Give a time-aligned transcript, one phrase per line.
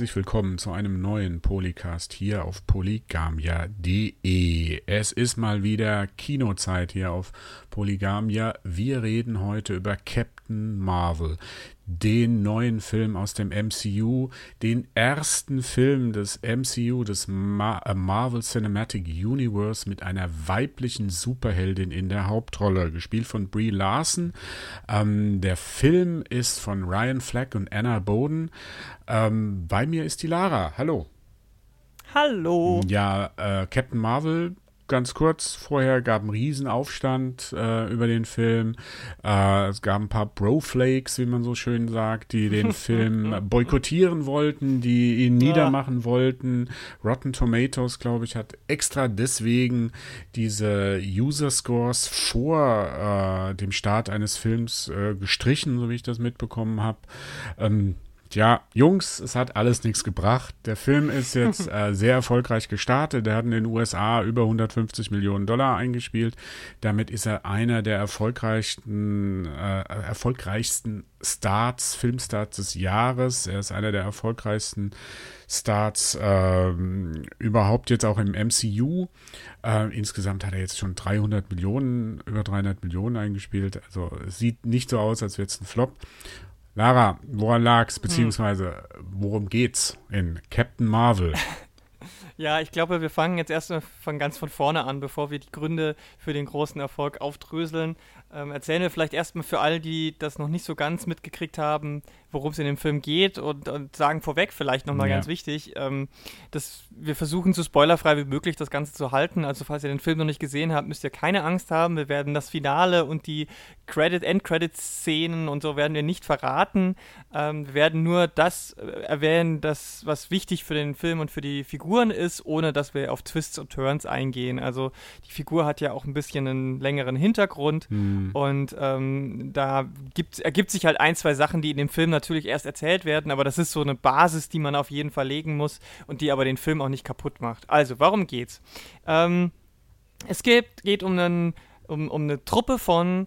[0.00, 4.80] herzlich willkommen zu einem neuen Polycast hier auf polygamia.de.
[4.86, 7.32] Es ist mal wieder Kinozeit hier auf
[7.68, 8.54] Polygamia.
[8.64, 11.36] Wir reden heute über Captain Marvel,
[11.86, 14.30] den neuen Film aus dem MCU,
[14.62, 21.90] den ersten Film des MCU, des Ma äh, Marvel Cinematic Universe mit einer weiblichen Superheldin
[21.90, 24.32] in der Hauptrolle, gespielt von Brie Larson.
[24.88, 28.50] Ähm, der Film ist von Ryan Fleck und Anna Boden.
[29.06, 30.74] Ähm, bei mir ist die Lara.
[30.76, 31.06] Hallo.
[32.14, 32.80] Hallo.
[32.88, 34.56] Ja, äh, Captain Marvel
[34.90, 38.74] ganz kurz vorher gab einen Riesenaufstand äh, über den Film.
[39.24, 44.26] Äh, es gab ein paar Broflakes, wie man so schön sagt, die den Film boykottieren
[44.26, 46.68] wollten, die ihn niedermachen wollten.
[47.02, 49.92] Rotten Tomatoes, glaube ich, hat extra deswegen
[50.34, 56.18] diese User Scores vor äh, dem Start eines Films äh, gestrichen, so wie ich das
[56.18, 56.98] mitbekommen habe.
[57.58, 57.94] Ähm,
[58.30, 60.54] Tja, Jungs, es hat alles nichts gebracht.
[60.64, 63.26] Der Film ist jetzt äh, sehr erfolgreich gestartet.
[63.26, 66.36] Er hat in den USA über 150 Millionen Dollar eingespielt.
[66.80, 73.48] Damit ist er einer der erfolgreichsten, äh, erfolgreichsten Starts, Filmstarts des Jahres.
[73.48, 74.92] Er ist einer der erfolgreichsten
[75.48, 76.72] Starts äh,
[77.40, 79.08] überhaupt jetzt auch im MCU.
[79.64, 83.82] Äh, insgesamt hat er jetzt schon 300 Millionen, über 300 Millionen eingespielt.
[83.86, 85.96] Also es sieht nicht so aus, als wäre es ein Flop.
[86.74, 91.34] Lara, woran lag's, beziehungsweise worum geht's in Captain Marvel?
[92.36, 95.52] Ja, ich glaube, wir fangen jetzt erst von ganz von vorne an, bevor wir die
[95.52, 97.96] Gründe für den großen Erfolg aufdröseln.
[98.32, 102.00] Ähm, erzählen wir vielleicht erstmal für alle, die das noch nicht so ganz mitgekriegt haben,
[102.32, 105.16] worum es in dem Film geht und, und sagen vorweg vielleicht nochmal ja.
[105.16, 106.08] ganz wichtig, ähm,
[106.50, 109.44] dass wir versuchen so spoilerfrei wie möglich das Ganze zu halten.
[109.44, 111.96] Also falls ihr den Film noch nicht gesehen habt, müsst ihr keine Angst haben.
[111.96, 113.46] Wir werden das Finale und die
[113.86, 116.96] Credit, End-Credit-Szenen und so werden wir nicht verraten.
[117.32, 121.40] Ähm, wir werden nur das äh, erwähnen, das, was wichtig für den Film und für
[121.40, 124.58] die Figuren ist, ohne dass wir auf Twists und Turns eingehen.
[124.58, 124.92] Also
[125.26, 127.90] die Figur hat ja auch ein bisschen einen längeren Hintergrund.
[127.90, 128.30] Mhm Mhm.
[128.32, 132.19] Und ähm, da gibt, ergibt sich halt ein, zwei Sachen, die in dem Film natürlich
[132.28, 135.56] erst erzählt werden, aber das ist so eine Basis, die man auf jeden Fall legen
[135.56, 137.68] muss und die aber den Film auch nicht kaputt macht.
[137.70, 138.60] Also, warum geht's?
[139.06, 139.52] Ähm,
[140.26, 141.54] es geht, geht um, einen,
[141.86, 143.26] um, um eine Truppe von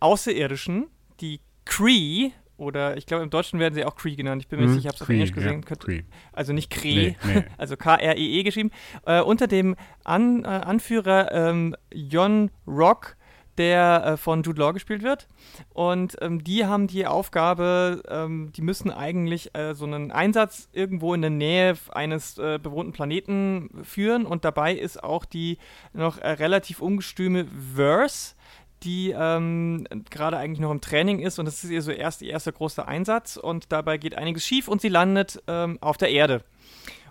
[0.00, 0.86] Außerirdischen,
[1.20, 2.30] die Cree,
[2.60, 4.42] oder ich glaube im Deutschen werden sie auch Cree genannt.
[4.42, 5.64] Ich bin mir hm, nicht sicher, ich habe es auf Englisch gesehen.
[5.68, 6.02] Ja, Cree.
[6.32, 7.44] Also nicht Cree, nee, nee.
[7.58, 8.70] also K-R-E-E -E geschrieben.
[9.06, 13.16] Äh, unter dem An, äh, Anführer ähm, Jon Rock
[13.60, 15.28] der äh, von Jude Law gespielt wird.
[15.74, 21.12] Und ähm, die haben die Aufgabe, ähm, die müssen eigentlich äh, so einen Einsatz irgendwo
[21.12, 24.24] in der Nähe eines äh, bewohnten Planeten führen.
[24.24, 25.58] Und dabei ist auch die
[25.92, 28.34] noch äh, relativ ungestüme Verse
[28.82, 32.30] die ähm, gerade eigentlich noch im Training ist und das ist ihr so erst ihr
[32.30, 36.42] erster großer Einsatz und dabei geht einiges schief und sie landet ähm, auf der Erde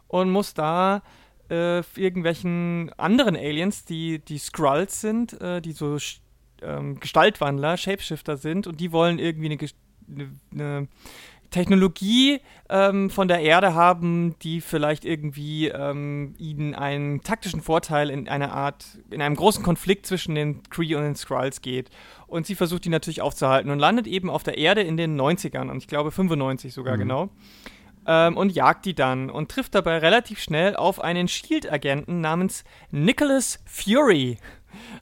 [0.07, 1.03] und muss da
[1.51, 5.97] äh, irgendwelchen anderen Aliens, die die Skrulls sind, äh, die so
[6.63, 9.69] ähm, Gestaltwandler, Shapeshifter sind und die wollen irgendwie
[10.07, 10.87] eine, eine
[11.49, 18.27] Technologie ähm, von der Erde haben, die vielleicht irgendwie ähm, ihnen einen taktischen Vorteil in
[18.27, 21.89] einer Art, in einem großen Konflikt zwischen den Kree und den Skrulls geht.
[22.27, 25.69] Und sie versucht die natürlich aufzuhalten und landet eben auf der Erde in den 90ern
[25.69, 26.99] und ich glaube 95 sogar mhm.
[26.99, 27.29] genau.
[28.05, 33.59] Ähm, und jagt die dann und trifft dabei relativ schnell auf einen Shield-Agenten namens Nicholas
[33.65, 34.37] Fury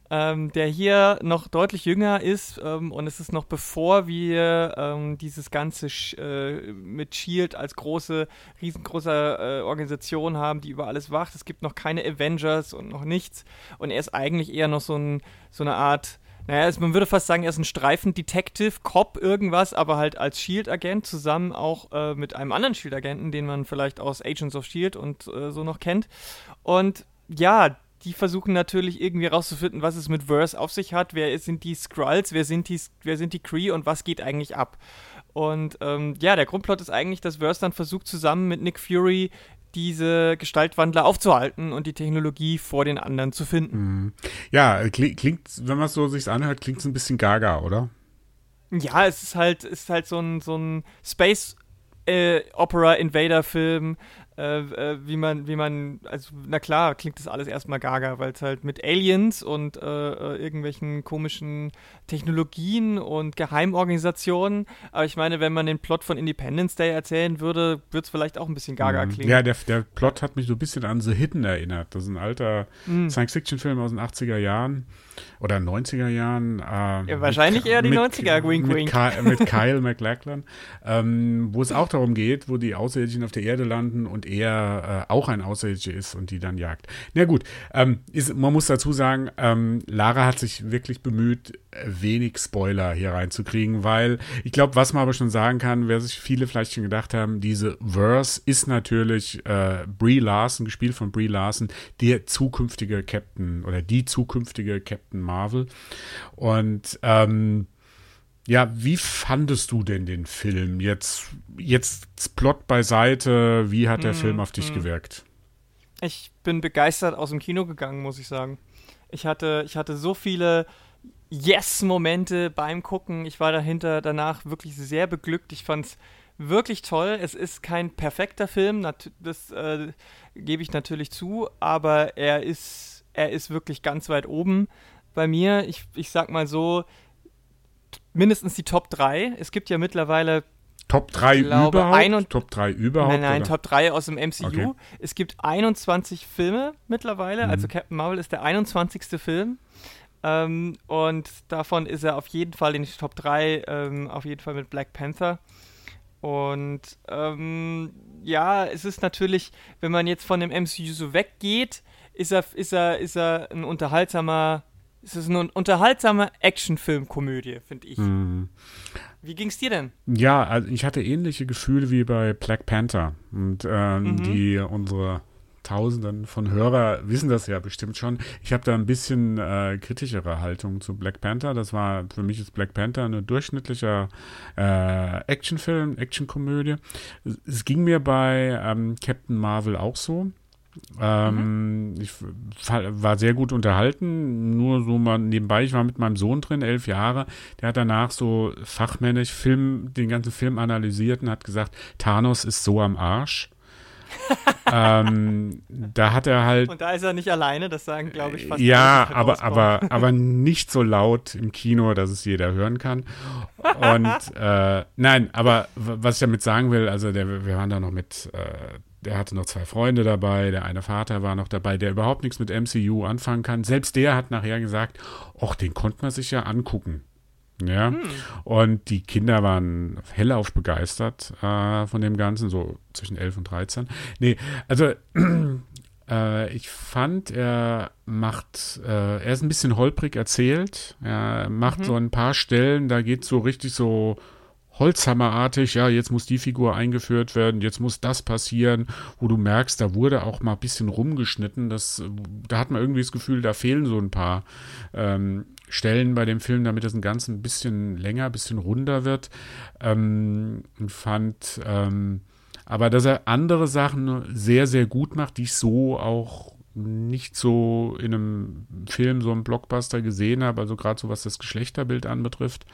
[0.09, 5.17] ähm, der hier noch deutlich jünger ist ähm, und es ist noch bevor wir ähm,
[5.17, 8.27] dieses ganze Sch äh, mit Shield als große,
[8.61, 11.35] riesengroße äh, Organisation haben, die über alles wacht.
[11.35, 13.45] Es gibt noch keine Avengers und noch nichts
[13.77, 17.27] und er ist eigentlich eher noch so, ein, so eine Art naja, man würde fast
[17.27, 22.37] sagen, er ist ein Streifen-Detective, Cop, irgendwas, aber halt als Shield-Agent zusammen auch äh, mit
[22.37, 26.07] einem anderen Shield-Agenten, den man vielleicht aus Agents of Shield und äh, so noch kennt.
[26.63, 31.13] Und ja, die versuchen natürlich irgendwie rauszufinden, was es mit Verse auf sich hat.
[31.13, 34.55] Wer sind die Skrulls, wer sind die, wer sind die Kree und was geht eigentlich
[34.55, 34.77] ab?
[35.33, 39.29] Und ähm, ja, der Grundplot ist eigentlich, dass Verse dann versucht, zusammen mit Nick Fury
[39.75, 43.77] diese Gestaltwandler aufzuhalten und die Technologie vor den anderen zu finden.
[43.77, 44.13] Mhm.
[44.51, 47.89] Ja, klingt, wenn man es so sich anhört, klingt es ein bisschen gaga, oder?
[48.71, 51.55] Ja, es ist halt, ist halt so ein, so ein Space
[52.07, 53.97] äh, Opera Invader Film,
[54.37, 58.33] äh, äh, wie man, wie man, also na klar, klingt das alles erstmal gaga, weil
[58.33, 61.71] es halt mit Aliens und äh, äh, irgendwelchen komischen
[62.05, 67.81] Technologien und Geheimorganisationen, aber ich meine, wenn man den Plot von Independence Day erzählen würde,
[67.89, 69.09] würde es vielleicht auch ein bisschen gaga mhm.
[69.09, 69.29] klingen.
[69.29, 71.95] Ja, der, der Plot hat mich so ein bisschen an The Hidden erinnert.
[71.95, 73.09] Das ist ein alter mhm.
[73.09, 74.85] Science-Fiction-Film aus den 80er Jahren
[75.39, 76.59] oder 90er Jahren.
[76.59, 76.63] Äh,
[77.11, 78.91] ja, wahrscheinlich mit, eher die mit, 90er, wink, mit, wink.
[78.91, 80.43] Kyle, mit Kyle MacLachlan,
[80.85, 85.05] ähm, wo es auch darum geht, wo die Außerirdischen auf der Erde landen und er
[85.09, 86.87] äh, auch ein Außerirdischer ist und die dann jagt.
[87.13, 87.43] Na gut,
[87.73, 93.11] ähm, ist, man muss dazu sagen, ähm, Lara hat sich wirklich bemüht, wenig Spoiler hier
[93.11, 96.83] reinzukriegen, weil ich glaube, was man aber schon sagen kann, wer sich viele vielleicht schon
[96.83, 101.69] gedacht haben, diese Verse ist natürlich äh, Brie Larson, gespielt von Brie Larson,
[102.01, 105.67] der zukünftige Captain oder die zukünftige Captain Marvel.
[106.35, 107.67] Und ähm,
[108.47, 110.79] ja, wie fandest du denn den Film?
[110.79, 114.73] Jetzt, jetzt Plot beiseite, wie hat der mm, Film auf dich mm.
[114.73, 115.25] gewirkt?
[115.99, 118.57] Ich bin begeistert aus dem Kino gegangen, muss ich sagen.
[119.09, 120.65] Ich hatte, ich hatte so viele
[121.29, 123.25] Yes-Momente beim Gucken.
[123.25, 125.51] Ich war dahinter danach wirklich sehr beglückt.
[125.51, 125.97] Ich fand es
[126.37, 127.17] wirklich toll.
[127.21, 128.85] Es ist kein perfekter Film,
[129.19, 129.91] das äh,
[130.35, 134.67] gebe ich natürlich zu, aber er ist, er ist wirklich ganz weit oben
[135.13, 135.67] bei mir.
[135.67, 136.85] Ich, ich sag mal so,
[138.13, 139.33] mindestens die Top 3.
[139.39, 140.43] Es gibt ja mittlerweile
[140.87, 142.29] Top 3 glaube, überhaupt?
[142.29, 143.11] Top 3 überhaupt?
[143.11, 143.49] Nein, nein, oder?
[143.49, 144.45] Top 3 aus dem MCU.
[144.45, 144.71] Okay.
[144.99, 147.51] Es gibt 21 Filme mittlerweile, mhm.
[147.51, 149.19] also Captain Marvel ist der 21.
[149.19, 149.59] Film.
[150.27, 154.41] Ähm, und davon ist er auf jeden Fall in die Top 3, ähm, auf jeden
[154.41, 155.39] Fall mit Black Panther.
[156.19, 157.93] Und ähm,
[158.23, 161.83] ja, es ist natürlich, wenn man jetzt von dem MCU so weggeht,
[162.13, 164.63] ist er, ist er, ist er ein unterhaltsamer,
[165.03, 167.99] ist es eine unterhaltsame Actionfilm-Komödie, finde ich.
[167.99, 168.49] Mhm.
[169.21, 169.91] Wie ging's dir denn?
[170.07, 173.13] Ja, also ich hatte ähnliche Gefühle wie bei Black Panther.
[173.31, 174.23] Und ähm, mhm.
[174.23, 175.21] die unsere
[175.67, 178.19] Tausenden von Hörer wissen das ja bestimmt schon.
[178.41, 181.53] Ich habe da ein bisschen äh, kritischere Haltung zu Black Panther.
[181.53, 184.07] Das war für mich ist Black Panther ein durchschnittlicher
[184.55, 186.75] äh, Actionfilm, Actionkomödie.
[187.45, 190.31] Es ging mir bei ähm, Captain Marvel auch so.
[191.01, 192.01] Ähm, mhm.
[192.01, 195.63] Ich war sehr gut unterhalten, nur so mal nebenbei.
[195.63, 197.25] Ich war mit meinem Sohn drin, elf Jahre.
[197.59, 202.63] Der hat danach so fachmännisch Film, den ganzen Film analysiert und hat gesagt, Thanos ist
[202.63, 203.49] so am Arsch
[204.71, 206.69] ähm, da hat er halt.
[206.69, 210.11] Und da ist er nicht alleine, das sagen, glaube ich, fast Ja, aber, aber, aber
[210.11, 213.05] nicht so laut im Kino, dass es jeder hören kann.
[213.57, 217.91] Und äh, nein, aber was ich damit sagen will, also der, wir waren da noch
[217.91, 221.91] mit, äh, der hatte noch zwei Freunde dabei, der eine Vater war noch dabei, der
[221.91, 223.63] überhaupt nichts mit MCU anfangen kann.
[223.63, 224.99] Selbst der hat nachher gesagt,
[225.39, 227.03] ach, den konnte man sich ja angucken.
[227.65, 227.89] Ja.
[227.89, 228.01] Hm.
[228.43, 233.87] Und die Kinder waren hellauf begeistert äh, von dem Ganzen, so zwischen 11 und 13.
[234.19, 234.37] Nee,
[234.67, 234.93] also
[236.09, 240.95] äh, ich fand, er macht, äh, er ist ein bisschen holprig erzählt.
[241.03, 241.83] Er macht mhm.
[241.83, 244.17] so ein paar Stellen, da geht so richtig so
[244.79, 248.87] Holzhammerartig, ja, jetzt muss die Figur eingeführt werden, jetzt muss das passieren,
[249.19, 251.69] wo du merkst, da wurde auch mal ein bisschen rumgeschnitten.
[251.69, 252.03] Das,
[252.47, 254.43] da hat man irgendwie das Gefühl, da fehlen so ein paar
[254.93, 259.05] ähm, Stellen bei dem Film, damit es ein ganz ein bisschen länger, ein bisschen runder
[259.05, 259.29] wird.
[259.81, 262.21] Ähm, fand ähm,
[262.65, 267.97] aber, dass er andere Sachen sehr, sehr gut macht, die ich so auch nicht so
[267.99, 272.65] in einem Film, so einem Blockbuster gesehen habe, also gerade so was das Geschlechterbild anbetrifft,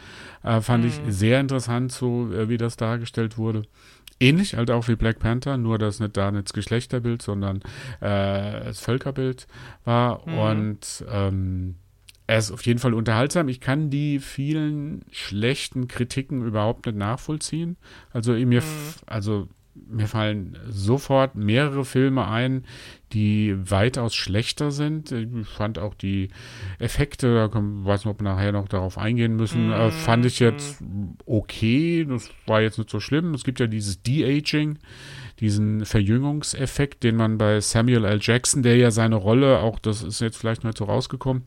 [0.44, 0.90] äh, fand mhm.
[0.90, 3.64] ich sehr interessant, so äh, wie das dargestellt wurde.
[4.20, 7.58] Ähnlich halt auch wie Black Panther, nur dass nicht da nicht das Geschlechterbild, sondern
[8.02, 9.48] äh, das Völkerbild
[9.86, 10.28] war.
[10.28, 10.38] Mhm.
[10.38, 11.76] Und ähm,
[12.28, 13.50] er ist auf jeden Fall unterhaltsam.
[13.50, 17.78] Ich kann die vielen schlechten Kritiken überhaupt nicht nachvollziehen.
[18.12, 18.66] Also mir, mhm.
[19.06, 22.64] also mir fallen sofort mehrere Filme ein,
[23.12, 25.12] die weitaus schlechter sind.
[25.12, 26.30] Ich fand auch die
[26.80, 30.82] Effekte, da weiß nicht, ob wir nachher noch darauf eingehen müssen, mm, fand ich jetzt
[31.26, 32.06] okay.
[32.08, 33.34] Das war jetzt nicht so schlimm.
[33.34, 34.78] Es gibt ja dieses De-Aging,
[35.40, 38.20] diesen Verjüngungseffekt, den man bei Samuel L.
[38.22, 41.44] Jackson, der ja seine Rolle, auch das ist jetzt vielleicht nicht so rausgekommen,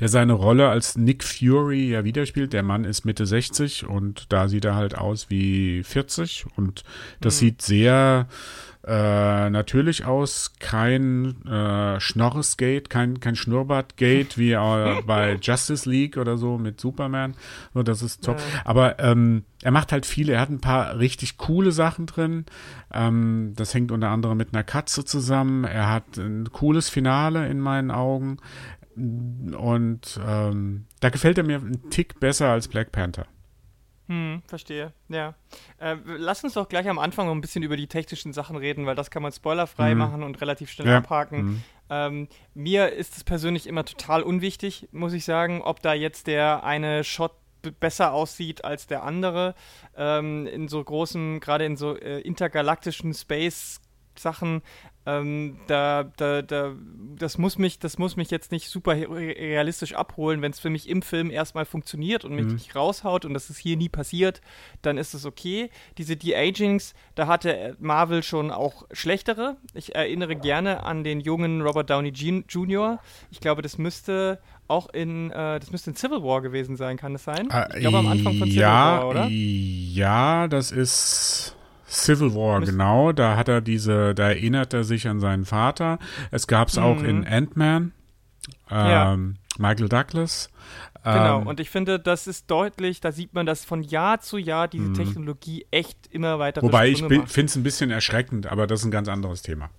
[0.00, 2.52] der seine Rolle als Nick Fury ja widerspielt.
[2.52, 6.84] Der Mann ist Mitte 60 und da sieht er halt aus wie 40 und
[7.20, 7.38] das mhm.
[7.38, 8.28] sieht sehr
[8.84, 10.54] äh, natürlich aus.
[10.58, 17.34] Kein äh, Schnorresgate, kein, kein Schnurrbartgate wie äh, bei Justice League oder so mit Superman.
[17.74, 18.38] So, das ist top.
[18.38, 18.62] Ja.
[18.64, 22.44] Aber ähm, er macht halt viele, er hat ein paar richtig coole Sachen drin.
[22.92, 25.64] Ähm, das hängt unter anderem mit einer Katze zusammen.
[25.64, 28.38] Er hat ein cooles Finale in meinen Augen.
[28.96, 33.26] Und ähm, da gefällt er mir einen Tick besser als Black Panther.
[34.08, 35.34] Hm, verstehe, ja.
[35.78, 38.84] Äh, lass uns doch gleich am Anfang noch ein bisschen über die technischen Sachen reden,
[38.84, 39.98] weil das kann man spoilerfrei mhm.
[39.98, 40.98] machen und relativ schnell ja.
[40.98, 41.44] abhaken.
[41.44, 41.62] Mhm.
[41.88, 46.64] Ähm, mir ist es persönlich immer total unwichtig, muss ich sagen, ob da jetzt der
[46.64, 47.32] eine Shot
[47.80, 49.54] besser aussieht als der andere.
[49.96, 53.80] Ähm, in so großen, gerade in so äh, intergalaktischen Space
[54.18, 54.62] Sachen,
[55.04, 56.74] ähm, da, da, da,
[57.16, 60.42] das muss mich, das muss mich jetzt nicht super realistisch abholen.
[60.42, 62.54] Wenn es für mich im Film erstmal funktioniert und mich mhm.
[62.54, 64.40] nicht raushaut und das ist hier nie passiert,
[64.82, 65.70] dann ist es okay.
[65.98, 69.56] Diese De-Agings, da hatte Marvel schon auch schlechtere.
[69.74, 73.00] Ich erinnere gerne an den jungen Robert Downey Jr.
[73.30, 77.12] Ich glaube, das müsste auch in, äh, das müsste in Civil War gewesen sein, kann
[77.12, 77.48] das sein?
[77.74, 79.28] ich glaube am Anfang von Civil ja, War, oder?
[79.28, 81.56] Ja, das ist
[81.92, 83.12] Civil War, Müs genau.
[83.12, 85.98] Da hat er diese, da erinnert er sich an seinen Vater.
[86.30, 86.82] Es gab es mhm.
[86.82, 87.26] auch in.
[87.26, 87.92] Ant-Man.
[88.70, 89.18] Ähm, ja.
[89.58, 90.48] Michael Douglas.
[91.04, 94.38] Genau, ähm, und ich finde, das ist deutlich, da sieht man, dass von Jahr zu
[94.38, 94.94] Jahr diese mhm.
[94.94, 98.92] Technologie echt immer weiter Wobei ich finde es ein bisschen erschreckend, aber das ist ein
[98.92, 99.70] ganz anderes Thema.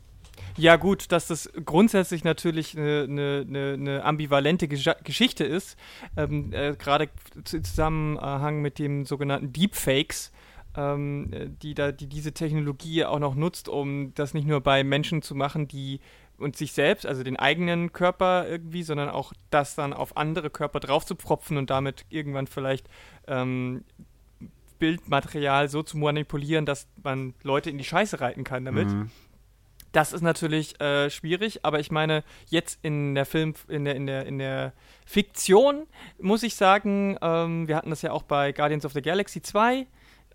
[0.55, 5.77] Ja, gut, dass das grundsätzlich natürlich eine, eine, eine ambivalente Gesch Geschichte ist,
[6.15, 10.32] ähm, äh, gerade im Zusammenhang mit dem sogenannten Deepfakes,
[10.75, 15.22] ähm, die, da, die diese Technologie auch noch nutzt, um das nicht nur bei Menschen
[15.22, 16.00] zu machen, die
[16.38, 20.80] und sich selbst, also den eigenen Körper irgendwie, sondern auch das dann auf andere Körper
[20.80, 22.89] drauf zu pfropfen und damit irgendwann vielleicht
[23.27, 23.84] ähm,
[24.80, 28.89] Bildmaterial so zu manipulieren, dass man Leute in die Scheiße reiten kann damit.
[28.89, 29.12] Mhm.
[29.94, 34.08] Das ist natürlich äh, schwierig, aber ich meine, jetzt in der Film, in der, in
[34.08, 34.74] der, in der
[35.06, 35.84] Fiktion
[36.20, 39.86] muss ich sagen, ähm, wir hatten das ja auch bei Guardians of the Galaxy 2,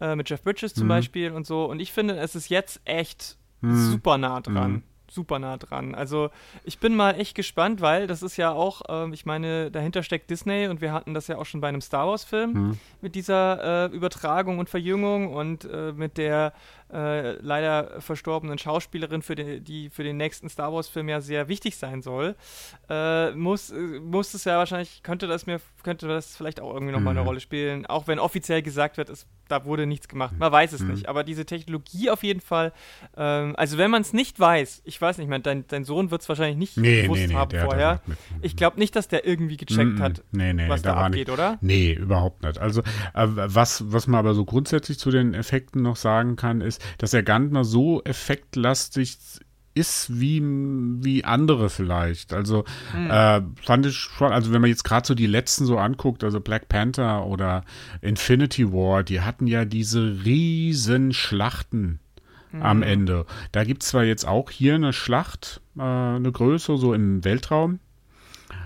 [0.00, 0.88] äh, mit Jeff Bridges zum mhm.
[0.88, 1.64] Beispiel und so.
[1.64, 3.90] Und ich finde, es ist jetzt echt mhm.
[3.90, 4.72] super nah dran.
[4.72, 4.82] Mhm.
[5.10, 5.94] Super nah dran.
[5.94, 6.28] Also
[6.64, 10.28] ich bin mal echt gespannt, weil das ist ja auch, ähm, ich meine, dahinter steckt
[10.28, 12.78] Disney und wir hatten das ja auch schon bei einem Star Wars-Film mhm.
[13.00, 16.52] mit dieser äh, Übertragung und Verjüngung und äh, mit der
[16.92, 21.78] äh, leider verstorbenen Schauspielerin, für den, die für den nächsten Star Wars-Film ja sehr wichtig
[21.78, 22.36] sein soll,
[22.90, 26.92] äh, muss, äh, muss es ja wahrscheinlich, könnte das mir, könnte das vielleicht auch irgendwie
[26.92, 27.20] nochmal mhm.
[27.20, 30.34] eine Rolle spielen, auch wenn offiziell gesagt wird, es, da wurde nichts gemacht.
[30.38, 30.92] Man weiß es mhm.
[30.92, 31.08] nicht.
[31.08, 32.72] Aber diese Technologie auf jeden Fall,
[33.16, 36.22] ähm, also wenn man es nicht weiß, ich weiß nicht, mein, dein, dein Sohn wird
[36.22, 38.00] es wahrscheinlich nicht nee, gewusst nee, nee, haben vorher.
[38.42, 41.30] Ich glaube nicht, dass der irgendwie gecheckt hat, was da, da abgeht, nicht.
[41.30, 41.58] oder?
[41.60, 42.58] Nee, überhaupt nicht.
[42.58, 42.82] Also
[43.14, 47.10] äh, was, was man aber so grundsätzlich zu den Effekten noch sagen kann, ist, dass
[47.10, 49.18] der Gantner so effektlastig
[49.78, 52.32] ist wie, wie andere vielleicht.
[52.32, 53.10] Also hm.
[53.10, 56.40] äh, fand ich schon, also wenn man jetzt gerade so die letzten so anguckt, also
[56.40, 57.64] Black Panther oder
[58.00, 62.00] Infinity War, die hatten ja diese riesen Schlachten
[62.50, 62.62] hm.
[62.62, 63.26] am Ende.
[63.52, 67.78] Da gibt es zwar jetzt auch hier eine Schlacht, äh, eine Größe, so im Weltraum,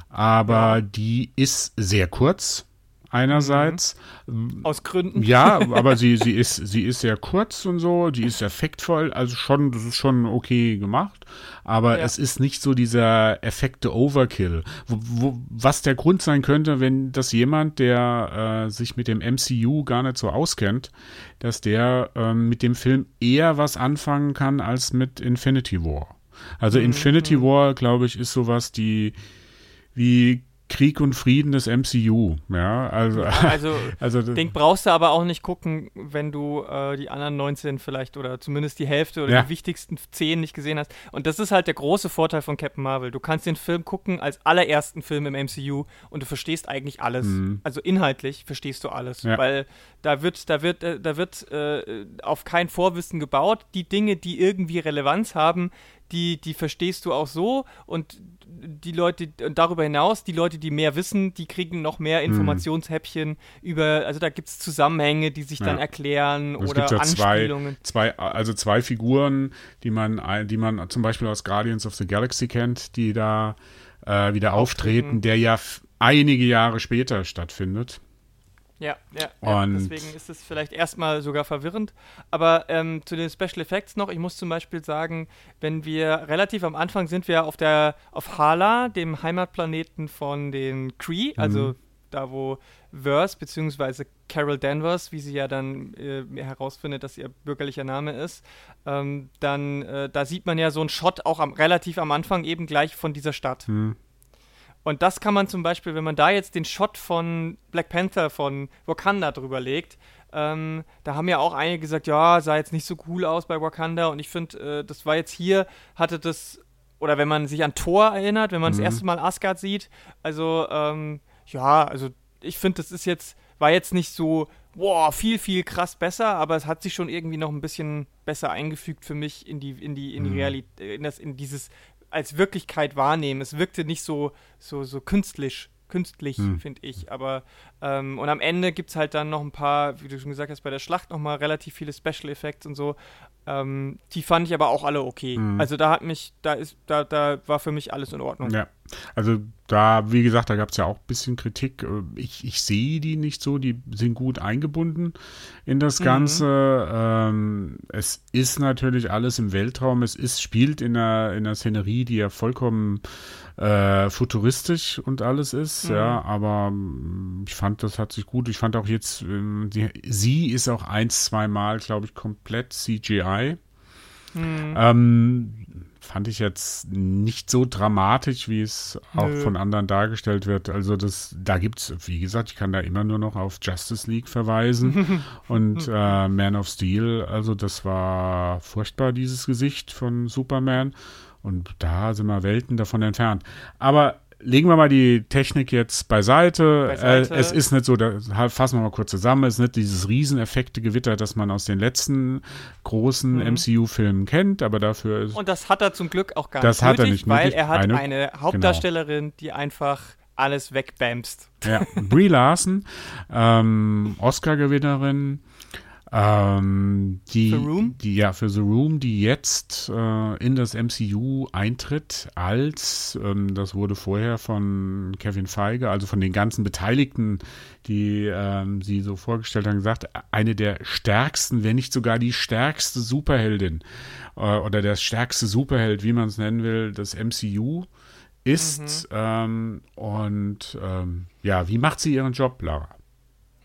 [0.09, 2.67] aber die ist sehr kurz
[3.13, 3.95] einerseits.
[4.27, 4.61] Mhm.
[4.65, 5.23] Aus Gründen.
[5.23, 9.37] Ja, aber sie, sie, ist, sie ist sehr kurz und so, die ist effektvoll, also
[9.37, 11.25] schon, das ist schon okay gemacht,
[11.65, 12.05] aber ja.
[12.05, 14.65] es ist nicht so dieser Effekte Overkill.
[14.87, 19.19] Wo, wo, was der Grund sein könnte, wenn das jemand, der äh, sich mit dem
[19.19, 20.91] MCU gar nicht so auskennt,
[21.39, 26.17] dass der äh, mit dem Film eher was anfangen kann als mit Infinity War.
[26.59, 26.87] Also mhm.
[26.87, 27.43] Infinity mhm.
[27.43, 29.13] War, glaube ich, ist sowas, die
[29.95, 30.43] wie
[30.73, 32.37] Krieg und Frieden des MCU.
[32.49, 37.11] Ja, also, also, also den brauchst du aber auch nicht gucken, wenn du äh, die
[37.11, 39.43] anderen 19 vielleicht oder zumindest die Hälfte oder ja.
[39.43, 40.95] die wichtigsten 10 nicht gesehen hast.
[41.13, 43.11] Und das ist halt der große Vorteil von Captain Marvel.
[43.11, 47.27] Du kannst den Film gucken als allerersten Film im MCU und du verstehst eigentlich alles.
[47.27, 47.61] Mhm.
[47.65, 49.37] Also inhaltlich verstehst du alles, ja.
[49.37, 49.67] weil
[50.01, 53.67] da wird, da wird, äh, da wird äh, auf kein Vorwissen gebaut.
[53.75, 55.71] Die Dinge, die irgendwie Relevanz haben,
[56.13, 58.21] die, die verstehst du auch so und
[58.55, 62.33] die Leute, und darüber hinaus, die Leute, die mehr wissen, die kriegen noch mehr mhm.
[62.33, 65.67] Informationshäppchen über, also da gibt es Zusammenhänge, die sich ja.
[65.67, 67.77] dann erklären es oder gibt ja Anspielungen.
[67.83, 72.07] Zwei, zwei, also zwei Figuren, die man, die man zum Beispiel aus Guardians of the
[72.07, 73.57] Galaxy kennt, die da
[74.07, 75.59] äh, wieder auftreten, auftreten, der ja
[75.99, 78.01] einige Jahre später stattfindet.
[78.83, 79.67] Ja, ja, ja.
[79.67, 81.95] deswegen ist es vielleicht erstmal sogar verwirrend.
[82.33, 85.29] Aber ähm, zu den Special Effects noch, ich muss zum Beispiel sagen,
[85.61, 90.99] wenn wir relativ am Anfang sind wir auf der auf Hala, dem Heimatplaneten von den
[90.99, 91.77] Cree, also mhm.
[92.11, 92.59] da wo
[92.93, 94.05] Verse bzw.
[94.29, 98.45] Carol Danvers, wie sie ja dann äh, herausfindet, dass ihr bürgerlicher Name ist,
[98.85, 102.43] ähm, dann äh, da sieht man ja so einen Shot auch am, relativ am Anfang
[102.43, 103.69] eben gleich von dieser Stadt.
[103.69, 103.95] Mhm.
[104.85, 108.31] Und das kann man zum Beispiel, wenn man da jetzt den Shot von Black Panther
[108.31, 109.97] von Wakanda drüber legt,
[110.33, 113.61] ähm, da haben ja auch einige gesagt, ja, sah jetzt nicht so cool aus bei
[113.61, 114.07] Wakanda.
[114.09, 116.61] Und ich finde, äh, das war jetzt hier, hatte das,
[116.99, 118.79] oder wenn man sich an Thor erinnert, wenn man mhm.
[118.79, 119.91] das erste Mal Asgard sieht,
[120.23, 122.09] also, ähm, ja, also
[122.41, 126.57] ich finde, das ist jetzt, war jetzt nicht so, boah, viel, viel krass besser, aber
[126.57, 129.95] es hat sich schon irgendwie noch ein bisschen besser eingefügt für mich in die, in
[129.95, 130.37] die, in die mhm.
[130.37, 131.69] Realität, in, das, in dieses
[132.13, 133.41] als Wirklichkeit wahrnehmen.
[133.41, 136.59] Es wirkte nicht so, so, so künstlich künstlich, hm.
[136.59, 137.13] finde ich.
[137.13, 137.43] Aber
[137.83, 140.51] ähm, und am Ende gibt es halt dann noch ein paar, wie du schon gesagt
[140.51, 142.97] hast, bei der Schlacht nochmal relativ viele Special Effects und so.
[143.45, 145.37] Ähm, die fand ich aber auch alle okay.
[145.37, 145.61] Mhm.
[145.61, 148.51] Also da hat mich, da ist, da, da war für mich alles in Ordnung.
[148.51, 148.69] Ja,
[149.15, 151.85] also da, wie gesagt, da gab es ja auch ein bisschen Kritik.
[152.15, 155.13] Ich, ich sehe die nicht so, die sind gut eingebunden
[155.67, 156.05] in das mhm.
[156.05, 156.89] Ganze.
[156.91, 162.05] Ähm, es ist natürlich alles im Weltraum, es ist, spielt in einer, in einer Szenerie,
[162.05, 163.01] die ja vollkommen
[163.63, 165.95] äh, futuristisch und alles ist, mhm.
[165.95, 168.49] ja, aber mm, ich fand, das hat sich gut.
[168.49, 172.73] Ich fand auch jetzt, ähm, die, sie ist auch ein, zwei Mal, glaube ich, komplett
[172.73, 173.59] CGI.
[174.35, 174.75] Mhm.
[174.77, 175.55] Ähm,
[176.01, 179.41] fand ich jetzt nicht so dramatisch, wie es auch Nö.
[179.41, 180.69] von anderen dargestellt wird.
[180.69, 184.11] Also das, da gibt es, wie gesagt, ich kann da immer nur noch auf Justice
[184.11, 187.25] League verweisen und äh, Man of Steel.
[187.29, 190.95] Also das war furchtbar, dieses Gesicht von Superman.
[191.43, 193.43] Und da sind wir Welten davon entfernt.
[193.79, 196.89] Aber legen wir mal die Technik jetzt beiseite.
[196.89, 197.35] beiseite.
[197.35, 200.09] Äh, es ist nicht so, da fassen wir mal kurz zusammen, es ist nicht dieses
[200.09, 202.43] Rieseneffekte-Gewitter, das man aus den letzten
[202.85, 203.55] großen mhm.
[203.55, 205.37] MCU-Filmen kennt, aber dafür ist.
[205.37, 206.83] Und das hat er zum Glück auch gar das nicht.
[206.83, 208.43] Das hat er nicht Weil er hat eine, eine genau.
[208.43, 209.35] Hauptdarstellerin, genau.
[209.41, 210.01] die einfach
[210.35, 211.49] alles wegbämst.
[211.65, 212.85] Ja, Brie Larson,
[213.31, 215.41] ähm, Oscar-Gewinnerin,
[216.15, 217.95] ähm, die, The Room?
[218.03, 223.75] Die, ja, für The Room, die jetzt äh, in das MCU eintritt als, ähm, das
[223.75, 227.39] wurde vorher von Kevin Feige, also von den ganzen Beteiligten,
[227.87, 233.01] die ähm, sie so vorgestellt haben, gesagt, eine der stärksten, wenn nicht sogar die stärkste
[233.01, 233.81] Superheldin
[234.37, 237.85] äh, oder der stärkste Superheld, wie man es nennen will, des MCU
[238.45, 239.09] ist.
[239.11, 239.17] Mhm.
[239.17, 242.91] Ähm, und ähm, ja, wie macht sie ihren Job, Lara?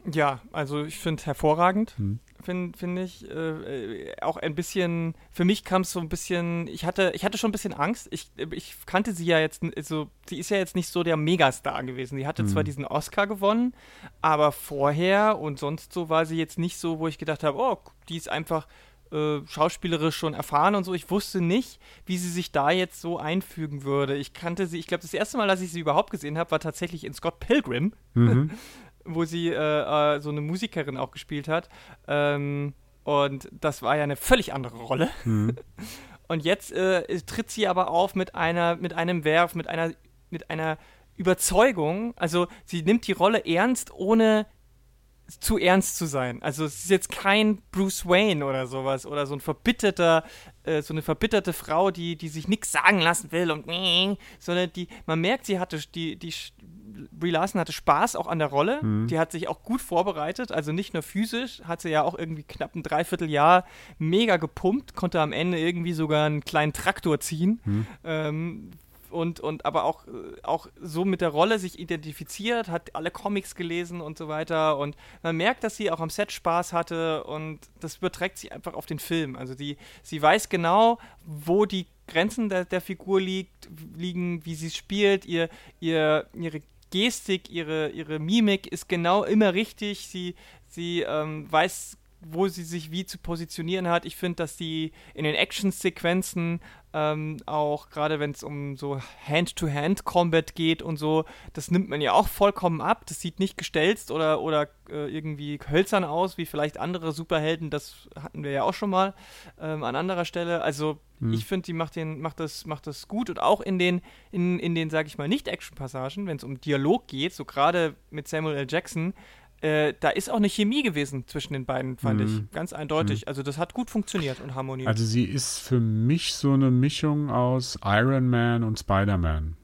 [0.10, 1.94] Ja, also ich finde hervorragend.
[1.98, 3.30] Mhm finde find ich.
[3.30, 7.38] Äh, auch ein bisschen, für mich kam es so ein bisschen, ich hatte, ich hatte
[7.38, 8.08] schon ein bisschen Angst.
[8.12, 11.84] Ich, ich kannte sie ja jetzt, also sie ist ja jetzt nicht so der Megastar
[11.84, 12.18] gewesen.
[12.18, 12.48] Sie hatte mhm.
[12.48, 13.74] zwar diesen Oscar gewonnen,
[14.22, 17.80] aber vorher und sonst so war sie jetzt nicht so, wo ich gedacht habe, oh,
[18.08, 18.66] die ist einfach
[19.12, 20.94] äh, schauspielerisch schon erfahren und so.
[20.94, 24.16] Ich wusste nicht, wie sie sich da jetzt so einfügen würde.
[24.16, 26.60] Ich kannte sie, ich glaube, das erste Mal, dass ich sie überhaupt gesehen habe, war
[26.60, 27.94] tatsächlich in Scott Pilgrim.
[28.14, 28.52] Mhm.
[29.08, 31.70] wo sie äh, äh, so eine Musikerin auch gespielt hat.
[32.08, 35.10] Ähm, und das war ja eine völlig andere Rolle.
[35.24, 35.56] Mhm.
[36.28, 39.94] Und jetzt äh, tritt sie aber auf mit einer, mit einem Werf, mit einer,
[40.30, 40.78] mit einer
[41.16, 42.14] Überzeugung.
[42.18, 44.46] Also sie nimmt die Rolle ernst, ohne
[45.28, 46.42] zu ernst zu sein.
[46.42, 50.24] Also es ist jetzt kein Bruce Wayne oder sowas oder so ein verbitterter,
[50.64, 53.68] äh, so eine verbitterte Frau, die, die sich nichts sagen lassen will und
[54.40, 56.34] sondern die, man merkt, sie hatte die, die,
[57.12, 58.82] Brie Larson hatte Spaß auch an der Rolle.
[58.82, 59.08] Mhm.
[59.08, 62.44] Die hat sich auch gut vorbereitet, also nicht nur physisch, hat sie ja auch irgendwie
[62.44, 63.66] knapp ein Dreivierteljahr
[63.98, 67.60] mega gepumpt, konnte am Ende irgendwie sogar einen kleinen Traktor ziehen.
[67.66, 67.88] Mhm.
[68.04, 68.72] Ähm,
[69.10, 70.06] und, und aber auch,
[70.44, 74.78] auch so mit der Rolle sich identifiziert, hat alle Comics gelesen und so weiter.
[74.78, 78.74] Und man merkt, dass sie auch am Set Spaß hatte und das überträgt sich einfach
[78.74, 79.36] auf den Film.
[79.36, 84.72] Also die, sie weiß genau, wo die Grenzen der, der Figur liegt, liegen, wie sie
[84.72, 90.08] spielt, ihr, ihr, ihre Gestik, ihre, ihre Mimik ist genau immer richtig.
[90.08, 90.36] Sie,
[90.68, 94.06] sie ähm, weiß, wo sie sich wie zu positionieren hat.
[94.06, 96.60] Ich finde, dass sie in den Action-Sequenzen
[96.94, 102.14] ähm, auch gerade wenn es um so Hand-to-Hand-Combat geht und so, das nimmt man ja
[102.14, 103.06] auch vollkommen ab.
[103.08, 107.70] Das sieht nicht gestelzt oder, oder äh, irgendwie hölzern aus, wie vielleicht andere Superhelden.
[107.70, 109.14] Das hatten wir ja auch schon mal
[109.60, 110.62] ähm, an anderer Stelle.
[110.62, 111.34] Also hm.
[111.34, 114.58] ich finde, die macht, den, macht, das, macht das gut und auch in den, in,
[114.58, 118.56] in den, sage ich mal, Nicht-Action-Passagen, wenn es um Dialog geht, so gerade mit Samuel
[118.56, 118.68] L.
[118.70, 119.14] Jackson,
[119.62, 122.26] äh, da ist auch eine Chemie gewesen zwischen den beiden, fand mhm.
[122.26, 122.52] ich.
[122.52, 123.22] Ganz eindeutig.
[123.22, 123.30] Mhm.
[123.30, 124.88] Also das hat gut funktioniert und harmoniert.
[124.88, 129.56] Also sie ist für mich so eine Mischung aus Iron Man und Spider-Man.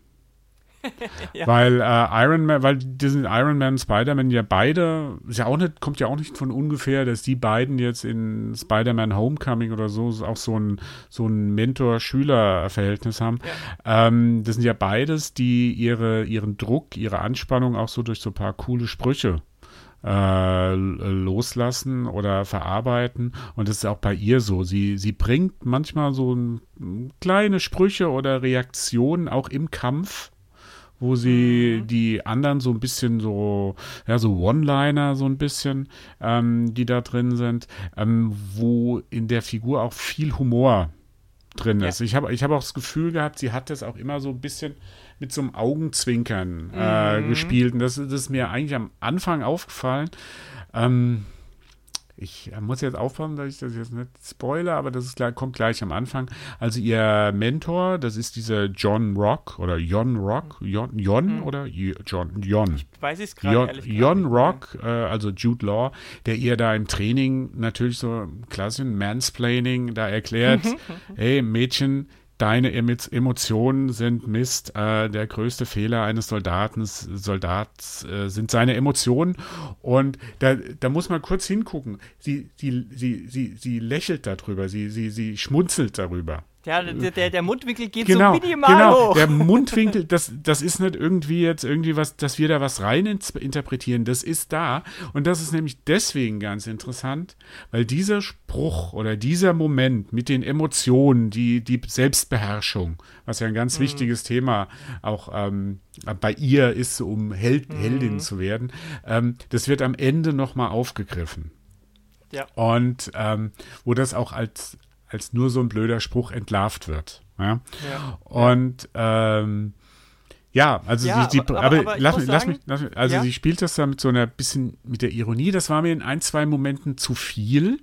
[1.33, 1.47] ja.
[1.47, 5.57] Weil äh, Iron Man, weil diesen Iron Man und Spider-Man ja beide, ist ja auch
[5.57, 9.89] nicht, kommt ja auch nicht von ungefähr, dass die beiden jetzt in Spider-Man Homecoming oder
[9.89, 13.39] so auch so ein, so ein Mentor-Schüler-Verhältnis haben.
[13.85, 14.07] Ja.
[14.07, 18.31] Ähm, das sind ja beides, die ihre, ihren Druck, ihre Anspannung auch so durch so
[18.31, 19.41] ein paar coole Sprüche
[20.03, 23.33] äh, loslassen oder verarbeiten.
[23.55, 24.63] Und das ist auch bei ihr so.
[24.63, 26.61] Sie, sie bringt manchmal so ein,
[27.21, 30.31] kleine Sprüche oder Reaktionen auch im Kampf
[30.99, 31.87] wo sie mhm.
[31.87, 33.75] die anderen so ein bisschen so,
[34.07, 35.89] ja, so One-Liner so ein bisschen,
[36.21, 40.91] ähm, die da drin sind, ähm, wo in der Figur auch viel Humor
[41.57, 41.99] drin ist.
[41.99, 42.05] Ja.
[42.05, 44.39] Ich habe ich hab auch das Gefühl gehabt, sie hat das auch immer so ein
[44.39, 44.75] bisschen
[45.23, 47.29] mit so einem Augenzwinkern äh, mhm.
[47.29, 47.71] gespielt.
[47.71, 50.09] Und das, das, ist mir eigentlich am Anfang aufgefallen.
[50.73, 51.23] Ähm,
[52.17, 55.81] ich muss jetzt aufpassen, dass ich das jetzt nicht spoilere, aber das ist, kommt gleich
[55.81, 56.29] am Anfang.
[56.59, 61.43] Also ihr Mentor, das ist dieser John Rock oder Jon Rock, Jon, Jon mhm.
[61.43, 62.75] oder John, Jon.
[62.75, 65.93] Ich weiß es gerade Jon, Rock, äh, also Jude Law,
[66.25, 70.63] der ihr da im Training natürlich so klassischen Mansplaining da erklärt,
[71.15, 74.75] hey Mädchen, deine Emotionen sind Mist.
[74.75, 79.35] Äh, der größte Fehler eines Soldaten, Soldats äh, sind seine Emotionen.
[79.81, 81.99] Und da, da muss man kurz hingucken.
[82.19, 86.43] Sie, sie, sie, sie, sie lächelt darüber, sie, sie, sie schmunzelt darüber.
[86.65, 89.09] Der, der, der Mundwinkel geht genau, so minimal genau.
[89.09, 89.13] hoch.
[89.15, 93.05] Der Mundwinkel, das, das ist nicht irgendwie jetzt irgendwie was, dass wir da was rein
[93.05, 94.05] interpretieren.
[94.05, 94.83] Das ist da.
[95.11, 97.35] Und das ist nämlich deswegen ganz interessant,
[97.71, 102.95] weil dieser Spruch oder dieser Moment mit den Emotionen, die, die Selbstbeherrschung,
[103.25, 103.83] was ja ein ganz mhm.
[103.83, 104.69] wichtiges Thema
[105.01, 105.81] auch ähm,
[106.21, 107.77] bei ihr ist, um Held, mhm.
[107.77, 108.71] Heldin zu werden,
[109.05, 111.51] ähm, das wird am Ende nochmal aufgegriffen.
[112.31, 112.47] Ja.
[112.55, 113.51] Und ähm,
[113.83, 114.77] wo das auch als
[115.13, 117.21] als nur so ein blöder Spruch entlarvt wird.
[117.39, 117.61] Ja?
[117.89, 118.19] ja.
[118.23, 119.73] Und ähm,
[120.51, 123.15] ja, also ja, die, die aber, aber, aber lass, mich, lass, mich, lass mich, also
[123.15, 123.21] ja?
[123.21, 125.51] sie spielt das da mit so einer bisschen mit der Ironie.
[125.51, 127.79] Das war mir in ein, zwei Momenten zu viel.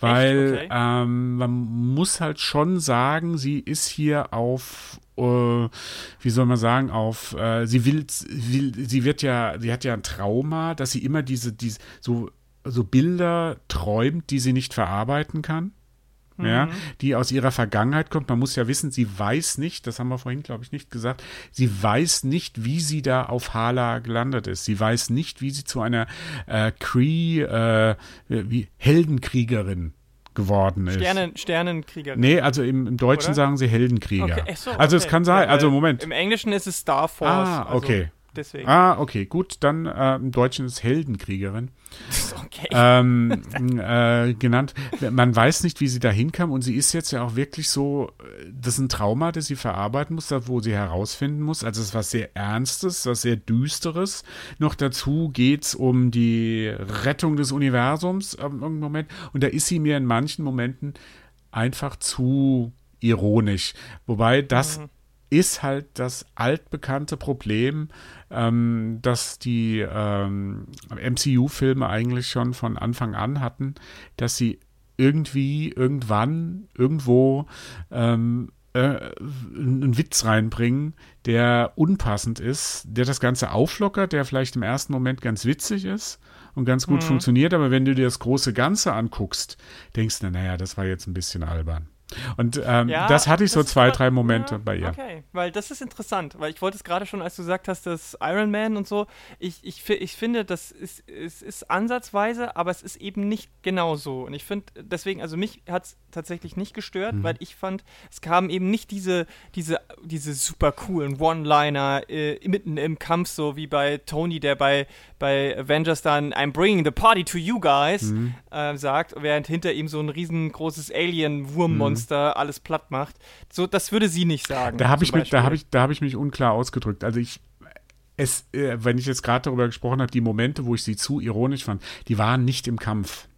[0.00, 0.68] Weil okay.
[0.70, 6.90] ähm, man muss halt schon sagen, sie ist hier auf, äh, wie soll man sagen,
[6.90, 11.04] auf, äh, sie will, will, sie wird ja, sie hat ja ein Trauma, dass sie
[11.04, 12.30] immer diese, diese so,
[12.64, 15.72] so Bilder träumt, die sie nicht verarbeiten kann
[16.44, 16.70] ja, Mhm.
[17.00, 18.28] die aus ihrer Vergangenheit kommt.
[18.28, 21.22] Man muss ja wissen, sie weiß nicht, das haben wir vorhin, glaube ich, nicht gesagt,
[21.50, 24.64] sie weiß nicht, wie sie da auf Hala gelandet ist.
[24.64, 26.06] Sie weiß nicht, wie sie zu einer
[26.46, 27.96] äh, Cree, äh,
[28.28, 29.92] wie Heldenkriegerin
[30.34, 30.94] geworden ist.
[30.94, 32.20] Sternen, Sternenkriegerin.
[32.20, 33.34] Nee, also im, im Deutschen Oder?
[33.34, 34.38] sagen sie Heldenkrieger.
[34.42, 35.10] Okay, so, also es okay.
[35.10, 36.02] kann sein, Ja, also Moment.
[36.04, 37.30] Im Englischen ist es Star Force.
[37.48, 38.10] Ah, also okay.
[38.36, 38.68] Deswegen.
[38.68, 41.70] Ah, okay, gut, dann äh, im Deutschen ist Heldenkriegerin.
[42.44, 42.68] okay.
[42.70, 43.42] ähm,
[43.78, 44.74] äh, genannt.
[45.10, 48.12] Man weiß nicht, wie sie da hinkam und sie ist jetzt ja auch wirklich so,
[48.20, 51.64] äh, das ist ein Trauma, das sie verarbeiten muss, wo sie herausfinden muss.
[51.64, 54.22] Also es ist was sehr Ernstes, was sehr Düsteres.
[54.58, 59.66] Noch dazu geht es um die Rettung des Universums im irgendeinem Moment und da ist
[59.66, 60.94] sie mir in manchen Momenten
[61.50, 63.74] einfach zu ironisch.
[64.06, 64.88] Wobei das Mhm.
[65.30, 67.88] Ist halt das altbekannte Problem,
[68.30, 73.76] ähm, dass die ähm, MCU-Filme eigentlich schon von Anfang an hatten,
[74.16, 74.58] dass sie
[74.96, 77.46] irgendwie, irgendwann, irgendwo
[77.90, 79.10] ähm, äh,
[79.54, 85.20] einen Witz reinbringen, der unpassend ist, der das Ganze auflockert, der vielleicht im ersten Moment
[85.22, 86.20] ganz witzig ist
[86.54, 87.06] und ganz gut Mhm.
[87.06, 89.56] funktioniert, aber wenn du dir das große Ganze anguckst,
[89.96, 91.88] denkst du, naja, das war jetzt ein bisschen albern.
[92.36, 94.88] Und ähm, Ja, das hatte ich so das zwei, war- drei Momente ja, bei ihr.
[94.88, 97.86] Okay, weil das ist interessant, weil ich wollte es gerade schon, als du gesagt hast,
[97.86, 99.06] dass Iron Man und so,
[99.38, 103.96] ich, ich, ich finde, das ist, es ist ansatzweise, aber es ist eben nicht genau
[103.96, 104.22] so.
[104.22, 107.22] Und ich finde, deswegen, also mich hat es tatsächlich nicht gestört, Mhm.
[107.22, 112.76] weil ich fand, es kamen eben nicht diese, diese, diese super coolen One-Liner äh, mitten
[112.76, 114.86] im Kampf, so wie bei Tony, der bei,
[115.18, 118.34] bei Avengers dann I'm bringing the party to you guys Mhm.
[118.50, 123.16] äh, sagt, während hinter ihm so ein riesengroßes Alien-Wurmmonster alles platt macht.
[123.52, 124.78] So, das würde sie nicht sagen.
[124.78, 127.04] Da habe ich mich, da habe ich, da habe ich mich unklar ausgedrückt.
[127.04, 127.40] Also ich,
[128.16, 131.20] es, äh, wenn ich jetzt gerade darüber gesprochen habe, die Momente, wo ich sie zu
[131.20, 133.28] ironisch fand, die waren nicht im Kampf.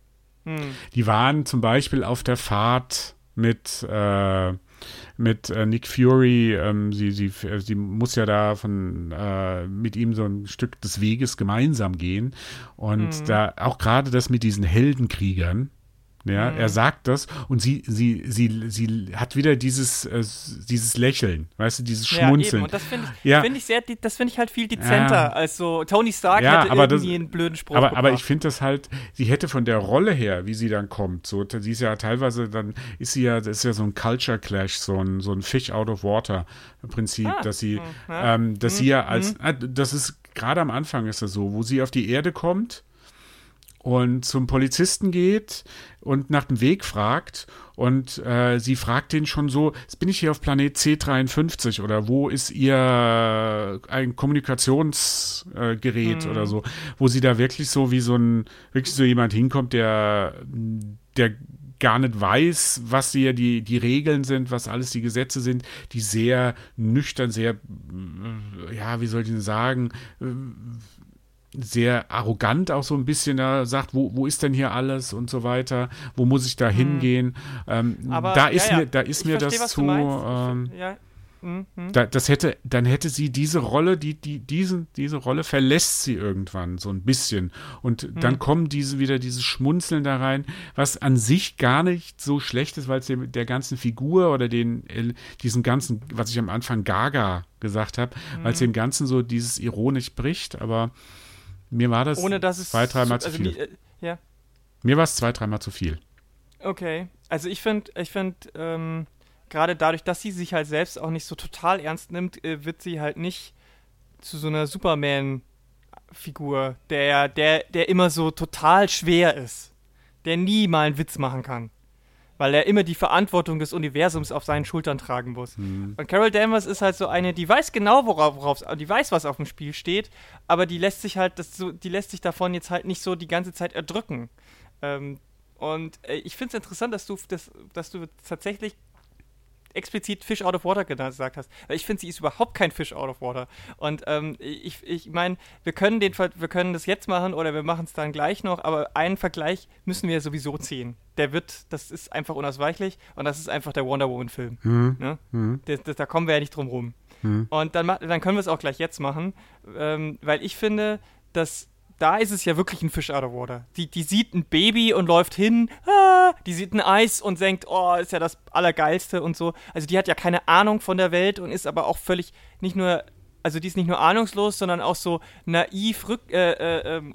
[0.45, 0.59] Hm.
[0.95, 4.53] Die waren zum Beispiel auf der Fahrt mit, äh,
[5.17, 6.55] mit äh, Nick Fury.
[6.55, 11.01] Ähm, sie, sie, sie muss ja da von, äh, mit ihm so ein Stück des
[11.01, 12.35] Weges gemeinsam gehen.
[12.77, 13.25] Und Mhm.
[13.27, 15.71] da auch gerade das mit diesen Heldenkriegern.
[16.25, 16.59] Ja, Mhm.
[16.59, 20.23] er sagt das und sie, sie, sie, sie hat wieder dieses, äh,
[20.69, 22.27] dieses Lächeln, weißt du, dieses Ja, eben.
[22.29, 22.63] Schmunzeln.
[22.63, 23.41] Und das finde ich, Ja.
[23.43, 25.29] find ich sehr, das finde ich halt viel dezenter Ja.
[25.33, 28.23] als so Tony Stark Ja, hätte aber das- irgendwie einen blöden Spruch aber, aber ich
[28.23, 31.71] finde das halt, sie hätte von der Rolle her, wie sie dann kommt, so, sie
[31.73, 35.03] ist ja teilweise, dann ist sie ja, das ist ja so ein Culture Clash, so
[35.03, 36.47] ein, so ein Fish out of water
[36.89, 38.35] Prinzip, Ah, dass sie, hm, ja.
[38.35, 41.53] ähm, dass Hm, sie ja als, ah, das ist, gerade am Anfang ist das so,
[41.53, 42.85] wo sie auf die Erde kommt
[43.83, 45.65] und zum Polizisten geht
[46.01, 50.19] und nach dem Weg fragt und äh, sie fragt den schon so, jetzt bin ich
[50.21, 56.31] hier auf Planet C53 oder wo ist ihr ein Kommunikationsgerät äh, Mhm.
[56.31, 56.63] oder so,
[56.99, 60.35] wo sie da wirklich so wie so ein, wirklich so jemand hinkommt, der,
[61.17, 61.33] der
[61.81, 66.01] gar nicht weiß, was hier die, die Regeln sind, was alles die Gesetze sind, die
[66.01, 67.57] sehr nüchtern, sehr,
[68.71, 69.89] äh, ja, wie soll ich denn sagen,
[70.21, 70.27] äh,
[71.55, 75.31] sehr arrogant auch so ein bisschen da sagt, wo, wo ist denn hier alles und
[75.31, 77.37] so weiter, wo muss ich da hingehen?
[77.67, 78.79] Ähm, Aber, da ist ja, ja.
[78.79, 80.97] mir, da ist Ich mir versteh, das zu, ähm, ja.
[81.43, 81.67] Mhm.
[81.93, 86.15] Da, das hätte, dann hätte sie diese Rolle, die, die, diesen, diese Rolle verlässt sie
[86.15, 87.51] irgendwann so ein bisschen.
[87.83, 88.21] Und mhm.
[88.21, 90.45] dann kommen diese wieder dieses Schmunzeln da rein,
[90.77, 94.89] was an sich gar nicht so schlecht ist, weil es der ganzen Figur oder den,
[94.89, 98.45] äh, diesen ganzen, was ich am Anfang Gaga gesagt habe, mhm.
[98.45, 100.93] weil es dem Ganzen so dieses ironisch bricht, aber
[101.73, 103.59] mir war das Ohne, dass zwei, dreimal so, also zu viel.
[103.59, 103.69] Äh,
[104.01, 104.19] ja.
[104.83, 105.99] Mir war es zwei, dreimal zu viel.
[106.59, 107.09] Okay.
[107.29, 109.07] Also ich finde, ich finde, ähm,
[109.49, 112.83] gerade dadurch, dass sie sich halt selbst auch nicht so total ernst nimmt, äh, wird
[112.83, 113.55] sie halt nicht
[114.21, 119.73] zu so einer Superman-Figur, der, der, der immer so total schwer ist.
[120.27, 121.71] Der nie mal einen Witz machen kann.
[122.43, 125.57] Weil er immer die Verantwortung des Universums auf seinen Schultern tragen muss.
[125.57, 125.95] Mhm.
[125.97, 129.27] Und Carol Danvers ist halt so eine, die weiß genau, worauf, worauf die weiß, was
[129.27, 130.11] auf dem Spiel steht,
[130.49, 133.15] aber die lässt sich halt, das so, die lässt sich davon jetzt halt nicht so
[133.15, 134.29] die ganze Zeit erdrücken.
[134.83, 135.21] Ähm,
[135.55, 138.75] und äh, ich finde es interessant, dass du, das, dass du tatsächlich
[139.73, 141.49] explizit Fish out of water gesagt hast.
[141.69, 143.47] Ich finde, sie ist überhaupt kein Fish out of water.
[143.77, 147.63] Und ähm, ich, ich meine, wir können den wir können das jetzt machen oder wir
[147.63, 150.97] machen es dann gleich noch, aber einen Vergleich müssen wir sowieso ziehen.
[151.19, 154.59] Der wird, das ist einfach unausweichlich und das ist einfach der Wonder Woman-Film.
[154.63, 154.97] Mhm.
[154.99, 155.19] Ne?
[155.31, 155.61] Mhm.
[155.65, 156.95] da kommen wir ja nicht drum rum.
[157.23, 157.47] Mhm.
[157.51, 159.35] Und dann, dann können wir es auch gleich jetzt machen,
[159.77, 161.01] ähm, weil ich finde,
[161.33, 163.65] dass da ist es ja wirklich ein Fish out of water.
[163.77, 167.67] Die, die sieht ein Baby und läuft hin, ah, die sieht ein Eis und denkt,
[167.69, 169.53] oh, ist ja das Allergeilste und so.
[169.73, 172.75] Also die hat ja keine Ahnung von der Welt und ist aber auch völlig nicht
[172.75, 173.05] nur
[173.43, 177.15] also die ist nicht nur ahnungslos, sondern auch so naiv, rück, äh, äh, ähm,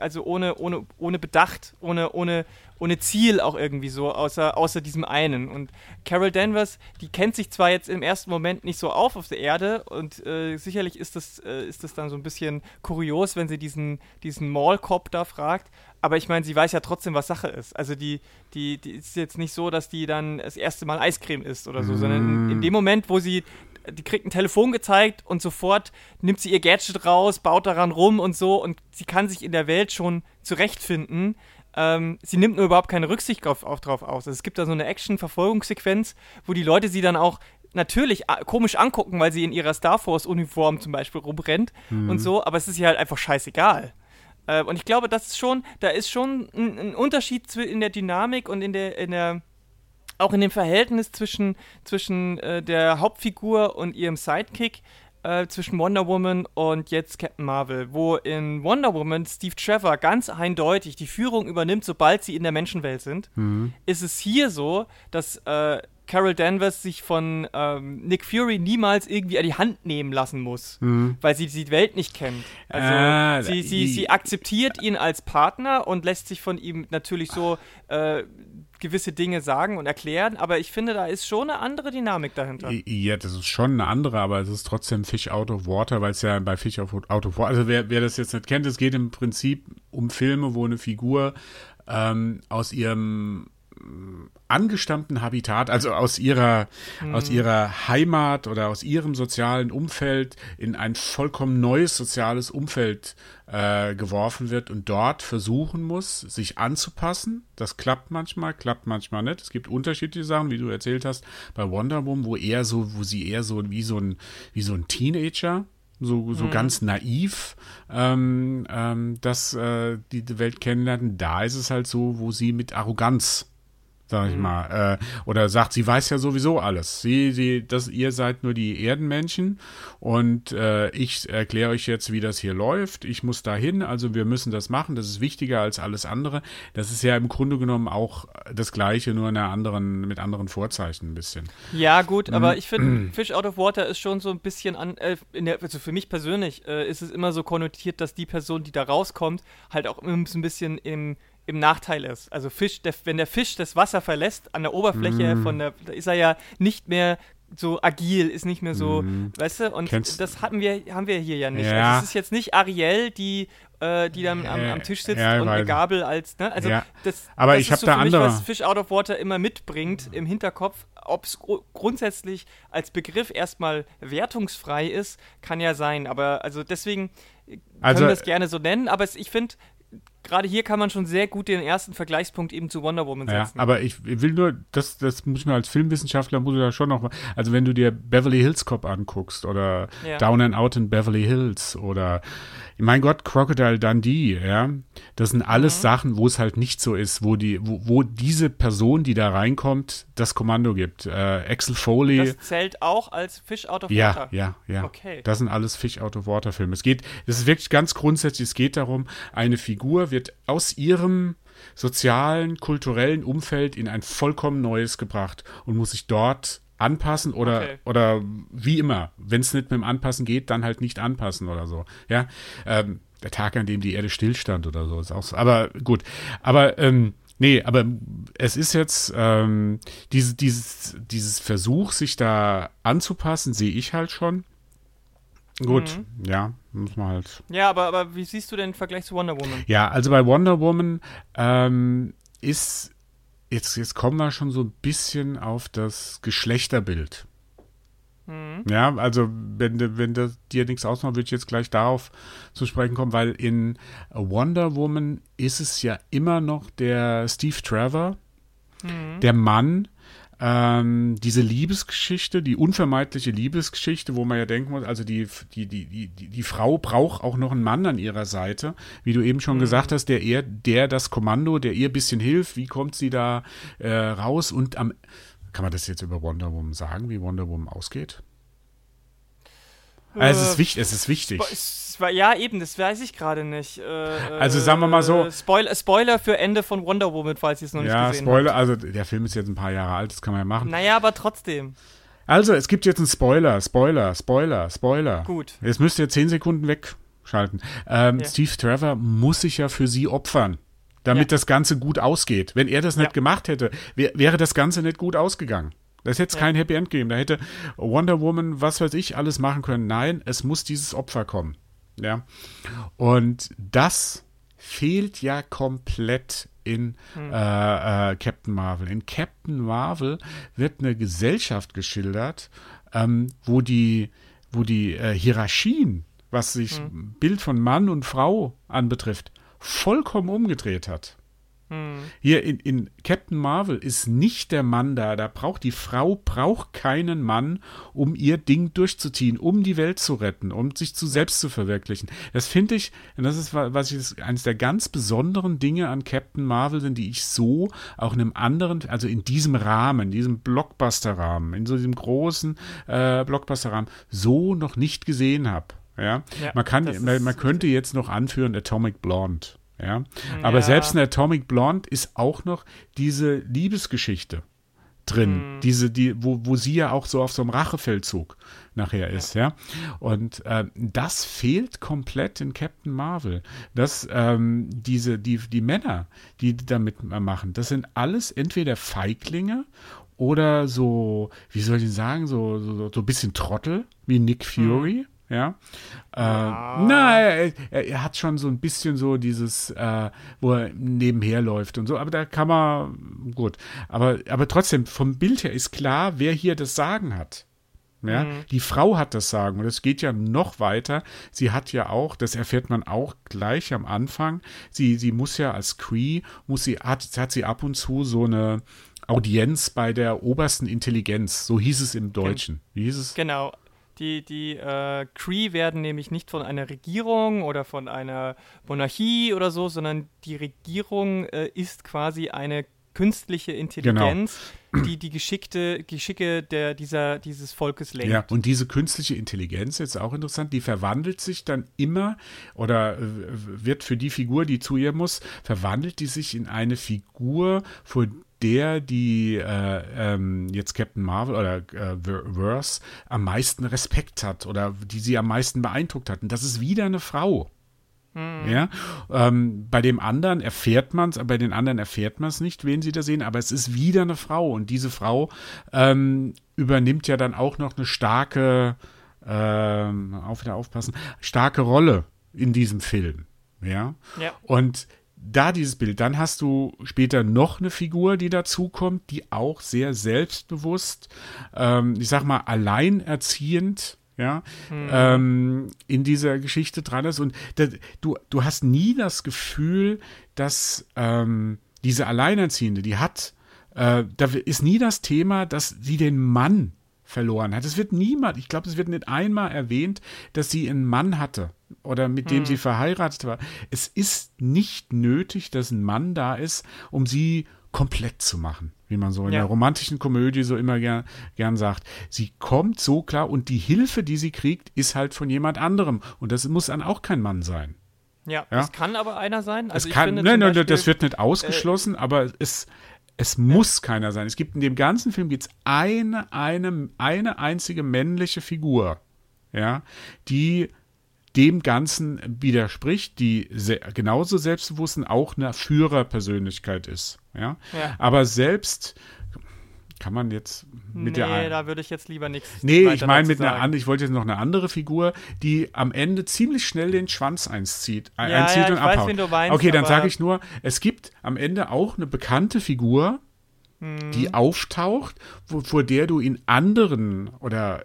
[0.00, 2.46] also ohne, ohne, ohne Bedacht, ohne, ohne,
[2.78, 5.48] ohne Ziel auch irgendwie so, außer, außer diesem einen.
[5.48, 5.70] Und
[6.04, 9.38] Carol Danvers, die kennt sich zwar jetzt im ersten Moment nicht so auf auf der
[9.38, 13.48] Erde und äh, sicherlich ist das, äh, ist das dann so ein bisschen kurios, wenn
[13.48, 15.70] sie diesen, diesen Mall-Cop da fragt,
[16.02, 17.76] aber ich meine, sie weiß ja trotzdem, was Sache ist.
[17.76, 18.20] Also die,
[18.54, 21.82] die, die ist jetzt nicht so, dass die dann das erste Mal Eiscreme isst oder
[21.82, 21.96] so, mm.
[21.96, 23.44] sondern in, in, dem Moment, wo sie
[23.88, 28.20] die kriegt ein Telefon gezeigt und sofort nimmt sie ihr Gadget raus, baut daran rum
[28.20, 31.36] und so und sie kann sich in der Welt schon zurechtfinden.
[31.76, 34.26] Ähm, sie nimmt nur überhaupt keine Rücksicht drauf, auf, drauf aus.
[34.26, 36.14] Also es gibt da so eine Action-Verfolgungssequenz,
[36.44, 37.38] wo die Leute sie dann auch
[37.72, 42.10] natürlich komisch angucken, weil sie in ihrer Star Force-Uniform zum Beispiel rumrennt mhm.
[42.10, 43.94] und so, aber es ist ihr halt einfach scheißegal.
[44.46, 47.90] Äh, und ich glaube, das ist schon, da ist schon ein, ein Unterschied in der
[47.90, 49.42] Dynamik und in der, in der
[50.20, 54.82] auch in dem Verhältnis zwischen, zwischen äh, der Hauptfigur und ihrem Sidekick,
[55.22, 60.30] äh, zwischen Wonder Woman und jetzt Captain Marvel, wo in Wonder Woman Steve Trevor ganz
[60.30, 63.74] eindeutig die Führung übernimmt, sobald sie in der Menschenwelt sind, mhm.
[63.86, 69.38] ist es hier so, dass äh, Carol Danvers sich von ähm, Nick Fury niemals irgendwie
[69.38, 71.16] an die Hand nehmen lassen muss, mhm.
[71.20, 72.42] weil sie die Welt nicht kennt.
[72.68, 77.30] Also äh, sie, sie, sie akzeptiert ihn als Partner und lässt sich von ihm natürlich
[77.30, 78.24] so äh,
[78.80, 82.70] gewisse Dinge sagen und erklären, aber ich finde, da ist schon eine andere Dynamik dahinter.
[82.70, 86.12] Ja, das ist schon eine andere, aber es ist trotzdem Fish out of water, weil
[86.12, 88.76] es ja bei Fish out of water, also wer, wer das jetzt nicht kennt, es
[88.76, 91.34] geht im Prinzip um Filme, wo eine Figur
[91.86, 93.48] ähm, aus ihrem
[94.48, 96.68] angestammten Habitat, also aus ihrer,
[97.00, 97.14] mhm.
[97.14, 103.14] aus ihrer Heimat oder aus ihrem sozialen Umfeld in ein vollkommen neues soziales Umfeld
[103.46, 107.44] äh, geworfen wird und dort versuchen muss, sich anzupassen.
[107.56, 109.40] Das klappt manchmal, klappt manchmal nicht.
[109.40, 111.24] Es gibt unterschiedliche Sachen, wie du erzählt hast,
[111.54, 114.16] bei Wonder Woman, wo eher so, wo sie eher so wie so ein,
[114.52, 115.64] wie so ein Teenager
[116.00, 116.50] so, so mhm.
[116.50, 117.56] ganz naiv
[117.90, 121.18] ähm, ähm, dass äh, die, die Welt kennenlernen.
[121.18, 123.49] Da ist es halt so, wo sie mit Arroganz
[124.10, 124.42] sag ich mhm.
[124.42, 124.98] mal.
[125.00, 127.00] Äh, oder sagt, sie weiß ja sowieso alles.
[127.00, 129.58] Sie, sie, das, ihr seid nur die Erdenmenschen
[130.00, 133.04] und äh, ich erkläre euch jetzt, wie das hier läuft.
[133.04, 134.94] Ich muss dahin, also wir müssen das machen.
[134.94, 136.42] Das ist wichtiger als alles andere.
[136.74, 140.48] Das ist ja im Grunde genommen auch das Gleiche, nur in einer anderen, mit anderen
[140.48, 141.48] Vorzeichen ein bisschen.
[141.72, 142.34] Ja, gut, mhm.
[142.34, 145.62] aber ich finde, Fish Out of Water ist schon so ein bisschen an, äh, der,
[145.62, 148.82] also für mich persönlich äh, ist es immer so konnotiert, dass die Person, die da
[148.82, 152.32] rauskommt, halt auch immer so ein bisschen im im Nachteil ist.
[152.32, 155.42] Also Fisch, der, wenn der Fisch das Wasser verlässt an der Oberfläche mm.
[155.42, 157.18] von der, da ist er ja nicht mehr
[157.56, 159.32] so agil, ist nicht mehr so, mm.
[159.36, 161.66] weißt du, und Kennst das hatten wir, haben wir hier ja nicht.
[161.66, 161.94] Ja.
[161.94, 163.48] Also es ist jetzt nicht Ariel, die,
[163.80, 166.52] äh, die dann am, am, Tisch sitzt ja, und eine Gabel als, ne?
[166.52, 166.84] Also ja.
[167.02, 168.22] das, Aber das ich habe so da andere.
[168.22, 170.86] was Fish Out of Water immer mitbringt im Hinterkopf.
[171.04, 176.06] Ob es gr grundsätzlich als Begriff erstmal wertungsfrei ist, kann ja sein.
[176.06, 177.10] Aber also deswegen
[177.80, 178.86] also, können wir es gerne so nennen.
[178.86, 179.54] Aber es, ich finde,
[180.22, 183.52] gerade hier kann man schon sehr gut den ersten Vergleichspunkt eben zu Wonder Woman setzen.
[183.56, 186.88] Ja, aber ich will nur, das, das muss man als Filmwissenschaftler, muss ich da schon
[186.88, 190.18] noch mal, also wenn du dir Beverly Hills Cop anguckst oder ja.
[190.18, 192.20] Down and Out in Beverly Hills oder
[192.80, 194.70] mein Gott, Crocodile Dundee, ja,
[195.16, 195.82] das sind alles mhm.
[195.82, 199.30] Sachen, wo es halt nicht so ist, wo die, wo, wo diese Person, die da
[199.30, 201.06] reinkommt, das Kommando gibt.
[201.06, 202.18] Äh, Axel Foley.
[202.18, 204.28] Das zählt auch als Fish Out of Water.
[204.30, 204.84] Ja, ja, ja.
[204.84, 205.20] Okay.
[205.24, 206.72] Das sind alles Fish Out of Water Filme.
[206.72, 211.36] Es geht, das ist wirklich ganz grundsätzlich, es geht darum, eine Figur wird aus ihrem
[211.74, 217.78] sozialen, kulturellen Umfeld in ein vollkommen neues gebracht und muss sich dort anpassen oder, okay.
[217.84, 219.12] oder wie immer.
[219.18, 221.84] Wenn es nicht mit dem Anpassen geht, dann halt nicht anpassen oder so.
[222.08, 222.26] Ja.
[222.66, 225.36] Ähm, der Tag, an dem die Erde stillstand oder so, ist auch so.
[225.36, 226.02] Aber gut.
[226.42, 227.84] Aber ähm, nee, aber
[228.38, 229.78] es ist jetzt ähm,
[230.12, 234.44] diese, dieses, dieses Versuch, sich da anzupassen, sehe ich halt schon.
[235.58, 236.24] Gut, mhm.
[236.24, 237.42] ja, muss man halt.
[237.48, 239.64] Ja, aber, aber wie siehst du den Vergleich zu Wonder Woman?
[239.66, 241.00] Ja, also bei Wonder Woman
[241.34, 242.92] ähm, ist
[243.50, 247.26] jetzt, jetzt kommen wir schon so ein bisschen auf das Geschlechterbild.
[248.26, 248.64] Mhm.
[248.70, 252.12] Ja, also wenn, wenn das dir nichts ausmacht, würde ich jetzt gleich darauf
[252.52, 253.78] zu sprechen kommen, weil in
[254.10, 258.16] Wonder Woman ist es ja immer noch der Steve Trevor,
[258.84, 259.20] mhm.
[259.20, 259.88] der Mann,
[260.40, 266.08] ähm, diese Liebesgeschichte, die unvermeidliche Liebesgeschichte, wo man ja denken muss, also die, die, die,
[266.08, 268.74] die, die Frau braucht auch noch einen Mann an ihrer Seite,
[269.04, 269.60] wie du eben schon mhm.
[269.60, 273.10] gesagt hast, der eher, der das Kommando, der ihr ein bisschen hilft, wie kommt sie
[273.10, 273.42] da
[273.78, 274.94] äh, raus und am,
[275.52, 278.22] kann man das jetzt über Wonder Woman sagen, wie Wonder Woman ausgeht?
[280.14, 281.40] Also es ist wichtig, es ist wichtig.
[282.12, 283.78] Ja, eben, das weiß ich gerade nicht.
[283.78, 285.26] Äh, also sagen wir mal so.
[285.26, 288.26] Äh, Spoiler, Spoiler für Ende von Wonder Woman, falls ihr es noch ja, nicht gesehen
[288.26, 288.58] Spoiler, habt.
[288.58, 290.70] also der Film ist jetzt ein paar Jahre alt, das kann man ja machen.
[290.70, 291.74] Naja, aber trotzdem.
[292.26, 295.24] Also, es gibt jetzt einen Spoiler, Spoiler, Spoiler, Spoiler.
[295.24, 295.54] Gut.
[295.60, 297.60] Jetzt müsst ihr zehn Sekunden wegschalten.
[297.86, 298.26] Ähm, ja.
[298.26, 300.58] Steve Trevor muss sich ja für sie opfern
[301.02, 301.36] damit ja.
[301.36, 302.52] das Ganze gut ausgeht.
[302.54, 303.12] Wenn er das nicht ja.
[303.12, 305.74] gemacht hätte, wär, wäre das Ganze nicht gut ausgegangen.
[306.04, 306.40] Das hätte es ja.
[306.40, 307.10] kein Happy End gegeben.
[307.10, 307.38] Da hätte
[307.76, 309.86] Wonder Woman, was weiß ich, alles machen können.
[309.86, 311.56] Nein, es muss dieses Opfer kommen.
[312.00, 312.24] Ja.
[312.96, 314.24] Und das
[314.56, 317.32] fehlt ja komplett in hm.
[317.32, 318.88] äh, äh, Captain Marvel.
[318.88, 320.18] In Captain Marvel
[320.56, 322.50] wird eine Gesellschaft geschildert,
[322.92, 324.10] ähm, wo die,
[324.52, 327.14] wo die äh, Hierarchien, was sich hm.
[327.18, 331.16] Bild von Mann und Frau anbetrifft, vollkommen umgedreht hat.
[331.70, 331.98] Hm.
[332.20, 335.14] Hier in, in, Captain Marvel ist nicht der Mann da.
[335.14, 337.60] Da braucht die Frau braucht keinen Mann,
[337.94, 342.08] um ihr Ding durchzuziehen, um die Welt zu retten, um sich zu selbst zu verwirklichen.
[342.32, 346.44] Das finde ich, und das ist was ich eines der ganz besonderen Dinge an Captain
[346.44, 350.40] Marvel sind, die ich so auch in einem anderen, also in diesem Rahmen, in diesem
[350.40, 355.66] Blockbuster-Rahmen, in so diesem großen äh, Blockbuster-Rahmen so noch nicht gesehen habe.
[355.96, 356.24] Ja?
[356.42, 359.48] ja, man kann, man, man könnte jetzt noch anführen Atomic Blonde.
[359.82, 360.04] Ja?
[360.42, 360.62] Aber ja.
[360.62, 362.64] selbst in Atomic Blonde ist auch noch
[362.96, 364.42] diese Liebesgeschichte
[365.06, 365.60] drin, mhm.
[365.60, 368.36] diese, die, wo, wo sie ja auch so auf so einem Rachefeldzug
[368.74, 369.48] nachher ist, ja.
[369.48, 369.56] ja?
[369.98, 373.42] Und äh, das fehlt komplett in Captain Marvel.
[373.74, 376.06] Das, ähm, diese, die, die Männer,
[376.40, 379.64] die damit machen, das sind alles entweder Feiglinge
[380.16, 385.06] oder so, wie soll ich sagen, so, so, so ein bisschen Trottel, wie Nick Fury.
[385.06, 385.54] Mhm ja.
[386.12, 386.84] Äh, ah.
[386.86, 391.78] Na, er, er, hat schon so ein bisschen so dieses, äh, wo er nebenher läuft
[391.78, 393.56] und so, aber da kann man, gut.
[393.88, 397.46] Aber, aber trotzdem, vom Bild her ist klar, wer hier das Sagen hat.
[398.02, 398.44] Ja, mhm.
[398.50, 401.04] Die Frau hat das Sagen und es geht ja noch weiter.
[401.30, 404.40] Sie hat ja auch, das erfährt man auch gleich am Anfang,
[404.70, 408.24] sie, sie muss ja als Cree, muss sie, hat, hat sie ab und zu so
[408.24, 408.62] eine
[409.06, 412.60] Audienz bei der obersten Intelligenz, so hieß es im Deutschen.
[412.72, 413.14] Wie hieß es?
[413.14, 413.52] Genau,
[414.00, 418.34] die, die äh, Cree werden nämlich nicht von einer Regierung oder von einer
[418.66, 424.40] Monarchie oder so, sondern die Regierung äh, ist quasi eine künstliche Intelligenz,
[424.72, 424.84] genau.
[424.84, 428.12] die die geschickte, Geschicke der, dieser, dieses Volkes lenkt.
[428.12, 432.16] Ja, und diese künstliche Intelligenz, jetzt auch interessant, die verwandelt sich dann immer
[432.54, 436.76] oder äh, wird für die Figur, die zu ihr muss, verwandelt die sich in eine
[436.76, 438.06] Figur, vor
[438.42, 441.96] der die äh, ähm, jetzt Captain Marvel oder äh,
[442.32, 446.22] Verse am meisten Respekt hat oder die sie am meisten beeindruckt hat.
[446.22, 447.50] Und das ist wieder eine Frau.
[448.14, 448.48] Mhm.
[448.48, 448.68] Ja,
[449.08, 452.82] ähm, bei dem anderen erfährt man es, bei den anderen erfährt man es nicht, wen
[452.82, 455.30] sie da sehen, aber es ist wieder eine Frau und diese Frau
[455.72, 458.74] ähm, übernimmt ja dann auch noch eine starke,
[459.24, 463.26] ähm, auf wieder aufpassen, starke Rolle in diesem Film.
[463.62, 464.32] Ja, ja.
[464.42, 464.88] und
[465.22, 466.00] da dieses Bild.
[466.00, 471.08] Dann hast du später noch eine Figur, die dazukommt, die auch sehr selbstbewusst,
[471.54, 474.88] ähm, ich sag mal, alleinerziehend, ja, mhm.
[474.90, 477.20] ähm, in dieser Geschichte dran ist.
[477.20, 480.00] Und das, du, du hast nie das Gefühl,
[480.34, 483.34] dass ähm, diese Alleinerziehende, die hat,
[483.74, 487.64] äh, da ist nie das Thema, dass sie den Mann verloren hat.
[487.64, 490.00] Es wird niemand, ich glaube, es wird nicht einmal erwähnt,
[490.32, 491.50] dass sie einen Mann hatte
[491.82, 492.46] oder mit dem hm.
[492.46, 493.38] sie verheiratet war.
[493.70, 498.96] Es ist nicht nötig, dass ein Mann da ist, um sie komplett zu machen, wie
[498.96, 499.40] man so in ja.
[499.40, 501.04] der romantischen Komödie so immer gern,
[501.36, 501.84] gern sagt.
[502.08, 506.00] Sie kommt so klar und die Hilfe, die sie kriegt, ist halt von jemand anderem.
[506.18, 507.76] Und das muss dann auch kein Mann sein.
[508.26, 508.58] Ja, ja?
[508.58, 509.70] das kann aber einer sein.
[509.70, 512.66] Also das kann, nein, nein, das wird nicht ausgeschlossen, äh, aber es,
[513.16, 513.86] es muss ja.
[513.86, 514.26] keiner sein.
[514.26, 519.00] Es gibt in dem ganzen Film gibt's eine, eine, eine einzige männliche Figur,
[519.52, 519.82] ja,
[520.28, 520.68] die
[521.36, 527.18] dem Ganzen widerspricht, die sehr, genauso selbstbewusst auch eine Führerpersönlichkeit ist.
[527.34, 527.56] Ja?
[527.72, 527.94] ja.
[527.98, 528.96] Aber selbst
[530.00, 531.28] kann man jetzt mit nee, der.
[531.28, 532.48] Nee, da würde ich jetzt lieber nichts.
[532.62, 535.12] Nee, ich meine mit einer ich wollte jetzt noch eine andere Figur,
[535.42, 539.16] die am Ende ziemlich schnell den Schwanz einzieht, ja, einzieht ja, und abhaut.
[539.16, 543.20] Weiß, meinst, okay, dann sage ich nur, es gibt am Ende auch eine bekannte Figur,
[543.80, 544.10] hm.
[544.12, 545.16] die auftaucht,
[545.46, 547.84] wo, vor der du in anderen oder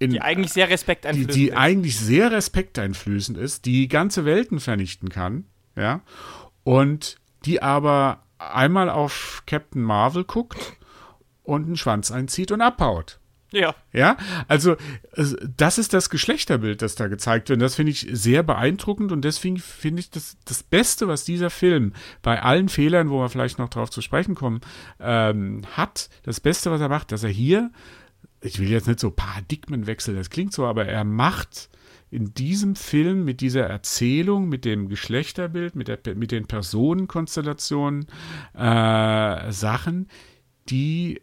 [0.00, 1.56] in, die eigentlich sehr respekteinflößend die, die ist.
[1.56, 5.44] eigentlich sehr respekteinflößend ist, die ganze Welten vernichten kann,
[5.76, 6.00] ja,
[6.64, 10.76] und die aber einmal auf Captain Marvel guckt
[11.42, 13.20] und einen Schwanz einzieht und abhaut.
[13.52, 13.74] Ja.
[13.92, 14.76] Ja, also
[15.56, 17.56] das ist das Geschlechterbild, das da gezeigt wird.
[17.56, 21.50] Und das finde ich sehr beeindruckend und deswegen finde ich das, das Beste, was dieser
[21.50, 21.92] Film
[22.22, 24.60] bei allen Fehlern, wo wir vielleicht noch drauf zu sprechen kommen,
[25.00, 27.72] ähm, hat, das Beste, was er macht, dass er hier
[28.42, 31.70] ich will jetzt nicht so Paradigmenwechsel, das klingt so, aber er macht
[32.10, 38.06] in diesem Film mit dieser Erzählung, mit dem Geschlechterbild, mit, der, mit den Personenkonstellationen
[38.54, 40.08] äh, Sachen,
[40.68, 41.20] die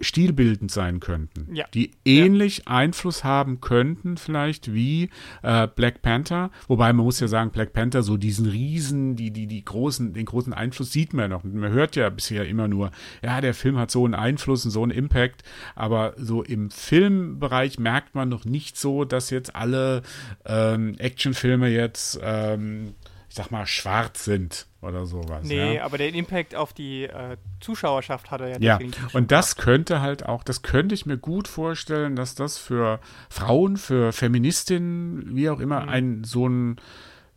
[0.00, 1.64] stilbildend sein könnten, ja.
[1.74, 2.64] die ähnlich ja.
[2.66, 5.10] Einfluss haben könnten, vielleicht wie
[5.42, 6.50] äh, Black Panther.
[6.68, 10.24] Wobei man muss ja sagen, Black Panther so diesen riesen, die die die großen, den
[10.24, 11.44] großen Einfluss sieht man ja noch.
[11.44, 12.90] Man hört ja bisher immer nur,
[13.22, 15.42] ja, der Film hat so einen Einfluss und so einen Impact,
[15.74, 20.02] aber so im Filmbereich merkt man noch nicht so, dass jetzt alle
[20.44, 22.94] ähm, Actionfilme jetzt ähm,
[23.38, 25.44] sag mal, schwarz sind oder sowas.
[25.44, 25.84] Nee, ja.
[25.84, 28.78] aber den Impact auf die äh, Zuschauerschaft hat er ja Ja,
[29.12, 33.76] und das könnte halt auch, das könnte ich mir gut vorstellen, dass das für Frauen,
[33.76, 35.88] für Feministinnen, wie auch immer, mhm.
[35.88, 36.76] ein so ein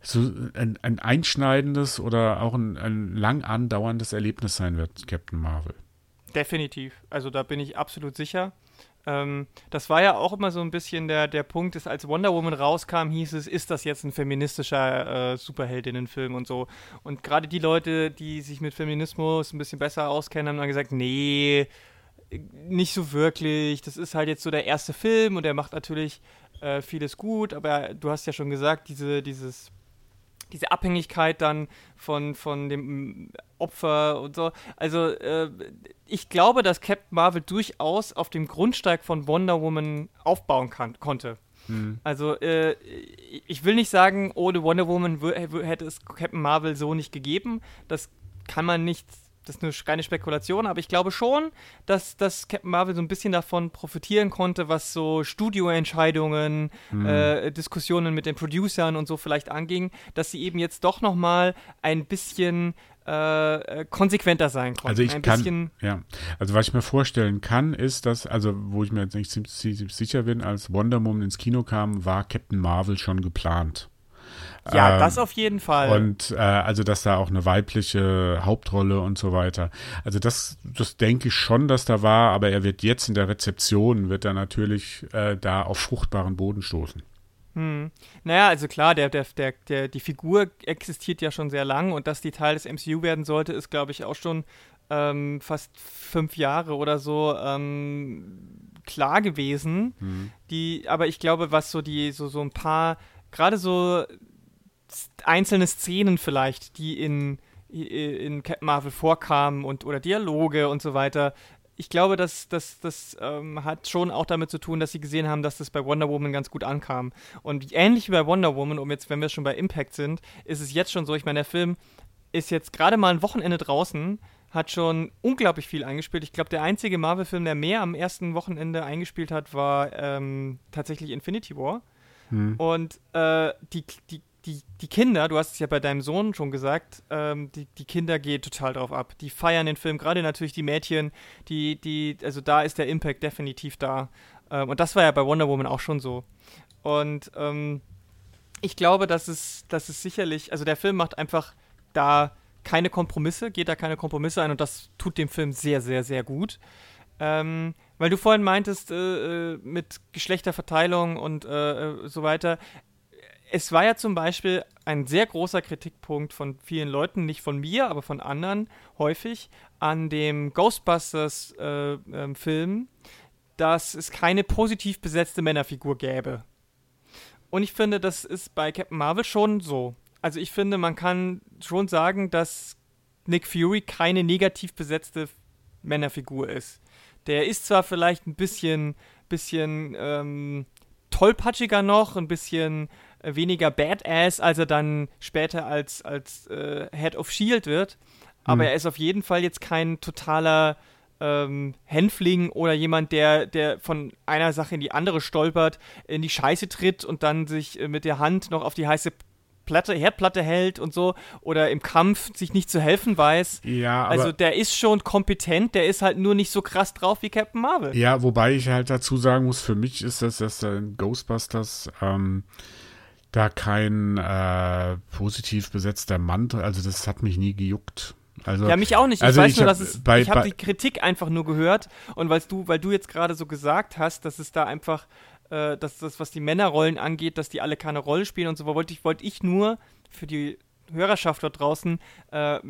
[0.04, 0.18] so
[0.54, 5.74] ein, ein einschneidendes oder auch ein, ein lang andauerndes Erlebnis sein wird, Captain Marvel.
[6.34, 6.94] Definitiv.
[7.08, 8.52] Also da bin ich absolut sicher.
[9.06, 12.32] Ähm, das war ja auch immer so ein bisschen der, der Punkt, ist, als Wonder
[12.32, 16.68] Woman rauskam, hieß es, ist das jetzt ein feministischer äh, Superheldinnenfilm und so.
[17.02, 20.92] Und gerade die Leute, die sich mit Feminismus ein bisschen besser auskennen, haben dann gesagt,
[20.92, 21.66] nee,
[22.68, 23.82] nicht so wirklich.
[23.82, 26.20] Das ist halt jetzt so der erste Film und der macht natürlich
[26.60, 29.72] äh, vieles gut, aber du hast ja schon gesagt, diese, dieses
[30.52, 34.52] diese Abhängigkeit dann von, von dem Opfer und so.
[34.76, 35.50] Also äh,
[36.12, 41.38] ich glaube, dass Captain Marvel durchaus auf dem Grundsteig von Wonder Woman aufbauen kann, konnte.
[41.68, 42.00] Hm.
[42.04, 42.76] Also äh,
[43.46, 47.62] ich will nicht sagen, ohne Wonder Woman hätte es Captain Marvel so nicht gegeben.
[47.88, 48.10] Das
[48.46, 49.06] kann man nicht
[49.44, 51.50] das ist eine reine Spekulation, aber ich glaube schon,
[51.86, 57.06] dass, dass Captain Marvel so ein bisschen davon profitieren konnte, was so Studioentscheidungen, mhm.
[57.06, 61.14] äh, Diskussionen mit den Producern und so vielleicht anging, dass sie eben jetzt doch noch
[61.14, 62.74] mal ein bisschen
[63.06, 64.88] äh, äh konsequenter sein konnten.
[64.88, 66.02] Also ich ein kann, ja,
[66.38, 69.94] also was ich mir vorstellen kann, ist, dass, also wo ich mir jetzt nicht ziemlich
[69.94, 73.88] sicher bin, als Wonder Woman ins Kino kam, war Captain Marvel schon geplant.
[74.72, 75.90] Ja, ähm, das auf jeden Fall.
[75.90, 79.70] Und äh, also, dass da auch eine weibliche Hauptrolle und so weiter.
[80.04, 83.28] Also das, das denke ich schon, dass da war, aber er wird jetzt in der
[83.28, 87.02] Rezeption, wird er natürlich äh, da auf fruchtbaren Boden stoßen.
[87.54, 87.90] Hm.
[88.24, 92.06] Naja, also klar, der, der, der, der, die Figur existiert ja schon sehr lang und
[92.06, 94.44] dass die Teil des MCU werden sollte, ist, glaube ich, auch schon
[94.90, 98.38] ähm, fast fünf Jahre oder so ähm,
[98.86, 99.94] klar gewesen.
[99.98, 100.30] Hm.
[100.50, 102.96] Die, aber ich glaube, was so die, so, so ein paar,
[103.32, 104.04] gerade so
[105.24, 111.34] einzelne Szenen vielleicht, die in, in Captain Marvel vorkamen und oder Dialoge und so weiter.
[111.76, 115.26] Ich glaube, das, das, das ähm, hat schon auch damit zu tun, dass sie gesehen
[115.26, 117.12] haben, dass das bei Wonder Woman ganz gut ankam.
[117.42, 120.60] Und ähnlich wie bei Wonder Woman, um jetzt, wenn wir schon bei Impact sind, ist
[120.60, 121.76] es jetzt schon so, ich meine, der Film
[122.30, 124.18] ist jetzt gerade mal ein Wochenende draußen,
[124.50, 126.24] hat schon unglaublich viel eingespielt.
[126.24, 131.10] Ich glaube, der einzige Marvel-Film, der mehr am ersten Wochenende eingespielt hat, war ähm, tatsächlich
[131.10, 131.82] Infinity War.
[132.32, 132.56] Hm.
[132.56, 136.50] Und äh, die, die die, die Kinder, du hast es ja bei deinem Sohn schon
[136.50, 139.16] gesagt, ähm, die, die Kinder gehen total drauf ab.
[139.20, 141.12] Die feiern den Film, gerade natürlich die Mädchen,
[141.48, 144.08] die, die, also da ist der Impact definitiv da.
[144.50, 146.24] Ähm, und das war ja bei Wonder Woman auch schon so.
[146.82, 147.80] Und ähm,
[148.60, 151.54] ich glaube, dass es, dass es sicherlich, also der Film macht einfach
[151.92, 152.32] da
[152.64, 156.22] keine Kompromisse, geht da keine Kompromisse ein und das tut dem Film sehr, sehr, sehr
[156.22, 156.58] gut.
[157.20, 162.58] Ähm, weil du vorhin meintest, äh, äh mit Geschlechterverteilung und äh, äh, so weiter.
[163.52, 167.86] Es war ja zum Beispiel ein sehr großer Kritikpunkt von vielen Leuten, nicht von mir,
[167.86, 172.86] aber von anderen häufig, an dem Ghostbusters-Film, äh,
[173.56, 176.42] dass es keine positiv besetzte Männerfigur gäbe.
[177.50, 179.94] Und ich finde, das ist bei Captain Marvel schon so.
[180.22, 182.76] Also ich finde, man kann schon sagen, dass
[183.26, 185.28] Nick Fury keine negativ besetzte
[185.84, 186.81] Männerfigur ist.
[187.26, 188.94] Der ist zwar vielleicht ein bisschen,
[189.28, 190.66] bisschen ähm,
[191.10, 192.88] tollpatschiger noch, ein bisschen
[193.22, 197.98] äh, weniger Badass, als er dann später als, als äh, Head of Shield wird,
[198.44, 198.68] aber mhm.
[198.68, 200.76] er ist auf jeden Fall jetzt kein totaler
[201.20, 206.28] ähm, Hänfling oder jemand, der, der von einer Sache in die andere stolpert, in die
[206.28, 209.12] Scheiße tritt und dann sich äh, mit der Hand noch auf die heiße
[209.64, 213.62] Platte, Herdplatte hält und so oder im Kampf sich nicht zu helfen weiß.
[213.64, 217.30] Ja, also der ist schon kompetent, der ist halt nur nicht so krass drauf wie
[217.30, 217.96] Captain Marvel.
[217.96, 222.44] Ja, wobei ich halt dazu sagen muss, für mich ist das, dass Ghostbusters ähm,
[223.32, 228.14] da kein äh, positiv besetzter Mann, also das hat mich nie gejuckt.
[228.44, 229.20] Also, ja, mich auch nicht.
[229.20, 230.02] Ich also weiß ich nur, dass es.
[230.02, 233.34] Bei, ich habe die Kritik einfach nur gehört und weil du, weil du jetzt gerade
[233.34, 235.06] so gesagt hast, dass es da einfach,
[235.52, 238.64] äh, dass das, was die Männerrollen angeht, dass die alle keine Rolle spielen und so,
[238.64, 239.78] wollte ich, wollte ich nur
[240.08, 240.58] für die
[240.92, 241.98] Hörerschaft dort draußen
[242.32, 242.60] äh, äh,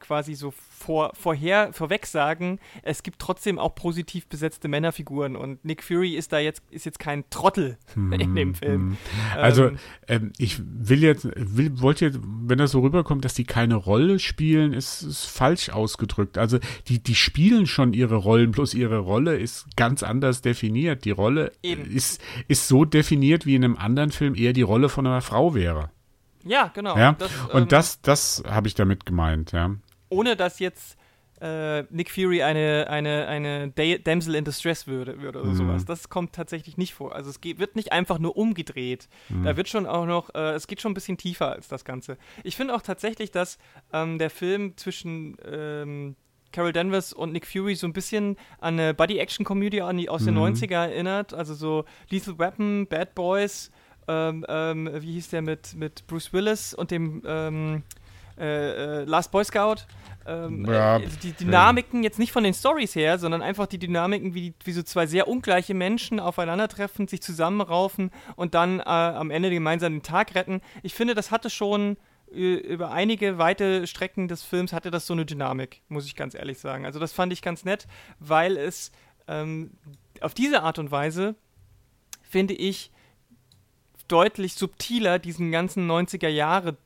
[0.00, 5.82] quasi so vor, vorher, vorweg sagen, es gibt trotzdem auch positiv besetzte Männerfiguren und Nick
[5.82, 8.80] Fury ist da jetzt, ist jetzt kein Trottel hm, in dem Film.
[8.80, 8.96] Hm.
[9.36, 9.66] Also
[10.08, 13.76] ähm, ähm, ich will jetzt, will, wollte jetzt, wenn das so rüberkommt, dass die keine
[13.76, 16.38] Rolle spielen, ist, ist falsch ausgedrückt.
[16.38, 21.04] Also die, die spielen schon ihre Rollen, bloß ihre Rolle ist ganz anders definiert.
[21.04, 25.06] Die Rolle ist, ist so definiert, wie in einem anderen Film eher die Rolle von
[25.06, 25.90] einer Frau wäre.
[26.44, 26.96] Ja, genau.
[26.96, 27.12] Ja?
[27.12, 29.70] Das, und ähm, das, das habe ich damit gemeint, ja.
[30.08, 30.96] Ohne dass jetzt
[31.42, 35.56] äh, Nick Fury eine, eine, eine Damsel in Distress würde, würde oder mhm.
[35.56, 35.84] sowas.
[35.84, 37.14] Das kommt tatsächlich nicht vor.
[37.14, 39.08] Also es geht, wird nicht einfach nur umgedreht.
[39.28, 39.42] Mhm.
[39.42, 42.16] Da wird schon auch noch, äh, es geht schon ein bisschen tiefer als das Ganze.
[42.44, 43.58] Ich finde auch tatsächlich, dass
[43.92, 46.14] ähm, der Film zwischen ähm,
[46.52, 50.42] Carol Danvers und Nick Fury so ein bisschen an eine Buddy-Action-Comedy aus den mhm.
[50.42, 51.34] 90er erinnert.
[51.34, 53.72] Also so Lethal Weapon, Bad Boys,
[54.08, 57.82] ähm, ähm, wie hieß der mit, mit Bruce Willis und dem ähm,
[58.38, 59.82] äh, äh, Last Boy Scout.
[60.26, 64.34] Ähm, ja, äh, die Dynamiken, jetzt nicht von den Stories her, sondern einfach die Dynamiken,
[64.34, 69.50] wie, wie so zwei sehr ungleiche Menschen aufeinandertreffen, sich zusammenraufen und dann äh, am Ende
[69.50, 70.60] gemeinsam den Tag retten.
[70.82, 71.96] Ich finde, das hatte schon
[72.32, 76.34] äh, über einige weite Strecken des Films hatte das so eine Dynamik, muss ich ganz
[76.34, 76.86] ehrlich sagen.
[76.86, 77.86] Also das fand ich ganz nett,
[78.18, 78.92] weil es
[79.28, 79.72] ähm,
[80.20, 81.34] auf diese Art und Weise,
[82.22, 82.90] finde ich,
[84.12, 86.76] deutlich subtiler diesen ganzen 90er Jahre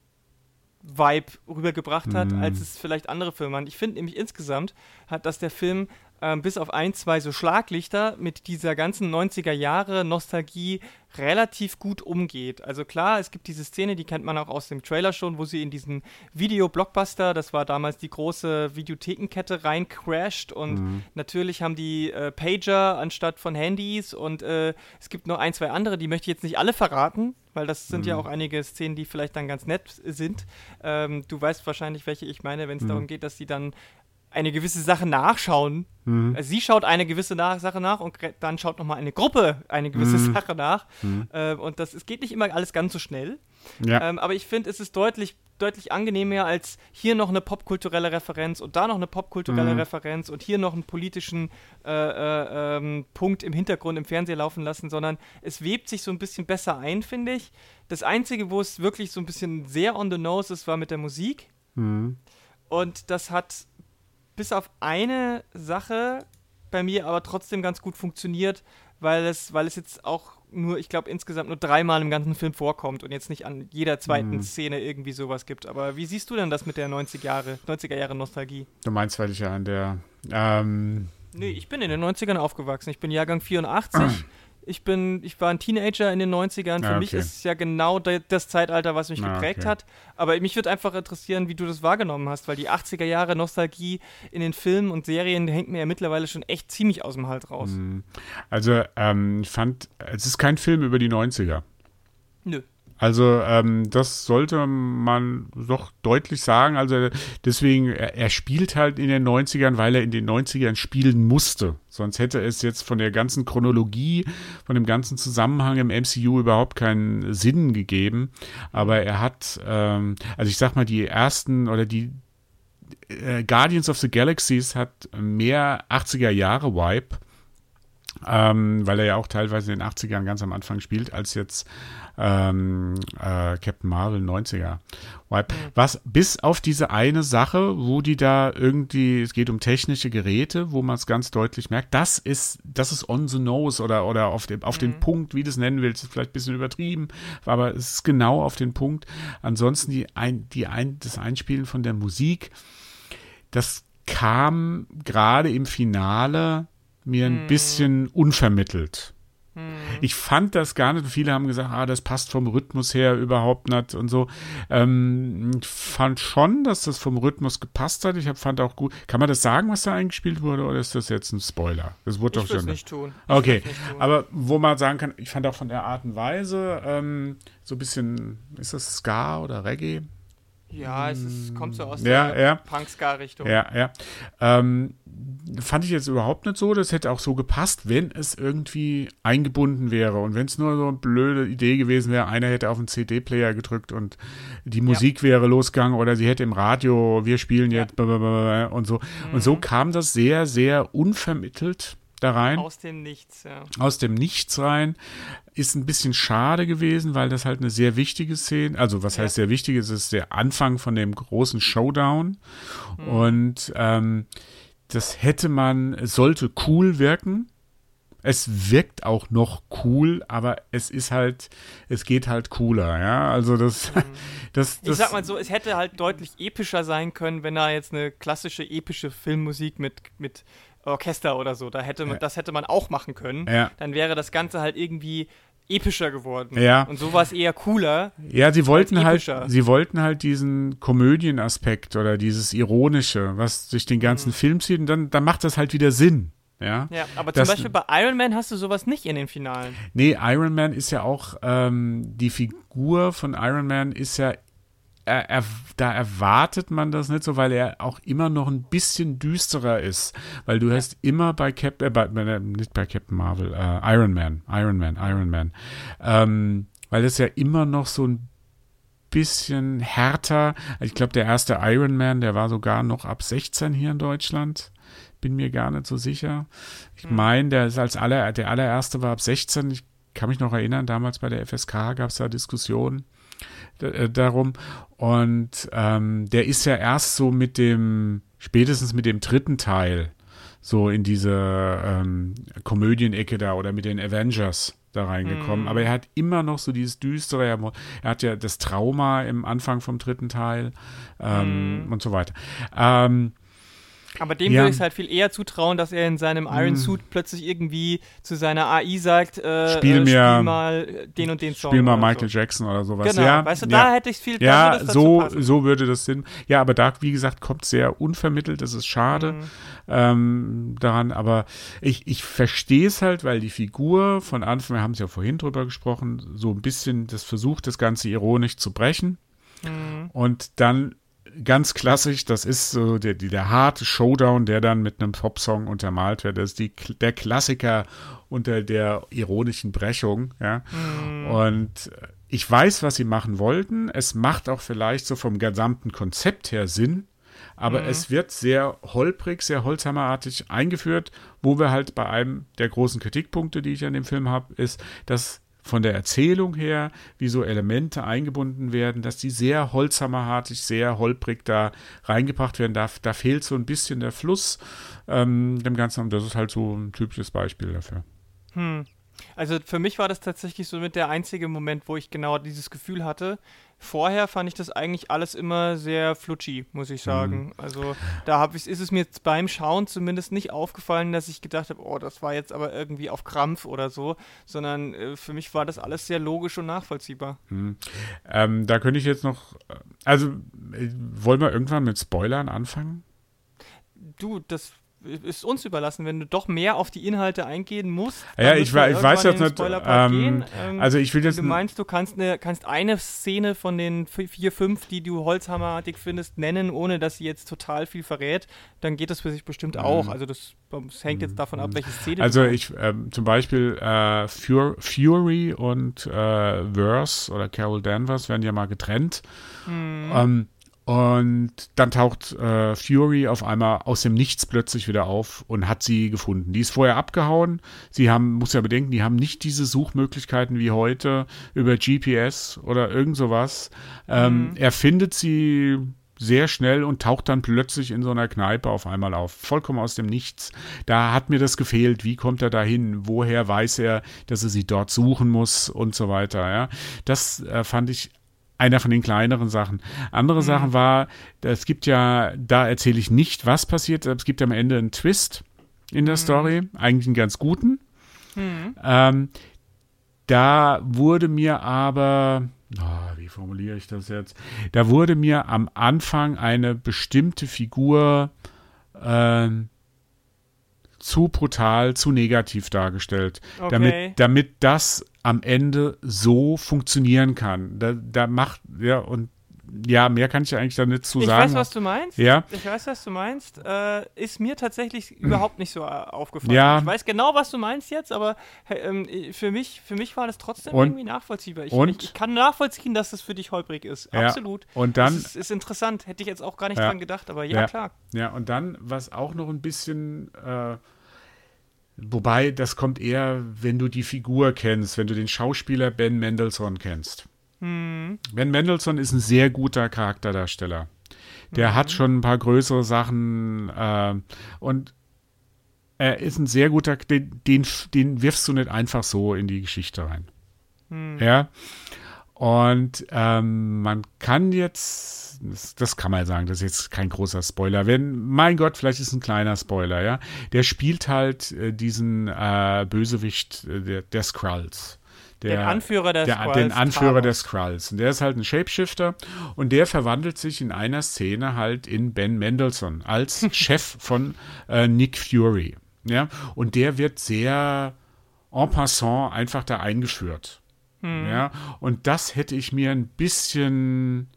[0.82, 2.40] Vibe rübergebracht hat, mm.
[2.40, 3.66] als es vielleicht andere Filme waren.
[3.66, 4.74] Ich finde nämlich insgesamt
[5.08, 5.88] hat, dass der Film
[6.26, 10.80] ähm, bis auf ein, zwei so Schlaglichter mit dieser ganzen 90er Jahre Nostalgie
[11.18, 12.64] relativ gut umgeht.
[12.64, 15.44] Also klar, es gibt diese Szene, die kennt man auch aus dem Trailer schon, wo
[15.44, 16.02] sie in diesen
[16.34, 21.02] Video-Blockbuster, das war damals die große Videothekenkette, reincrasht und mhm.
[21.14, 25.70] natürlich haben die äh, Pager anstatt von Handys und äh, es gibt noch ein, zwei
[25.70, 28.08] andere, die möchte ich jetzt nicht alle verraten, weil das sind mhm.
[28.08, 30.44] ja auch einige Szenen, die vielleicht dann ganz nett sind.
[30.82, 32.88] Ähm, du weißt wahrscheinlich, welche ich meine, wenn es mhm.
[32.88, 33.72] darum geht, dass sie dann
[34.30, 35.86] eine gewisse Sache nachschauen.
[36.04, 36.34] Mhm.
[36.36, 39.90] Also sie schaut eine gewisse nach Sache nach und dann schaut nochmal eine Gruppe eine
[39.90, 40.34] gewisse mhm.
[40.34, 40.86] Sache nach.
[41.02, 41.28] Mhm.
[41.32, 43.38] Äh, und das es geht nicht immer alles ganz so schnell.
[43.84, 44.08] Ja.
[44.08, 48.60] Ähm, aber ich finde, es ist deutlich, deutlich angenehmer, als hier noch eine popkulturelle Referenz
[48.60, 49.80] und da noch eine popkulturelle mhm.
[49.80, 51.50] Referenz und hier noch einen politischen
[51.84, 56.10] äh, äh, ähm, Punkt im Hintergrund im Fernseher laufen lassen, sondern es webt sich so
[56.10, 57.52] ein bisschen besser ein, finde ich.
[57.88, 60.90] Das Einzige, wo es wirklich so ein bisschen sehr on the nose ist, war mit
[60.90, 61.48] der Musik.
[61.74, 62.18] Mhm.
[62.68, 63.66] Und das hat
[64.36, 66.24] bis auf eine Sache
[66.70, 68.62] bei mir aber trotzdem ganz gut funktioniert,
[69.00, 72.54] weil es, weil es jetzt auch nur, ich glaube, insgesamt nur dreimal im ganzen Film
[72.54, 74.42] vorkommt und jetzt nicht an jeder zweiten mhm.
[74.42, 75.66] Szene irgendwie sowas gibt.
[75.66, 78.66] Aber wie siehst du denn das mit der 90 Jahre, 90er Jahre Nostalgie?
[78.84, 79.98] Du meinst, weil ich ja an der
[80.30, 82.88] ähm Nee, ich bin in den 90ern aufgewachsen.
[82.90, 84.24] Ich bin Jahrgang 84.
[84.66, 86.80] Ich bin, ich war ein Teenager in den 90ern.
[86.80, 86.98] Für ah, okay.
[86.98, 89.68] mich ist es ja genau das Zeitalter, was mich ah, geprägt okay.
[89.68, 89.86] hat.
[90.16, 94.00] Aber mich würde einfach interessieren, wie du das wahrgenommen hast, weil die 80er Jahre Nostalgie
[94.32, 97.50] in den Filmen und Serien hängt mir ja mittlerweile schon echt ziemlich aus dem Hals
[97.50, 97.70] raus.
[97.70, 98.02] Hm.
[98.50, 101.62] Also, ähm, ich fand, es ist kein Film über die 90er.
[102.44, 102.62] Nö.
[102.98, 106.76] Also ähm, das sollte man doch deutlich sagen.
[106.76, 107.08] Also
[107.44, 111.76] deswegen, er, er, spielt halt in den 90ern, weil er in den 90ern spielen musste.
[111.88, 114.24] Sonst hätte es jetzt von der ganzen Chronologie,
[114.64, 118.30] von dem ganzen Zusammenhang im MCU überhaupt keinen Sinn gegeben.
[118.72, 122.10] Aber er hat, ähm, also ich sag mal, die ersten oder die
[123.08, 127.18] äh, Guardians of the Galaxies hat mehr 80er Jahre Vibe
[128.26, 131.68] ähm, weil er ja auch teilweise in den 80ern ganz am Anfang spielt, als jetzt
[132.18, 134.78] ähm, äh, Captain Marvel 90er.
[135.30, 135.44] Mhm.
[135.74, 140.72] Was bis auf diese eine Sache, wo die da irgendwie, es geht um technische Geräte,
[140.72, 144.28] wo man es ganz deutlich merkt, das ist, das ist on the nose oder, oder
[144.28, 144.80] auf, dem, auf mhm.
[144.80, 147.08] den Punkt, wie du es nennen willst, vielleicht ein bisschen übertrieben,
[147.44, 149.06] aber es ist genau auf den Punkt.
[149.42, 152.50] Ansonsten die ein, die ein, das Einspielen von der Musik,
[153.50, 156.68] das kam gerade im Finale
[157.04, 157.46] mir ein hm.
[157.46, 159.14] bisschen unvermittelt.
[159.56, 159.62] Hm.
[160.02, 161.06] Ich fand das gar nicht.
[161.06, 164.28] Viele haben gesagt, ah, das passt vom Rhythmus her überhaupt nicht und so.
[164.68, 168.18] Ähm, ich fand schon, dass das vom Rhythmus gepasst hat.
[168.18, 168.92] Ich hab, fand auch gut.
[169.06, 171.94] Kann man das sagen, was da eingespielt wurde, oder ist das jetzt ein Spoiler?
[172.04, 172.66] Das wurde ich doch schon.
[172.66, 173.14] nicht tun.
[173.28, 174.00] Okay, nicht tun.
[174.00, 177.76] aber wo man sagen kann, ich fand auch von der Art und Weise ähm, so
[177.76, 180.02] ein bisschen, ist das Ska oder Reggae?
[180.70, 182.54] Ja, es ist, kommt so aus ja, der ja.
[182.56, 183.46] Punk-Ska-Richtung.
[183.46, 183.92] Ja, ja.
[184.40, 184.94] Ähm,
[185.60, 186.74] fand ich jetzt überhaupt nicht so.
[186.74, 190.18] Das hätte auch so gepasst, wenn es irgendwie eingebunden wäre.
[190.18, 193.54] Und wenn es nur so eine blöde Idee gewesen wäre, einer hätte auf den CD-Player
[193.54, 194.18] gedrückt und
[194.64, 195.30] die Musik ja.
[195.30, 198.94] wäre losgegangen oder sie hätte im Radio, wir spielen jetzt und so.
[198.94, 199.34] Mhm.
[199.34, 201.96] Und so kam das sehr, sehr unvermittelt
[202.26, 202.58] da rein.
[202.58, 203.64] Aus dem Nichts, ja.
[203.78, 204.96] Aus dem Nichts rein.
[205.54, 209.24] Ist ein bisschen schade gewesen, weil das halt eine sehr wichtige Szene, also was ja.
[209.24, 212.36] heißt sehr wichtig, es ist der Anfang von dem großen Showdown.
[212.98, 213.08] Mhm.
[213.08, 214.26] Und ähm,
[214.88, 217.48] das hätte man, es sollte cool wirken.
[218.22, 221.48] Es wirkt auch noch cool, aber es ist halt,
[221.88, 223.30] es geht halt cooler, ja.
[223.30, 224.02] Also das, mhm.
[224.52, 227.70] das, das, Ich sag mal so, es hätte halt deutlich epischer sein können, wenn da
[227.70, 230.44] jetzt eine klassische epische Filmmusik mit, mit
[230.86, 232.18] Orchester oder so, da hätte man, ja.
[232.18, 233.46] das hätte man auch machen können.
[233.48, 233.70] Ja.
[233.76, 235.28] Dann wäre das Ganze halt irgendwie
[235.68, 236.60] epischer geworden.
[236.60, 236.84] Ja.
[236.84, 238.12] Und so war es eher cooler.
[238.30, 244.00] Ja, sie wollten halt, sie wollten halt diesen Komödienaspekt oder dieses Ironische, was durch den
[244.00, 244.34] ganzen mhm.
[244.34, 246.32] Film zieht, und dann, dann macht das halt wieder Sinn.
[246.60, 249.28] Ja, ja aber das, zum Beispiel bei Iron Man hast du sowas nicht in den
[249.28, 249.74] Finalen.
[249.92, 254.32] Nee, Iron Man ist ja auch, ähm, die Figur von Iron Man ist ja
[255.06, 255.44] er, er,
[255.76, 260.14] da erwartet man das nicht so, weil er auch immer noch ein bisschen düsterer ist.
[260.44, 264.12] Weil du hast immer bei Captain, äh, bei, äh, nicht bei Captain Marvel, äh, Iron
[264.12, 265.52] Man, Iron Man, Iron Man,
[266.00, 268.28] ähm, weil es ja immer noch so ein
[269.10, 270.54] bisschen härter.
[270.80, 274.72] Ich glaube, der erste Iron Man, der war sogar noch ab 16 hier in Deutschland.
[275.20, 276.46] Bin mir gar nicht so sicher.
[276.96, 277.14] Ich hm.
[277.14, 279.70] meine, der ist als aller, der allererste war ab 16.
[279.70, 279.84] Ich
[280.14, 283.04] kann mich noch erinnern, damals bei der FSK gab es da Diskussionen
[283.82, 284.54] äh, darum.
[284.96, 290.12] Und ähm, der ist ja erst so mit dem, spätestens mit dem dritten Teil,
[290.60, 295.66] so in diese ähm, Komödienecke da oder mit den Avengers da reingekommen.
[295.66, 295.68] Mm.
[295.68, 297.46] Aber er hat immer noch so dieses Düstere.
[297.46, 297.72] Er,
[298.02, 300.72] er, hat ja das Trauma im Anfang vom dritten Teil
[301.20, 301.92] ähm, mm.
[301.92, 302.34] und so weiter.
[302.76, 303.32] Ähm,
[304.18, 304.60] aber dem ja.
[304.60, 306.76] würde ich es halt viel eher zutrauen, dass er in seinem Iron hm.
[306.76, 311.54] Suit plötzlich irgendwie zu seiner AI sagt, äh, spiel, mir, spiel mal den und den
[311.54, 311.70] Song.
[311.70, 312.38] Spiel mal Michael so.
[312.38, 313.14] Jackson oder sowas.
[313.14, 313.84] Genau, ja, weißt du, ja.
[313.84, 316.24] da hätte ich viel Ja, so, so würde das Sinn.
[316.46, 319.44] Ja, aber da, wie gesagt, kommt sehr unvermittelt, das ist schade mhm.
[319.88, 321.44] ähm, daran, aber
[321.80, 325.38] ich, ich verstehe es halt, weil die Figur von Anfang, wir haben es ja vorhin
[325.38, 329.18] drüber gesprochen, so ein bisschen das versucht, das Ganze ironisch zu brechen.
[329.62, 330.10] Mhm.
[330.12, 330.94] Und dann
[331.44, 336.24] ganz klassisch, das ist so der, der harte Showdown, der dann mit einem Popsong untermalt
[336.24, 336.38] wird.
[336.38, 337.86] Das ist die, der Klassiker
[338.28, 340.34] unter der ironischen Brechung.
[340.40, 340.62] Ja?
[340.70, 341.26] Mm.
[341.26, 341.90] Und
[342.28, 343.88] ich weiß, was sie machen wollten.
[343.88, 347.06] Es macht auch vielleicht so vom gesamten Konzept her Sinn.
[347.54, 347.86] Aber mm.
[347.86, 351.12] es wird sehr holprig, sehr holzhammerartig eingeführt,
[351.42, 354.82] wo wir halt bei einem der großen Kritikpunkte, die ich an dem Film habe, ist,
[355.06, 360.98] dass von der Erzählung her, wie so Elemente eingebunden werden, dass die sehr holzhammerhartig, sehr
[360.98, 361.72] holprig da
[362.04, 362.72] reingebracht werden.
[362.72, 364.58] Da, da fehlt so ein bisschen der Fluss
[365.08, 366.02] ähm, dem Ganzen.
[366.02, 368.04] Und das ist halt so ein typisches Beispiel dafür.
[368.52, 368.84] Hm.
[369.34, 372.70] Also für mich war das tatsächlich so mit der einzige Moment, wo ich genau dieses
[372.70, 373.38] Gefühl hatte,
[373.78, 377.46] Vorher fand ich das eigentlich alles immer sehr flutschi, muss ich sagen.
[377.46, 377.52] Mhm.
[377.58, 377.94] Also
[378.24, 381.82] da hab ich, ist es mir beim Schauen zumindest nicht aufgefallen, dass ich gedacht habe,
[381.84, 385.66] oh, das war jetzt aber irgendwie auf Krampf oder so, sondern äh, für mich war
[385.66, 387.38] das alles sehr logisch und nachvollziehbar.
[387.50, 387.76] Mhm.
[388.26, 389.56] Ähm, da könnte ich jetzt noch,
[390.04, 390.28] also
[390.72, 393.04] äh, wollen wir irgendwann mit Spoilern anfangen?
[394.18, 394.72] Du, das
[395.04, 398.24] ist uns überlassen, wenn du doch mehr auf die Inhalte eingehen musst.
[398.38, 399.60] Ja, ich, ich weiß jetzt nicht.
[399.60, 401.38] Ähm, ähm, also ich will jetzt.
[401.38, 405.96] Du meinst, du kannst eine, kannst eine Szene von den vier, fünf, die du holzhammerartig
[405.96, 408.46] findest, nennen, ohne dass sie jetzt total viel verrät,
[408.80, 410.04] dann geht das für sich bestimmt auch.
[410.04, 410.10] Mhm.
[410.10, 412.22] Also das, das, hängt jetzt davon ab, welche Szene.
[412.22, 418.52] Also ich ähm, zum Beispiel äh, Fury und äh, Verse oder Carol Danvers werden ja
[418.52, 419.22] mal getrennt.
[419.66, 420.46] Mhm.
[420.86, 425.82] Und dann taucht äh, Fury auf einmal aus dem Nichts plötzlich wieder auf und hat
[425.82, 426.52] sie gefunden.
[426.52, 427.60] Die ist vorher abgehauen.
[427.90, 432.88] Sie haben, muss ja bedenken, die haben nicht diese Suchmöglichkeiten wie heute über GPS oder
[432.88, 433.70] irgend sowas.
[434.06, 434.56] Ähm, mhm.
[434.56, 435.78] Er findet sie
[436.20, 439.32] sehr schnell und taucht dann plötzlich in so einer Kneipe auf einmal auf.
[439.32, 440.52] Vollkommen aus dem Nichts.
[440.86, 442.04] Da hat mir das gefehlt.
[442.04, 443.08] Wie kommt er dahin?
[443.08, 446.48] Woher weiß er, dass er sie dort suchen muss und so weiter?
[446.48, 446.68] Ja,
[447.04, 448.10] das äh, fand ich
[448.58, 449.82] einer von den kleineren Sachen.
[450.10, 450.44] Andere mhm.
[450.44, 451.08] Sachen war,
[451.42, 455.44] es gibt ja, da erzähle ich nicht, was passiert, es gibt am Ende einen Twist
[455.92, 456.20] in der mhm.
[456.20, 457.80] Story, eigentlich einen ganz guten.
[458.34, 458.76] Mhm.
[458.82, 459.28] Ähm,
[460.26, 462.48] da wurde mir aber,
[462.78, 464.36] oh, wie formuliere ich das jetzt?
[464.72, 468.30] Da wurde mir am Anfang eine bestimmte Figur
[469.00, 469.48] äh,
[470.98, 473.68] zu brutal, zu negativ dargestellt, okay.
[473.70, 477.80] damit, damit das am Ende so funktionieren kann.
[477.80, 479.28] Da, da macht, ja, und
[479.84, 481.42] ja, mehr kann ich eigentlich da nicht zu ich sagen.
[481.42, 482.16] Ich weiß, was du meinst.
[482.16, 482.44] Ja.
[482.52, 483.58] Ich weiß, was du meinst.
[483.58, 486.54] Äh, ist mir tatsächlich überhaupt nicht so äh, aufgefallen.
[486.54, 486.78] Ja.
[486.78, 488.36] Ich weiß genau, was du meinst jetzt, aber
[488.68, 491.64] äh, für, mich, für mich war das trotzdem und, irgendwie nachvollziehbar.
[491.64, 494.08] Ich, ich, ich, kann nachvollziehen, dass das für dich holprig ist.
[494.14, 494.26] Ja.
[494.26, 494.64] Absolut.
[494.74, 495.12] Und dann.
[495.12, 496.06] Das ist, ist, interessant.
[496.06, 496.86] Hätte ich jetzt auch gar nicht ja.
[496.86, 497.90] dran gedacht, aber ja, ja, klar.
[498.14, 500.32] Ja, und dann, was auch noch ein bisschen.
[500.34, 500.76] Äh,
[501.96, 506.78] Wobei, das kommt eher, wenn du die Figur kennst, wenn du den Schauspieler Ben Mendelssohn
[506.78, 507.26] kennst.
[507.60, 508.18] Hm.
[508.32, 510.88] Ben Mendelssohn ist ein sehr guter Charakterdarsteller.
[511.52, 511.74] Der mhm.
[511.74, 514.14] hat schon ein paar größere Sachen äh,
[514.58, 514.94] und
[515.98, 519.62] er ist ein sehr guter, den, den, den, wirfst du nicht einfach so in die
[519.62, 520.26] Geschichte rein.
[520.90, 521.18] Mhm.
[521.20, 521.48] Ja.
[522.38, 527.40] Und ähm, man kann jetzt das, das, kann man sagen, das ist jetzt kein großer
[527.42, 527.86] Spoiler.
[527.86, 530.18] Wenn, mein Gott, vielleicht ist ein kleiner Spoiler, ja.
[530.52, 534.98] Der spielt halt äh, diesen äh, Bösewicht äh, der, der Skrulls.
[535.40, 536.56] Der, den Anführer der, der Skrulls.
[536.56, 537.92] Den Anführer der Skrulls.
[537.92, 539.14] Und der ist halt ein Shapeshifter
[539.54, 544.34] und der verwandelt sich in einer Szene halt in Ben Mendelssohn als Chef von
[544.68, 545.74] äh, Nick Fury.
[546.04, 547.94] Ja, und der wird sehr
[548.52, 550.60] en passant einfach da eingeführt.
[551.02, 551.26] Hm.
[551.26, 554.28] Ja, und das hätte ich mir ein bisschen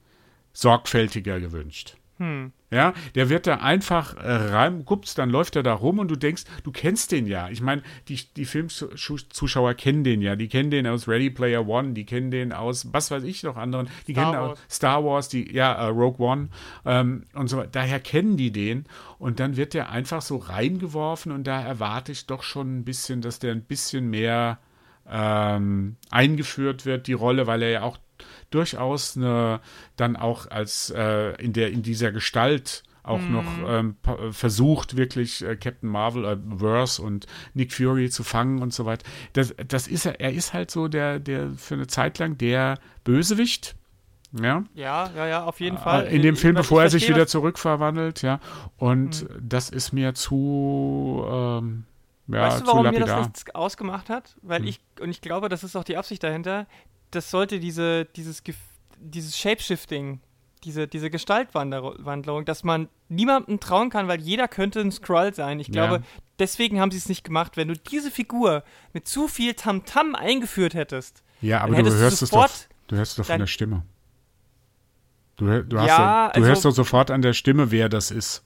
[0.53, 1.95] sorgfältiger gewünscht.
[2.17, 2.51] Hm.
[2.71, 6.15] Ja, der wird da einfach äh, rein, guckst, dann läuft er da rum und du
[6.15, 7.49] denkst, du kennst den ja.
[7.49, 10.35] Ich meine, die, die Filmzuschauer kennen den ja.
[10.35, 13.55] Die kennen den aus Ready Player One, die kennen den aus, was weiß ich noch
[13.55, 14.59] anderen, die Star kennen Wars.
[14.59, 16.49] aus Star Wars, die, ja, äh, Rogue One
[16.85, 17.69] ähm, und so weiter.
[17.71, 18.85] Daher kennen die den
[19.17, 23.21] und dann wird der einfach so reingeworfen und da erwarte ich doch schon ein bisschen,
[23.21, 24.59] dass der ein bisschen mehr
[25.09, 27.97] ähm, eingeführt wird, die Rolle, weil er ja auch
[28.49, 29.59] durchaus eine,
[29.95, 33.31] dann auch als äh, in der in dieser Gestalt auch mm.
[33.31, 33.95] noch ähm,
[34.31, 39.03] versucht, wirklich äh, Captain Marvel, äh, Verse und Nick Fury zu fangen und so weiter.
[39.33, 42.77] Das, das ist er, er ist halt so der, der für eine Zeit lang der
[43.03, 43.75] Bösewicht.
[44.39, 44.63] Ja.
[44.75, 46.05] ja, ja, ja, auf jeden äh, Fall.
[46.07, 48.39] In dem Film, ich, bevor ich er sich wieder zurückverwandelt, ja.
[48.77, 49.41] Und mhm.
[49.41, 51.85] das ist mir zu, ähm,
[52.29, 54.35] ja, weißt du, warum mir das nichts ausgemacht hat?
[54.41, 54.67] Weil mhm.
[54.67, 56.67] ich, und ich glaube, das ist auch die Absicht dahinter,
[57.11, 58.43] das sollte diese, dieses,
[58.99, 60.19] dieses Shapeshifting,
[60.63, 65.59] diese, diese Gestaltwandlung, dass man niemandem trauen kann, weil jeder könnte ein Skrull sein.
[65.59, 66.01] Ich glaube, ja.
[66.37, 67.57] deswegen haben sie es nicht gemacht.
[67.57, 68.63] Wenn du diese Figur
[68.93, 72.49] mit zu viel Tamtam -Tam eingeführt hättest, ja, aber du hörst es doch,
[72.87, 73.83] du hörst es doch von der Stimme.
[75.37, 78.11] Du, du, hast ja, doch, du also, hörst doch sofort an der Stimme, wer das
[78.11, 78.43] ist.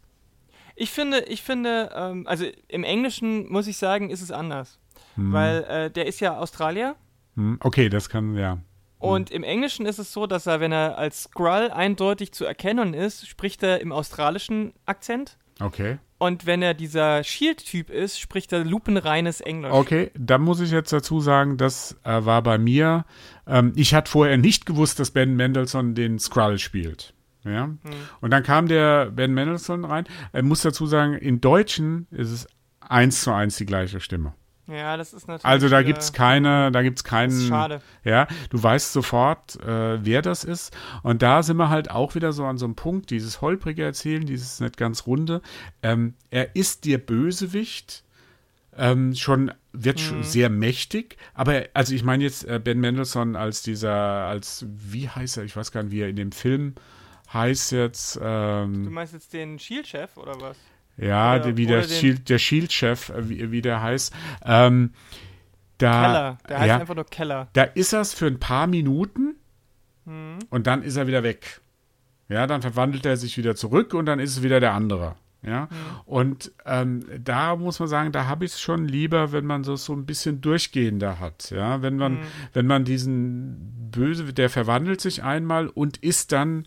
[0.75, 4.79] Ich finde, ich finde, ähm, also im Englischen muss ich sagen, ist es anders.
[5.15, 5.31] Hm.
[5.31, 6.95] Weil äh, der ist ja Australier
[7.35, 8.59] hm, okay, das kann, ja.
[8.99, 12.93] Und im Englischen ist es so, dass er, wenn er als Skrull eindeutig zu erkennen
[12.93, 15.37] ist, spricht er im australischen Akzent.
[15.59, 15.97] Okay.
[16.19, 19.73] Und wenn er dieser Shield-Typ ist, spricht er lupenreines Englisch.
[19.73, 23.03] Okay, da muss ich jetzt dazu sagen, das äh, war bei mir.
[23.45, 27.12] Ähm, ich hatte vorher nicht gewusst, dass Ben Mendelssohn den Skrull spielt.
[27.43, 27.65] Ja.
[27.65, 27.77] Hm.
[28.21, 30.05] Und dann kam der Ben Mendelssohn rein.
[30.33, 32.47] Ich muss dazu sagen, im Deutschen ist es
[32.79, 34.33] eins zu eins die gleiche Stimme.
[34.67, 35.45] Ja, das ist natürlich.
[35.45, 37.47] Also da äh, gibt's keine, da gibt's keinen.
[37.47, 37.81] schade.
[38.03, 40.75] Ja, du weißt sofort, äh, wer das ist.
[41.01, 44.25] Und da sind wir halt auch wieder so an so einem Punkt, dieses holprige Erzählen,
[44.25, 45.41] dieses nicht ganz runde.
[45.81, 48.05] Ähm, er ist dir Bösewicht,
[48.77, 50.03] ähm, schon wird mhm.
[50.03, 55.09] schon sehr mächtig, aber also ich meine jetzt äh, Ben Mendelssohn als dieser, als wie
[55.09, 55.43] heißt er?
[55.43, 56.75] Ich weiß gar nicht, wie er in dem Film
[57.33, 58.19] heißt jetzt.
[58.21, 60.57] Ähm, du meinst jetzt den Shield-Chef oder was?
[60.97, 64.13] Ja, Oder- wie der Shield, der Shield-Chef, äh, wie, wie der heißt.
[64.45, 64.91] Ähm,
[65.79, 66.37] da, Keller.
[66.49, 67.47] Der heißt ja, einfach nur Keller.
[67.53, 69.35] da ist er's für ein paar Minuten
[70.05, 70.39] Mhm.
[70.49, 71.61] und dann ist er wieder weg.
[72.29, 75.15] Ja, dann verwandelt er sich wieder zurück und dann ist es wieder der andere.
[75.45, 75.67] Ja,
[76.05, 79.75] und ähm, da muss man sagen, da habe ich es schon lieber, wenn man so
[79.75, 81.51] so ein bisschen durchgehender hat.
[81.51, 82.19] Ja, wenn man,
[82.53, 86.65] wenn man diesen Böse, der verwandelt sich einmal und ist dann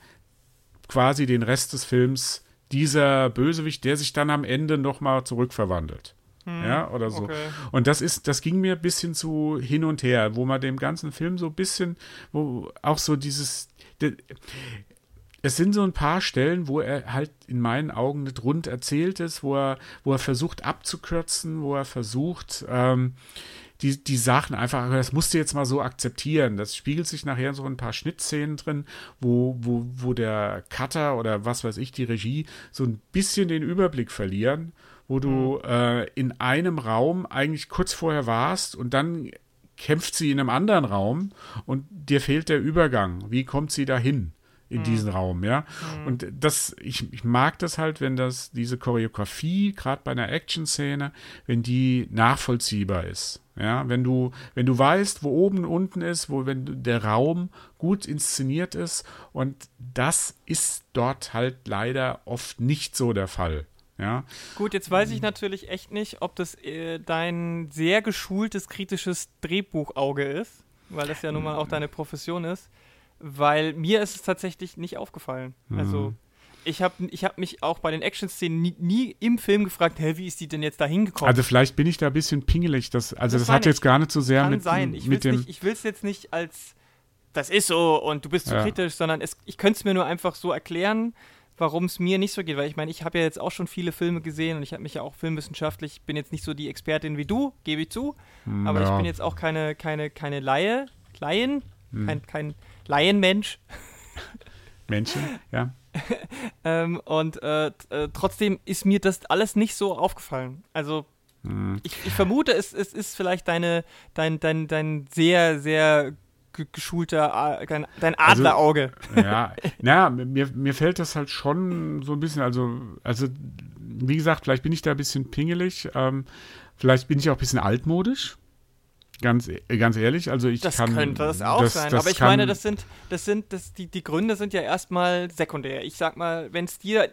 [0.89, 6.15] quasi den Rest des Films dieser Bösewicht, der sich dann am Ende nochmal zurückverwandelt.
[6.47, 7.25] Ja, oder so.
[7.25, 7.35] Okay.
[7.73, 10.77] Und das ist, das ging mir ein bisschen zu hin und her, wo man dem
[10.77, 11.97] ganzen Film so ein bisschen,
[12.31, 13.69] wo auch so dieses,
[14.01, 14.17] de,
[15.43, 19.19] es sind so ein paar Stellen, wo er halt in meinen Augen nicht rund erzählt
[19.19, 23.15] ist, wo er, wo er versucht abzukürzen, wo er versucht, ähm,
[23.83, 26.57] die, die Sachen einfach, das musst du jetzt mal so akzeptieren.
[26.57, 28.85] Das spiegelt sich nachher in so ein paar Schnittszenen drin,
[29.21, 33.63] wo, wo, wo der Cutter oder was weiß ich, die Regie, so ein bisschen den
[33.63, 34.73] Überblick verlieren,
[35.09, 39.31] wo du äh, in einem Raum eigentlich kurz vorher warst und dann
[39.77, 41.31] kämpft sie in einem anderen Raum
[41.67, 43.31] und dir fehlt der Übergang.
[43.31, 44.33] Wie kommt sie dahin?
[44.69, 45.65] in diesen Raum, ja.
[46.07, 51.13] Und das, ich, ich mag das halt, wenn das, diese Choreografie, gerade bei einer Action-Szene,
[51.47, 53.41] wenn die nachvollziehbar ist.
[53.59, 57.49] Ja, wenn du, wenn du weißt, wo oben und unten ist, wo, wenn der Raum
[57.79, 63.67] gut inszeniert ist und das ist dort halt leider oft nicht so der Fall.
[63.99, 64.25] Ja,
[64.57, 70.23] Gut, jetzt weiß ich natürlich echt nicht, ob das äh, dein sehr geschultes kritisches Drehbuchauge
[70.23, 72.69] ist, weil das ja nun mal auch deine Profession ist,
[73.21, 75.55] weil mir ist es tatsächlich nicht aufgefallen.
[75.71, 76.13] Also
[76.67, 80.15] ich habe ich hab mich auch bei den Action-Szenen nie, nie im Film gefragt, hä,
[80.17, 81.29] wie ist die denn jetzt da hingekommen?
[81.29, 82.91] also vielleicht bin ich da ein bisschen pingelig.
[82.91, 84.95] Das, also Das das, hat jetzt gar nicht so sehr Kann mit, sein.
[84.95, 85.37] Ich will mit dem.
[85.37, 86.75] nicht, ich will's jetzt nicht als
[87.33, 88.63] das ist so und du bist zu Ja.
[88.63, 91.15] kritisch, sondern es, ich könnte es mir nur einfach so erklären,
[91.59, 92.57] warum es mir nicht so geht.
[92.57, 94.83] Weil ich meine, ich habe ja jetzt auch schon viele Filme gesehen und ich habe
[94.83, 97.91] mich ja auch filmwissenschaftlich, ich bin jetzt nicht so die Expertin wie du, gebe ich
[97.91, 98.17] zu,
[98.65, 98.97] aber ich ja.
[98.97, 100.87] bin jetzt auch keine, keine, keine Laie,
[101.21, 101.63] Laien,
[102.07, 102.55] kein, kein
[102.87, 103.59] Laienmensch.
[104.89, 105.75] Männchen, ja.
[106.65, 110.65] Ähm, und äh, äh, trotzdem ist mir das alles nicht so aufgefallen.
[110.73, 111.07] Also
[111.45, 111.79] Hm.
[111.85, 113.85] ich, ich vermute, es, es ist vielleicht deine,
[114.15, 116.13] dein, dein, dein sehr, sehr
[116.53, 118.91] ge- geschulter, dein, dein Also Adlerauge.
[119.15, 123.29] Ja, naja, mir, mir fällt das halt schon so ein bisschen, also, also,
[123.79, 126.25] wie gesagt, vielleicht bin ich da ein bisschen pingelig, ähm,
[126.77, 128.39] vielleicht bin ich auch ein bisschen altmodisch.
[129.23, 130.95] Ganz, e- ganz ehrlich, also ich Das kann.
[130.95, 131.91] könnte das auch das- sein.
[131.91, 135.31] das Aber ich meine, das sind, das sind, das, die, die Gründe sind ja erstmal
[135.31, 135.85] sekundär.
[135.85, 137.11] Ich sag mal, wenn es dir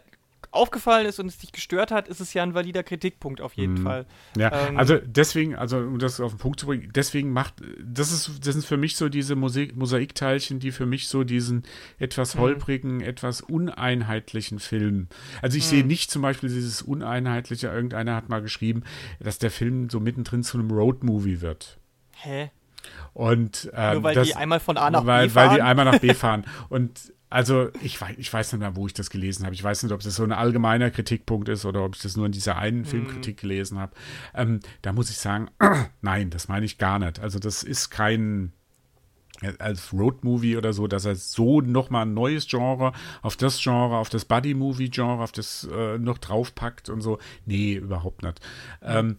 [0.51, 3.76] aufgefallen ist und es dich gestört hat, ist es ja ein valider Kritikpunkt auf jeden
[3.76, 3.84] Mhm.
[3.84, 4.06] Fall.
[4.38, 8.12] Ja, Ähm, also deswegen, also um das auf den Punkt zu bringen, deswegen macht, das
[8.12, 11.64] ist, das sind für mich so diese Musik, Mosaikteilchen, die für mich so diesen Mhm.
[11.99, 15.08] etwas holprigen, etwas uneinheitlichen Film.
[15.41, 15.70] Also ich Mhm.
[15.70, 18.84] sehe nicht zum Beispiel dieses uneinheitliche, irgendeiner hat mal geschrieben,
[19.20, 21.80] dass der Film so mittendrin zu einem Roadmovie wird.
[22.24, 22.51] Hä?
[23.13, 25.55] Und ähm, Nur weil das, die einmal von A nach weil, B weil fahren?
[25.55, 26.45] die einmal nach B fahren.
[26.69, 29.55] Und also ich weiß, ich weiß nicht mehr, wo ich das gelesen habe.
[29.55, 32.26] Ich weiß nicht, ob das so ein allgemeiner Kritikpunkt ist oder ob ich das nur
[32.28, 32.59] in dieser Mhm.
[32.59, 33.93] einen Filmkritik gelesen habe.
[34.36, 35.49] Ähm, da muss ich sagen,
[36.01, 37.19] nein, das meine ich gar nicht.
[37.19, 38.53] Also das ist kein
[39.41, 42.93] äh, als Roadmovie oder so, dass er so nochmal ein neues Genre
[43.24, 47.17] auf das Genre, auf das Buddy-Movie-Genre, auf das äh, noch draufpackt und so.
[47.45, 48.39] Nee, überhaupt nicht.
[48.84, 49.17] Ähm,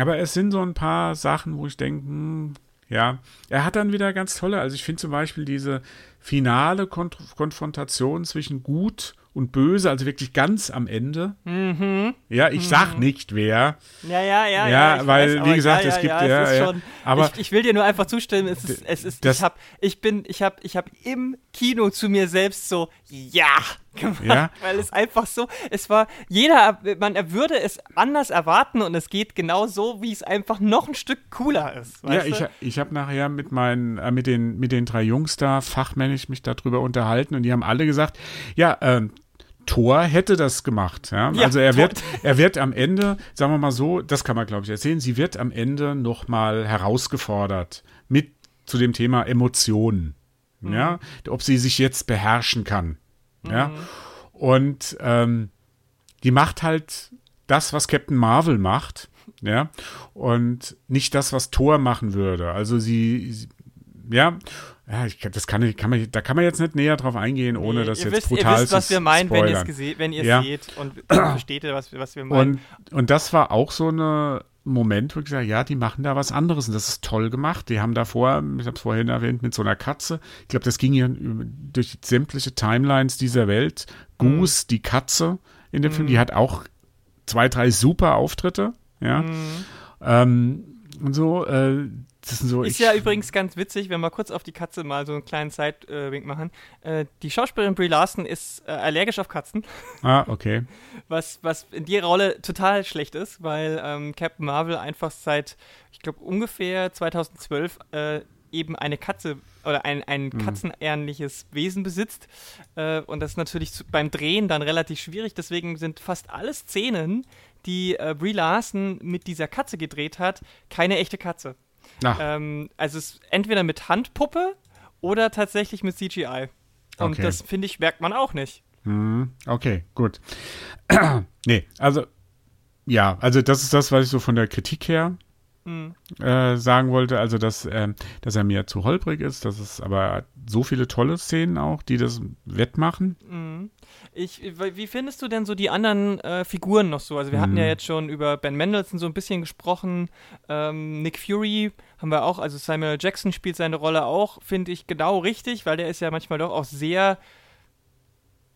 [0.00, 2.54] aber es sind so ein paar Sachen, wo ich denke, hm,
[2.88, 3.18] ja,
[3.50, 5.82] er hat dann wieder ganz tolle, also ich finde zum Beispiel diese
[6.20, 11.36] finale Kont Konfrontation zwischen Gut und Böse, also wirklich ganz am Ende.
[11.44, 12.14] Mhm.
[12.28, 13.76] Ja, ich sag nicht wer.
[14.02, 14.68] Ja, ja, ja.
[14.68, 17.52] Ja, weil, weiß, wie gesagt, ja, es gibt- ja, ja, es schon, Aber- ich, ich
[17.52, 20.64] will dir nur einfach zustimmen, es ist, es ist, ich hab, ich bin, ich hab,
[20.64, 23.46] ich hab im Kino zu mir selbst so, ja,
[23.98, 24.50] gemacht, Ja.
[24.62, 29.34] weil es einfach so, es war, jeder, man würde es anders erwarten und es geht
[29.34, 32.02] genau so, wie es einfach noch ein Stück cooler ist.
[32.04, 35.60] Ja, ich, ich habe nachher mit meinen, äh, mit den, mit den drei Jungs da
[35.60, 38.18] fachmännisch mich darüber unterhalten und die haben alle gesagt,
[38.56, 39.12] ja, ähm,
[39.66, 41.10] Thor hätte das gemacht.
[41.10, 41.30] Ja?
[41.32, 44.46] Ja, also er wird, er wird am Ende, sagen wir mal so, das kann man
[44.46, 48.32] glaube ich erzählen, sie wird am Ende nochmal herausgefordert mit
[48.64, 50.14] zu dem Thema Emotionen.
[50.60, 52.98] Ja, ob sie sich jetzt beherrschen kann.
[53.46, 53.70] Ja,
[54.32, 55.50] und ähm,
[56.24, 57.10] die macht halt
[57.46, 59.08] das, was Captain Marvel macht,
[59.40, 59.70] ja,
[60.14, 62.52] und nicht das, was Thor machen würde.
[62.52, 63.48] Also sie, sie
[64.10, 64.38] ja,
[64.90, 67.56] ja, ich, das kann, ich- kann man, da kann man jetzt nicht näher drauf eingehen,
[67.56, 69.48] ohne Nee, das ihr jetzt wisst, brutal Ihr wisst, was zu wir meinen, wenn ihr
[69.48, 69.62] spoilern.
[69.62, 70.42] es wenn ihr Ja.
[70.42, 72.60] seht und versteht was, wir- was wir meinen.
[72.90, 74.40] Und, und das war auch so ein
[74.72, 77.68] Moment, wo ich gesagt ja, die machen da was anderes und das ist toll gemacht.
[77.68, 80.78] Die haben davor, ich habe es vorhin erwähnt, mit so einer Katze, ich glaube, das
[80.78, 83.86] ging ja über- durch sämtliche Timelines dieser Welt.
[84.18, 85.38] Goose, die Katze
[85.70, 86.64] in dem Film, die hat auch
[87.26, 89.22] zwei, drei super Auftritte, ja.
[89.22, 89.34] Mhm.
[90.00, 90.64] Ähm,
[91.00, 91.88] und so, äh,
[92.30, 95.24] so, ist ja übrigens ganz witzig, wenn wir kurz auf die Katze mal so einen
[95.24, 96.50] kleinen Sidewink machen.
[96.82, 99.64] Äh, die Schauspielerin Brie Larson ist äh, allergisch auf Katzen.
[100.02, 100.64] Ah, okay.
[101.08, 105.56] Was, was in die Rolle total schlecht ist, weil ähm, Captain Marvel einfach seit,
[105.92, 108.20] ich glaube, ungefähr 2012 äh,
[108.52, 110.38] eben eine Katze oder ein, ein mhm.
[110.38, 112.28] katzenähnliches Wesen besitzt.
[112.74, 115.34] Äh, und das ist natürlich zu, beim Drehen dann relativ schwierig.
[115.34, 117.26] Deswegen sind fast alle Szenen,
[117.66, 121.56] die äh, Brie Larson mit dieser Katze gedreht hat, keine echte Katze.
[122.20, 124.54] Ähm, also es ist entweder mit Handpuppe
[125.00, 126.48] oder tatsächlich mit CGI.
[126.98, 127.22] Und okay.
[127.22, 128.62] das, finde ich, merkt man auch nicht.
[128.84, 129.32] Mhm.
[129.46, 130.20] Okay, gut.
[131.46, 132.06] nee, also
[132.86, 135.16] ja, also das ist das, was ich so von der Kritik her
[135.64, 135.94] mhm.
[136.20, 137.18] äh, sagen wollte.
[137.20, 137.88] Also, dass, äh,
[138.22, 141.98] dass er mir zu holprig ist, dass es aber so viele tolle Szenen auch, die
[141.98, 143.16] das wettmachen.
[143.28, 143.70] Mhm.
[144.18, 147.18] Ich, wie findest du denn so die anderen äh, Figuren noch so?
[147.18, 147.42] Also wir mhm.
[147.42, 150.10] hatten ja jetzt schon über Ben Mendelssohn so ein bisschen gesprochen.
[150.48, 154.88] Ähm, Nick Fury haben wir auch, also Samuel Jackson spielt seine Rolle auch, finde ich
[154.88, 157.16] genau richtig, weil der ist ja manchmal doch auch sehr,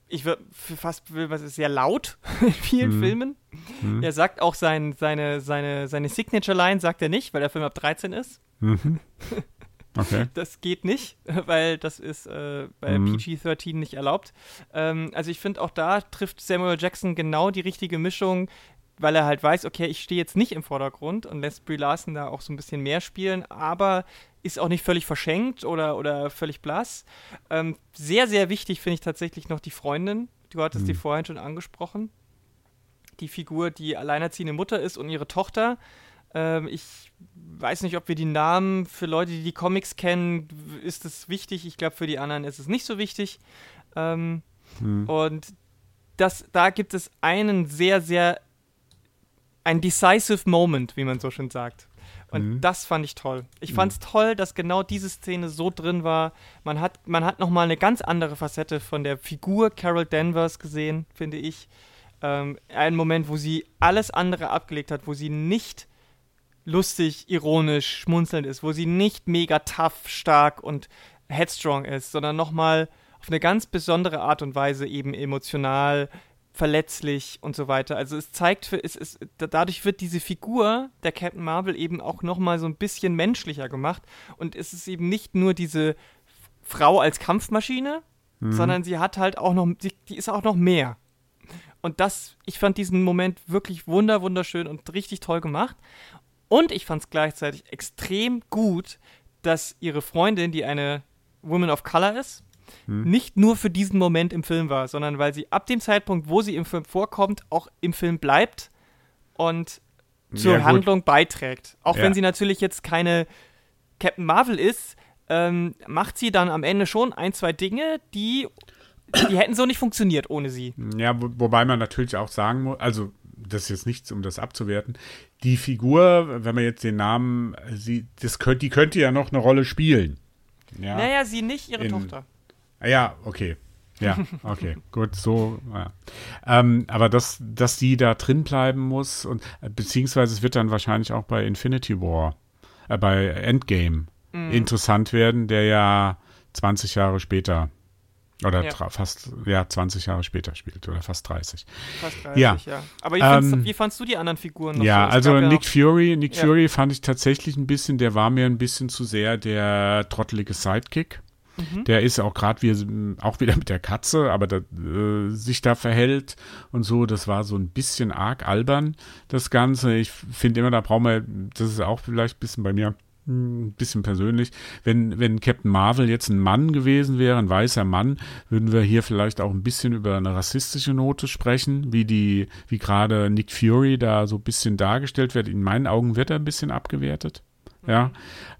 [0.08, 3.00] ich würde fast was ist sehr laut in vielen mhm.
[3.00, 3.36] Filmen.
[3.82, 4.02] Mhm.
[4.02, 7.74] Er sagt auch sein, seine, seine, seine Signature-Line, sagt er nicht, weil der Film ab
[7.76, 8.40] 13 ist.
[8.58, 8.98] Mhm.
[9.96, 10.26] Okay.
[10.34, 11.16] Das geht nicht,
[11.46, 13.16] weil das ist äh, bei mhm.
[13.16, 14.32] PG-13 nicht erlaubt.
[14.72, 18.48] Ähm, also ich finde auch da trifft Samuel Jackson genau die richtige Mischung,
[18.98, 22.14] weil er halt weiß, okay, ich stehe jetzt nicht im Vordergrund und lässt Brie Larson
[22.14, 24.04] da auch so ein bisschen mehr spielen, aber
[24.42, 27.04] ist auch nicht völlig verschenkt oder, oder völlig blass.
[27.50, 30.28] Ähm, sehr, sehr wichtig finde ich tatsächlich noch die Freundin.
[30.50, 30.88] Du hattest mhm.
[30.88, 32.10] die vorhin schon angesprochen.
[33.20, 35.78] Die Figur, die alleinerziehende Mutter ist und ihre Tochter.
[36.34, 40.48] Ähm, ich weiß nicht, ob wir die Namen für Leute, die die Comics kennen,
[40.82, 41.66] ist es wichtig.
[41.66, 43.38] Ich glaube, für die anderen ist es nicht so wichtig.
[43.96, 44.42] Ähm,
[44.78, 45.08] hm.
[45.08, 45.54] Und
[46.16, 48.40] das, da gibt es einen sehr, sehr,
[49.64, 51.88] ein decisive Moment, wie man so schön sagt.
[52.30, 52.60] Und mhm.
[52.62, 53.44] das fand ich toll.
[53.60, 53.76] Ich mhm.
[53.76, 56.32] fand es toll, dass genau diese Szene so drin war.
[56.64, 61.04] Man hat, man hat nochmal eine ganz andere Facette von der Figur Carol Danvers gesehen,
[61.14, 61.68] finde ich.
[62.22, 65.88] Ähm, einen Moment, wo sie alles andere abgelegt hat, wo sie nicht
[66.64, 70.88] lustig, ironisch, schmunzelnd ist, wo sie nicht mega tough, stark und
[71.28, 72.88] headstrong ist, sondern nochmal
[73.20, 76.08] auf eine ganz besondere Art und Weise eben emotional,
[76.52, 77.96] verletzlich und so weiter.
[77.96, 82.22] Also es zeigt, für, es, es, dadurch wird diese Figur der Captain Marvel eben auch
[82.22, 84.02] nochmal so ein bisschen menschlicher gemacht
[84.36, 85.96] und es ist eben nicht nur diese
[86.62, 88.02] Frau als Kampfmaschine,
[88.40, 88.52] mhm.
[88.52, 90.96] sondern sie hat halt auch noch, die, die ist auch noch mehr.
[91.80, 95.76] Und das, ich fand diesen Moment wirklich wunder, wunderschön und richtig toll gemacht.
[96.52, 98.98] Und ich fand es gleichzeitig extrem gut,
[99.40, 101.02] dass ihre Freundin, die eine
[101.40, 102.44] Woman of Color ist,
[102.84, 103.04] hm.
[103.04, 106.42] nicht nur für diesen Moment im Film war, sondern weil sie ab dem Zeitpunkt, wo
[106.42, 108.70] sie im Film vorkommt, auch im Film bleibt
[109.32, 109.80] und
[110.34, 111.78] zur ja, Handlung beiträgt.
[111.82, 112.02] Auch ja.
[112.02, 113.26] wenn sie natürlich jetzt keine
[113.98, 114.96] Captain Marvel ist,
[115.30, 118.46] ähm, macht sie dann am Ende schon ein, zwei Dinge, die,
[119.30, 120.74] die hätten so nicht funktioniert ohne sie.
[120.98, 123.10] Ja, wo, wobei man natürlich auch sagen muss, also
[123.48, 124.98] das ist jetzt nichts, um das abzuwerten.
[125.42, 129.38] Die Figur, wenn man jetzt den Namen sieht, das könnte, die könnte ja noch eine
[129.38, 130.18] Rolle spielen.
[130.78, 130.96] Ja.
[130.96, 132.24] Naja, sie nicht, ihre In, Tochter.
[132.82, 133.56] Ja, okay.
[134.00, 135.60] Ja, okay, gut, so.
[135.72, 135.92] Ja.
[136.46, 141.12] Ähm, aber dass, dass die da drin bleiben muss und beziehungsweise es wird dann wahrscheinlich
[141.12, 142.36] auch bei Infinity War,
[142.88, 144.50] äh, bei Endgame mhm.
[144.50, 146.18] interessant werden, der ja
[146.54, 147.70] 20 Jahre später
[148.44, 148.90] oder ja.
[148.90, 151.66] fast, ja, 20 Jahre später spielt oder fast 30.
[152.00, 152.56] Fast 30, ja.
[152.66, 152.82] ja.
[153.00, 155.12] Aber wie, ähm, wie, fandst du die anderen Figuren noch Ja, so?
[155.12, 156.42] also Nick Fury, Nick ja.
[156.42, 160.54] Fury fand ich tatsächlich ein bisschen, der war mir ein bisschen zu sehr der trottelige
[160.54, 161.20] Sidekick.
[161.56, 161.84] Mhm.
[161.84, 165.74] Der ist auch gerade wie auch wieder mit der Katze, aber da, äh, sich da
[165.74, 166.36] verhält
[166.70, 167.06] und so.
[167.06, 168.96] Das war so ein bisschen arg albern,
[169.28, 169.94] das Ganze.
[169.94, 171.24] Ich finde immer, da brauchen wir,
[171.54, 172.94] das ist auch vielleicht ein bisschen bei mir
[173.26, 174.50] ein hm, bisschen persönlich,
[174.84, 178.18] wenn, wenn Captain Marvel jetzt ein Mann gewesen wäre, ein weißer Mann,
[178.48, 182.78] würden wir hier vielleicht auch ein bisschen über eine rassistische Note sprechen, wie die, wie
[182.78, 185.48] gerade Nick Fury da so ein bisschen dargestellt wird.
[185.48, 187.42] In meinen Augen wird er ein bisschen abgewertet.
[187.86, 188.12] Ja.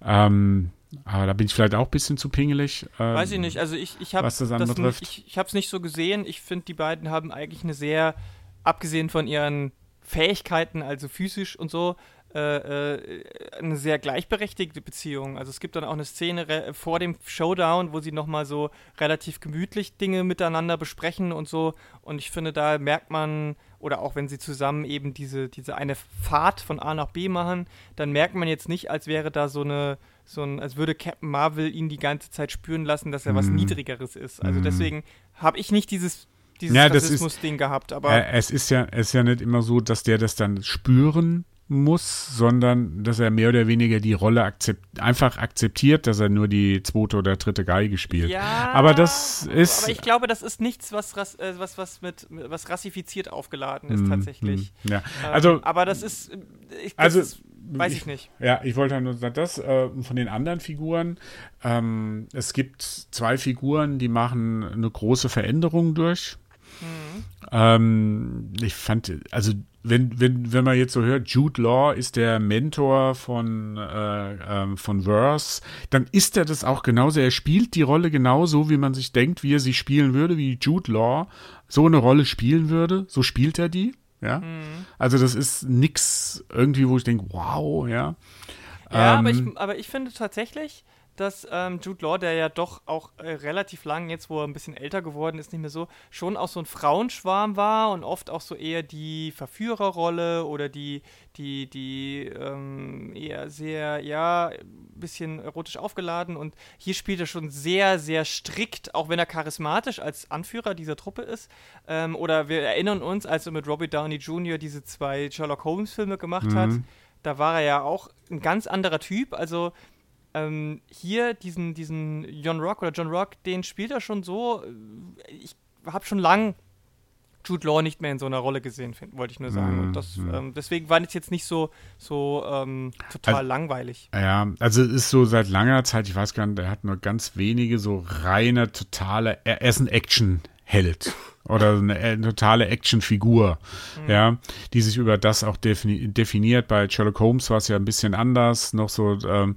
[0.05, 0.71] Ähm,
[1.05, 2.87] aber da bin ich vielleicht auch ein bisschen zu pingelig.
[2.99, 3.59] Ähm, Weiß ich nicht.
[3.59, 5.01] Also ich, ich habe was das anbetrifft.
[5.01, 6.27] Nicht, ich, ich habe es nicht so gesehen.
[6.27, 8.15] Ich finde, die beiden haben eigentlich eine sehr,
[8.63, 11.97] abgesehen von ihren Fähigkeiten, also physisch und so,
[12.35, 15.39] eine sehr gleichberechtigte Beziehung.
[15.39, 19.41] Also es gibt dann auch eine Szene vor dem Showdown, wo sie nochmal so relativ
[19.41, 21.75] gemütlich Dinge miteinander besprechen und so.
[22.01, 25.95] Und ich finde, da merkt man, oder auch wenn sie zusammen eben diese, diese eine
[25.95, 27.67] Fahrt von A nach B machen,
[27.97, 31.29] dann merkt man jetzt nicht, als wäre da so eine, so ein, als würde Captain
[31.29, 34.43] Marvel ihn die ganze Zeit spüren lassen, dass er was Niedrigeres ist.
[34.43, 34.65] Also mhm.
[34.65, 35.03] deswegen
[35.35, 36.29] habe ich nicht dieses
[36.61, 39.81] dieses Ja, Rassismus-Ding gehabt, aber Äh, es ist ja, es ist ja nicht immer so,
[39.81, 45.01] dass der das dann spüren muss, sondern dass er mehr oder weniger die Rolle akzept,
[45.01, 48.31] einfach akzeptiert, dass er nur die zweite oder dritte Geige spielt.
[48.31, 52.27] ja, Aber das ist- aber ich glaube, das ist nichts, was äh, was was mit
[52.31, 54.73] was rassifiziert aufgeladen ist Hm, tatsächlich.
[54.83, 56.37] hm, Ja, Ähm, also aber das ist, äh,
[56.85, 57.39] ich, das Also, ist,
[57.75, 58.31] weiß ich nicht.
[58.39, 61.19] Ja, ich wollte halt nur sagen, das äh, von den anderen Figuren.
[61.65, 66.37] Ähm, es gibt zwei Figuren, die machen eine große Veränderung durch.
[66.81, 67.25] Mhm.
[67.53, 69.53] Ähm, ich fand, also
[69.83, 74.77] wenn, wenn, wenn man jetzt so hört, Jude Law ist der Mentor von, äh, ähm,
[74.77, 75.61] von Verse,
[75.91, 77.21] dann ist er das auch genauso.
[77.21, 80.59] Er spielt die Rolle genauso, wie man sich denkt, wie er sie spielen würde, wie
[80.61, 81.29] Jude Law
[81.69, 83.07] so eine Rolle spielen würde.
[83.09, 83.95] So spielt er die.
[84.21, 84.39] Ja.
[84.39, 84.87] Mhm.
[84.99, 88.15] Also das ist nix irgendwie, wo ich denke, wow, ja.
[88.91, 90.85] Ja, Ähm, aber, ich, aber ich finde tatsächlich,
[91.17, 94.53] dass ähm, Jude Law, der ja doch auch äh, relativ lang, jetzt wo er ein
[94.53, 98.31] bisschen älter geworden ist, nicht mehr so, schon auch so ein Frauenschwarm war und oft
[98.31, 101.03] auch so eher die Verführerrolle oder die,
[101.37, 107.51] die, die ähm, eher sehr, ja, ein bisschen erotisch aufgeladen und hier spielt er schon
[107.51, 111.51] sehr, sehr strikt, auch wenn er charismatisch als Anführer dieser Truppe ist.
[111.89, 114.59] Ähm, oder wir erinnern uns, als er mit Robert Downey Jr.
[114.59, 116.85] diese zwei Sherlock Holmes Filme gemacht hat, Mhm.
[117.23, 119.35] da war er ja auch ein ganz anderer Typ.
[119.35, 119.73] Also
[120.35, 124.63] ähm, hier diesen, diesen John Rock oder John Rock, den spielt er schon so.
[124.65, 125.55] äh, Ich
[125.87, 126.55] habe schon lang
[127.45, 129.79] Jude Law nicht mehr in so einer Rolle gesehen, wollte ich nur sagen.
[129.81, 130.33] Und das, Mhm.
[130.35, 134.11] ähm, deswegen war das jetzt nicht so, so ähm, total Also- langweilig.
[134.15, 136.99] Ja, also es ist so seit langer Zeit, ich weiß gar nicht, er hat nur
[136.99, 139.89] ganz wenige so reine, totale, er ist ein
[140.73, 141.15] Action-Held
[141.49, 143.59] oder eine, eine totale Actionfigur,
[144.07, 144.39] ja,
[144.73, 146.69] die sich über das auch defini definiert.
[146.69, 149.57] Bei Sherlock Holmes war es ja ein bisschen anders, noch so, ähm,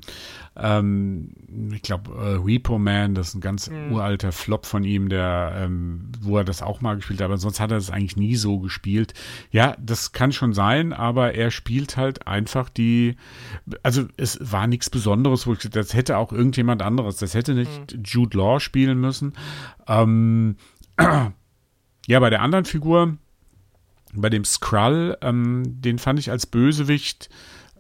[0.58, 1.30] ähm,
[1.74, 6.12] ich glaube, äh, Repo Man, das ist ein ganz uralter Flop von ihm, der, ähm,
[6.22, 8.60] wo er das auch mal gespielt hat, aber sonst hat er das eigentlich nie so
[8.60, 9.14] gespielt.
[9.52, 13.16] Ja, das kann schon sein, aber er spielt halt einfach die,
[13.84, 18.00] also es war nichts Besonderes, wo ich, das hätte auch irgendjemand anderes, das hätte nicht
[18.04, 19.34] Jude Law spielen müssen.
[19.88, 20.56] Ähm,
[22.08, 23.18] ja, bei der anderen Figur,
[24.14, 27.30] bei dem Skrull, ähm, den fand ich als Bösewicht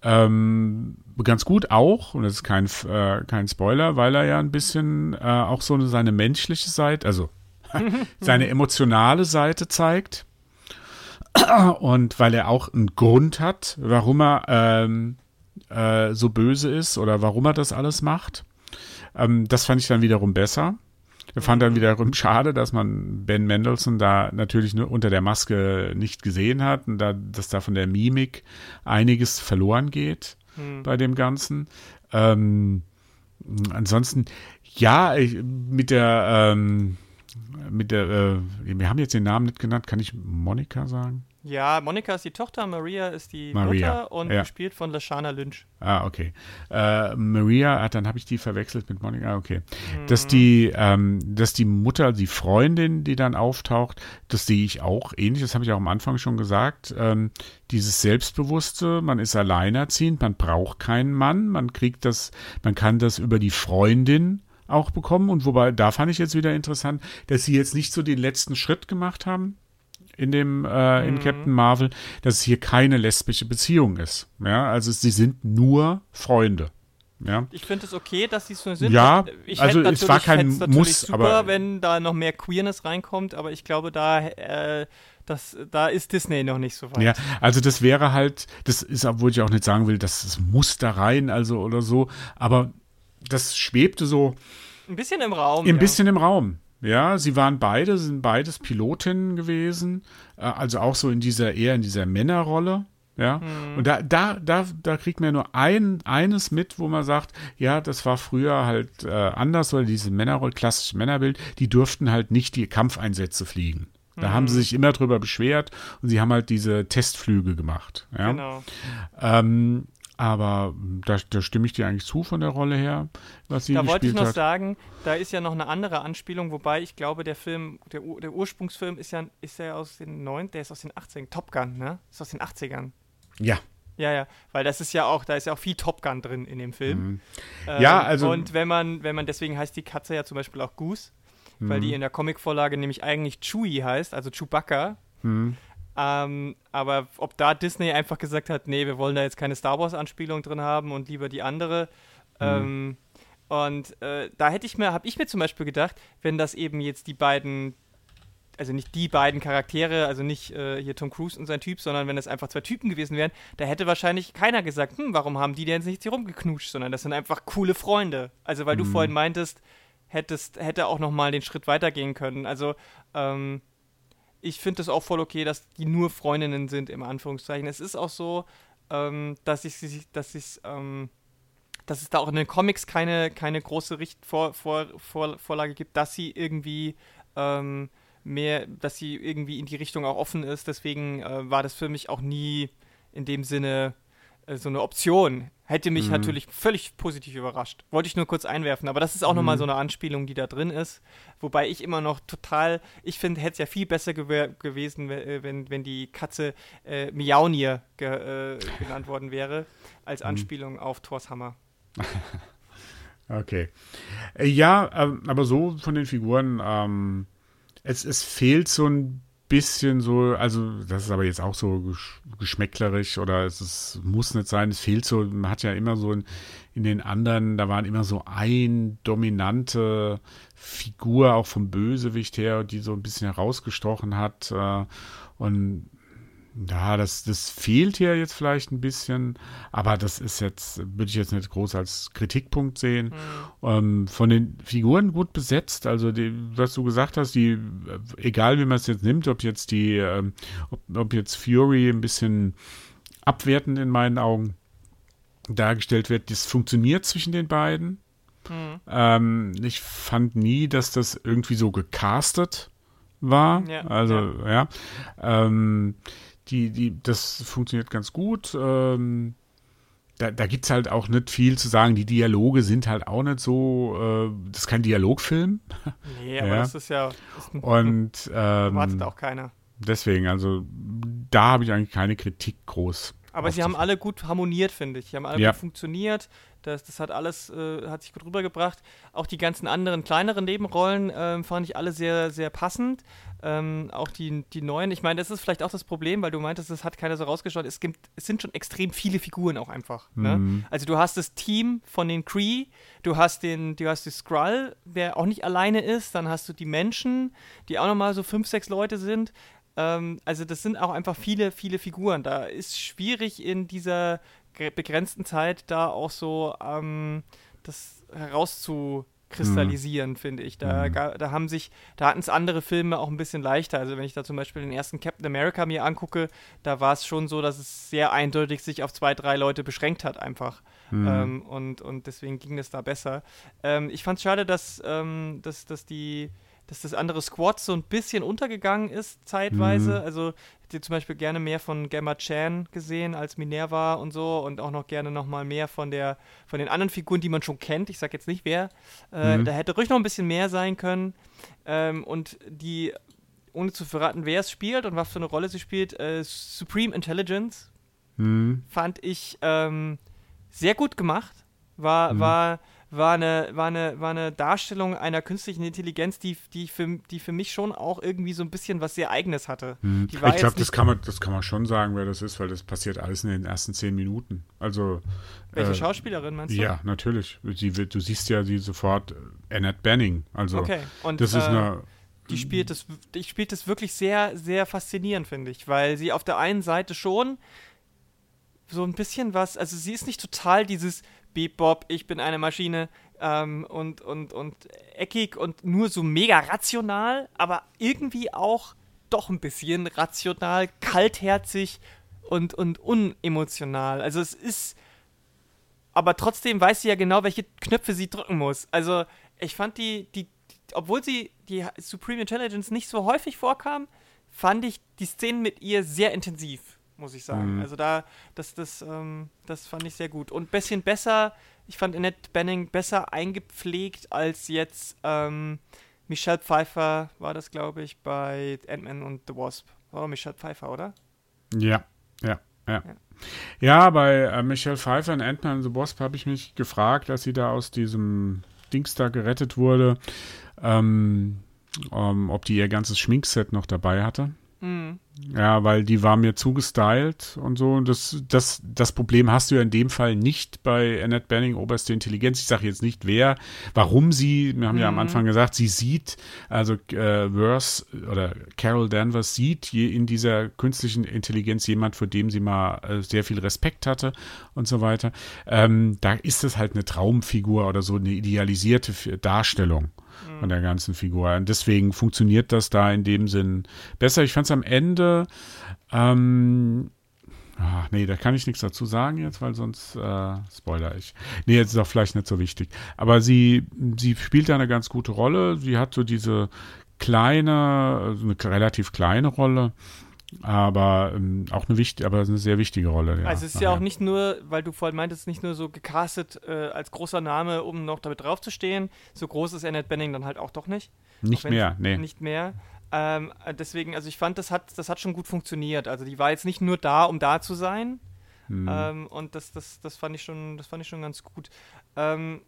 [0.02, 4.52] ähm, ganz gut auch, und das ist kein, äh, kein Spoiler, weil er ja ein
[4.52, 7.30] bisschen äh, auch so eine, seine menschliche Seite, also
[8.20, 10.26] seine emotionale Seite zeigt.
[11.80, 15.18] Und weil er auch einen Grund hat, warum er ähm,
[15.70, 18.46] äh, so böse ist oder warum er das alles macht.
[19.16, 20.76] Ähm, das fand ich dann wiederum besser.
[21.34, 25.94] Ich fand dann wiederum schade, dass man Ben Mendelssohn da natürlich nur unter der Maske
[25.96, 28.44] nicht gesehen hat und da, dass da von der Mimik
[28.84, 30.84] einiges verloren geht Hm.
[30.84, 31.68] bei dem Ganzen.
[32.12, 32.84] Ähm,
[33.72, 34.26] ansonsten,
[34.64, 36.98] ja, ich, mit der, ähm,
[37.70, 41.24] mit der, äh, wir haben jetzt den Namen nicht genannt, kann ich Monika sagen?
[41.48, 44.42] Ja, Monika ist die Tochter, Maria ist die Maria, Mutter und ja.
[44.42, 45.68] gespielt von Lashana Lynch.
[45.80, 46.34] Ah, okay.
[46.72, 49.60] Äh, Maria, ah, dann habe ich die verwechselt mit Monika, ah, okay.
[49.60, 50.08] Mhm.
[50.08, 55.14] Dass die, ähm, dass die Mutter, die Freundin, die dann auftaucht, das sehe ich auch
[55.18, 56.96] ähnlich, das habe ich auch am Anfang schon gesagt.
[56.98, 57.30] Ähm,
[57.70, 62.32] dieses Selbstbewusste, man ist alleinerziehend, man braucht keinen Mann, man kriegt das,
[62.64, 65.30] man kann das über die Freundin auch bekommen.
[65.30, 68.56] Und wobei, da fand ich jetzt wieder interessant, dass sie jetzt nicht so den letzten
[68.56, 69.58] Schritt gemacht haben
[70.18, 71.20] in dem äh, in Mhm.
[71.20, 71.90] Captain Marvel,
[72.22, 74.28] dass es hier keine lesbische Beziehung ist.
[74.44, 76.72] Ja, also sie sind nur Freunde.
[77.20, 78.92] Ja, Ich finde es okay, dass sie so sind.
[78.92, 83.34] Ja, ich also es war kein Muss, super, aber- wenn da noch mehr Queerness reinkommt,
[83.34, 84.86] aber ich glaube, da, äh,
[85.26, 87.02] das, da ist Disney noch nicht so weit.
[87.02, 90.40] ja, also das wäre halt, das ist, obwohl ich auch nicht sagen will, dass es
[90.40, 92.74] muss da rein, also oder so, aber
[93.30, 94.36] das schwebte so
[94.90, 95.66] Ein bisschen im Raum.
[95.66, 95.80] ein ja.
[95.80, 96.60] bisschen im Raum.
[96.82, 100.04] Ja, sie waren beide, sind beides Pilotinnen gewesen,
[100.38, 102.86] äh, also auch so in dieser eher in dieser Männerrolle.
[103.18, 103.40] Ja,
[103.78, 107.80] und da, da, da, da kriegt man nur ein, eines mit, wo man sagt, ja,
[107.80, 112.58] das war früher halt äh, anders oder diese Männerrolle, klassische Männerbild, die durften halt nicht
[112.58, 113.88] die Kampfeinsätze fliegen.
[114.18, 115.72] Da haben sie sich immer drüber beschwert
[116.02, 118.08] und sie haben halt diese Testflüge gemacht.
[118.18, 118.32] Ja?
[118.32, 118.64] Genau.
[119.20, 120.74] Ähm, aber
[121.06, 123.10] da, da stimme ich dir eigentlich zu von der Rolle her,
[123.50, 124.36] was sie Da wollte ich gespielt noch hat.
[124.36, 128.22] sagen, da ist ja noch eine andere Anspielung, wobei ich glaube, der Film, der, Ur-
[128.22, 131.30] der Ursprungsfilm ist ja, ist ja aus den 9, der ist aus den 80ern.
[131.30, 132.00] Top Gun, ne?
[132.12, 132.92] Ist aus den 80ern.
[133.40, 133.60] Ja,
[133.98, 136.46] Ja, ja, weil das ist ja auch, da ist ja auch viel Top Gun drin
[136.46, 137.00] in dem Film.
[137.00, 137.22] Mhm.
[137.68, 140.62] Ähm, Ja, also- Und wenn man, wenn man, deswegen heißt die Katze ja zum Beispiel
[140.62, 141.12] auch Goose,
[141.60, 141.82] weil Mhm.
[141.84, 144.98] die in der Comicvorlage nämlich eigentlich Chewie heißt, also Chewbacca.
[145.22, 145.56] Hm.
[145.98, 149.80] Ähm, aber ob da Disney einfach gesagt hat, nee, wir wollen da jetzt keine Star
[149.80, 151.90] Wars-Anspielung drin haben und lieber die andere.
[152.40, 152.98] Ähm,
[153.48, 156.82] und äh, da hätte ich mir, habe ich mir zum Beispiel gedacht, wenn das eben
[156.82, 157.76] jetzt die beiden
[158.58, 162.08] also nicht die beiden Charaktere, also nicht äh, hier Tom Cruise und sein Typ, sondern
[162.08, 165.56] wenn es einfach zwei Typen gewesen wären, da hätte wahrscheinlich keiner gesagt, hm, warum haben
[165.56, 168.32] die denn nicht hier rumgeknutscht, sondern das sind einfach coole Freunde.
[168.44, 168.80] Also weil mhm.
[168.80, 169.62] du vorhin meintest,
[170.08, 172.46] hättest, hätte auch nochmal den Schritt weitergehen können.
[172.46, 172.76] Also,
[173.14, 173.62] ähm,
[174.46, 177.68] ich finde es auch voll okay, dass die nur Freundinnen sind, im Anführungszeichen.
[177.68, 178.46] Es ist auch so,
[178.92, 179.76] ähm, dass ich
[180.14, 181.10] dass ich ähm,
[181.86, 185.74] dass es da auch in den Comics keine, keine große Richt Vor Vor Vor Vorlage
[185.74, 186.96] gibt, dass sie irgendwie
[187.36, 187.90] ähm,
[188.24, 190.68] mehr, dass sie irgendwie in die Richtung auch offen ist.
[190.68, 192.70] Deswegen äh, war das für mich auch nie
[193.12, 193.94] in dem Sinne
[194.48, 195.50] so eine Option.
[195.68, 196.12] Hätte mich mhm.
[196.12, 197.84] natürlich völlig positiv überrascht.
[197.90, 199.38] Wollte ich nur kurz einwerfen, aber das ist auch mhm.
[199.38, 201.02] nochmal so eine Anspielung, die da drin ist.
[201.40, 205.42] Wobei ich immer noch total, ich finde, hätte es ja viel besser gew gewesen, äh,
[205.42, 206.54] wenn, wenn die Katze
[206.84, 209.66] äh, Miaunier ge äh, genannt worden wäre,
[210.06, 210.28] als mhm.
[210.28, 210.80] Anspielung mhm.
[210.80, 211.56] auf Thors Hammer.
[213.30, 213.70] okay.
[214.36, 217.26] Äh, ja, aber so von den Figuren, ähm,
[217.82, 221.94] es, es fehlt so ein bisschen so, also das ist aber jetzt auch so
[222.40, 226.12] geschmäcklerisch oder es ist, muss nicht sein, es fehlt so, man hat ja immer so
[226.12, 226.24] in,
[226.74, 230.20] in den anderen, da waren immer so ein dominante
[230.56, 234.86] Figur auch vom Bösewicht her, die so ein bisschen herausgestochen hat äh,
[235.38, 235.90] und
[236.70, 239.38] ja, das, das fehlt hier jetzt vielleicht ein bisschen,
[239.74, 243.08] aber das ist jetzt, würde ich jetzt nicht groß als Kritikpunkt sehen.
[243.08, 243.68] Mhm.
[243.68, 247.58] Ähm, von den Figuren gut besetzt, also die, was du gesagt hast, die,
[248.18, 250.34] egal wie man es jetzt nimmt, ob jetzt die, ähm,
[250.70, 252.56] ob, ob jetzt Fury ein bisschen
[253.26, 254.56] abwertend in meinen Augen
[255.50, 258.00] dargestellt wird, das funktioniert zwischen den beiden.
[258.50, 258.80] Mhm.
[258.88, 262.72] Ähm, ich fand nie, dass das irgendwie so gecastet
[263.20, 263.68] war.
[263.68, 264.16] Ja, also,
[264.46, 264.50] ja.
[264.50, 264.68] ja.
[265.46, 265.96] Ähm,
[266.48, 268.56] die, die, das funktioniert ganz gut.
[268.60, 269.36] Ähm,
[270.18, 271.96] da, da gibt es halt auch nicht viel zu sagen.
[271.96, 275.60] Die Dialoge sind halt auch nicht so, äh, das ist kein Dialogfilm.
[276.22, 276.56] Nee, aber ja.
[276.58, 277.10] das ist ja.
[277.10, 279.52] Ist Und ähm, wartet auch keiner.
[279.78, 280.66] Deswegen, also
[281.32, 283.14] da habe ich eigentlich keine Kritik groß.
[283.34, 285.08] Aber sie haben alle gut harmoniert, finde ich.
[285.08, 285.52] Sie haben alle ja.
[285.52, 286.30] gut funktioniert.
[286.62, 288.80] Das, das hat alles, äh, hat sich gut rübergebracht.
[289.12, 293.04] Auch die ganzen anderen kleineren Nebenrollen äh, fand ich alle sehr, sehr passend.
[293.44, 296.40] Ähm, auch die, die neuen, ich meine, das ist vielleicht auch das Problem, weil du
[296.40, 297.66] meintest, es hat keiner so rausgeschaut.
[297.66, 300.10] Es, gibt, es sind schon extrem viele Figuren auch einfach.
[300.16, 300.38] Ne?
[300.38, 300.58] Mhm.
[300.58, 300.64] Ne?
[300.72, 302.66] Also du hast das Team von den Cree,
[303.04, 306.54] du hast den, du hast den Skrull, der auch nicht alleine ist, dann hast du
[306.54, 307.36] die Menschen,
[307.70, 309.32] die auch nochmal so fünf, sechs Leute sind.
[309.78, 312.24] Ähm, also das sind auch einfach viele, viele Figuren.
[312.24, 314.22] Da ist schwierig in dieser
[314.76, 317.24] begrenzten Zeit da auch so ähm,
[317.64, 318.04] das
[319.30, 320.16] herauszukristallisieren, mhm.
[320.16, 320.58] finde ich.
[320.58, 321.18] Da, mhm.
[321.18, 323.80] da haben sich, da hatten es andere Filme auch ein bisschen leichter.
[323.80, 326.30] Also wenn ich da zum Beispiel den ersten Captain America mir angucke,
[326.64, 330.04] da war es schon so, dass es sehr eindeutig sich auf zwei, drei Leute beschränkt
[330.04, 330.62] hat einfach.
[330.92, 331.08] Mhm.
[331.08, 333.24] Ähm, und, und deswegen ging es da besser.
[333.64, 336.30] Ähm, ich fand es schade, dass, ähm, dass, dass die
[336.68, 340.00] dass das andere Squad so ein bisschen untergegangen ist zeitweise.
[340.00, 340.06] Mhm.
[340.06, 340.34] Also
[340.66, 344.72] hätte zum Beispiel gerne mehr von Gamma Chan gesehen als Minerva und so und auch
[344.72, 346.18] noch gerne noch mal mehr von der
[346.48, 347.90] von den anderen Figuren, die man schon kennt.
[347.90, 348.70] Ich sag jetzt nicht wer.
[349.12, 349.46] Äh, mhm.
[349.46, 351.14] Da hätte ruhig noch ein bisschen mehr sein können.
[351.66, 352.94] Ähm, und die
[353.54, 356.94] ohne zu verraten, wer es spielt und was für eine Rolle sie spielt, äh, Supreme
[356.94, 357.72] Intelligence
[358.18, 358.64] mhm.
[358.68, 359.98] fand ich ähm,
[360.50, 361.46] sehr gut gemacht.
[361.78, 362.20] War, mhm.
[362.20, 362.60] war
[362.96, 367.32] war eine, war eine, war eine Darstellung einer künstlichen Intelligenz, die, die, für, die für
[367.32, 369.78] mich schon auch irgendwie so ein bisschen was sehr Eigenes hatte.
[369.82, 370.08] Hm.
[370.12, 372.64] ich glaube, das kann man, das kann man schon sagen, wer das ist, weil das
[372.64, 374.44] passiert alles in den ersten zehn Minuten.
[374.60, 375.02] Also
[375.52, 376.62] welche äh, Schauspielerin meinst du?
[376.62, 377.40] Ja, natürlich.
[377.44, 379.12] Sie, du siehst ja sie sofort
[379.50, 380.24] äh, Annette Banning.
[380.34, 380.80] Also okay.
[381.04, 381.84] Und, das ist äh, eine
[382.30, 386.24] die spielt das, die spielt das wirklich sehr, sehr faszinierend, finde ich, weil sie auf
[386.24, 387.38] der einen Seite schon
[388.68, 391.04] so ein bisschen was, also sie ist nicht total dieses
[391.36, 392.90] Bebop, ich bin eine Maschine
[393.20, 394.56] ähm, und, und, und
[394.96, 398.74] eckig und nur so mega rational, aber irgendwie auch
[399.12, 401.80] doch ein bisschen rational, kaltherzig
[402.28, 404.02] und, und unemotional.
[404.02, 404.76] Also es ist,
[405.94, 408.68] aber trotzdem weiß sie ja genau, welche Knöpfe sie drücken muss.
[408.72, 409.06] Also
[409.38, 410.28] ich fand die, die,
[410.74, 413.88] obwohl sie die Supreme Intelligence nicht so häufig vorkam,
[414.32, 417.56] fand ich die Szenen mit ihr sehr intensiv muss ich sagen.
[417.56, 417.62] Mhm.
[417.62, 418.04] Also da,
[418.36, 420.32] das, das, ähm, das fand ich sehr gut.
[420.32, 421.34] Und ein bisschen besser,
[421.68, 425.60] ich fand Annette Benning besser eingepflegt als jetzt ähm,
[426.08, 429.68] Michelle Pfeiffer war das, glaube ich, bei Ant-Man und The Wasp.
[429.92, 430.94] War doch Michelle Pfeiffer, oder?
[431.54, 431.84] Ja,
[432.22, 432.84] ja, ja.
[432.84, 432.96] Ja,
[433.60, 437.24] ja bei äh, Michelle Pfeiffer in Ant-Man und The Wasp habe ich mich gefragt, dass
[437.24, 439.98] sie da aus diesem Dings da gerettet wurde,
[440.62, 441.40] ähm,
[441.92, 444.32] ähm, ob die ihr ganzes Schminkset noch dabei hatte.
[444.62, 445.00] Mhm.
[445.34, 447.74] Ja, weil die war mir zugestylt und so.
[447.74, 451.56] Und das, das, das Problem hast du ja in dem Fall nicht bei Annette Benning,
[451.56, 452.40] oberste Intelligenz.
[452.40, 453.38] Ich sage jetzt nicht wer,
[453.74, 454.82] warum sie, wir haben mhm.
[454.82, 455.02] ja am mhm.
[455.02, 456.18] Anfang gesagt, sie sieht,
[456.50, 462.30] also äh, Verse oder Carol Danvers sieht je in dieser künstlichen Intelligenz jemand, vor dem
[462.30, 464.12] sie mal äh, sehr viel Respekt hatte
[464.54, 465.12] und so weiter.
[465.48, 469.92] Ähm, da ist es halt eine Traumfigur oder so eine idealisierte Darstellung
[470.40, 471.36] von der ganzen Figur.
[471.36, 473.64] Und deswegen funktioniert das da in dem Sinn
[474.00, 474.24] besser.
[474.24, 475.28] Ich fand es am Ende,
[475.92, 476.92] ähm,
[477.58, 481.14] ach nee, da kann ich nichts dazu sagen jetzt, weil sonst äh, spoiler ich.
[481.46, 482.70] Nee, jetzt ist auch vielleicht nicht so wichtig.
[482.98, 483.64] Aber sie,
[483.98, 485.58] sie spielt da eine ganz gute Rolle.
[485.58, 486.50] Sie hat so diese
[487.00, 489.74] kleine, also eine relativ kleine Rolle
[490.42, 493.22] aber ähm, auch eine wichtige, aber eine sehr wichtige Rolle.
[493.22, 493.70] Ja, also es ist nachher.
[493.70, 497.22] ja auch nicht nur, weil du vorhin meintest, nicht nur so gecastet äh, als großer
[497.22, 498.90] Name, um noch damit draufzustehen.
[499.14, 500.92] So groß ist Annette Benning dann halt auch doch nicht.
[501.22, 501.98] Nicht mehr, nee.
[501.98, 502.54] Nicht mehr.
[502.92, 505.88] Ähm, deswegen, also ich fand, das hat, das hat schon gut funktioniert.
[505.88, 508.00] Also die war jetzt nicht nur da, um da zu sein.
[508.48, 508.70] Hm.
[508.70, 511.50] Ähm, und das, das, das fand ich schon, das fand ich schon ganz gut.
[511.96, 512.42] Ähm,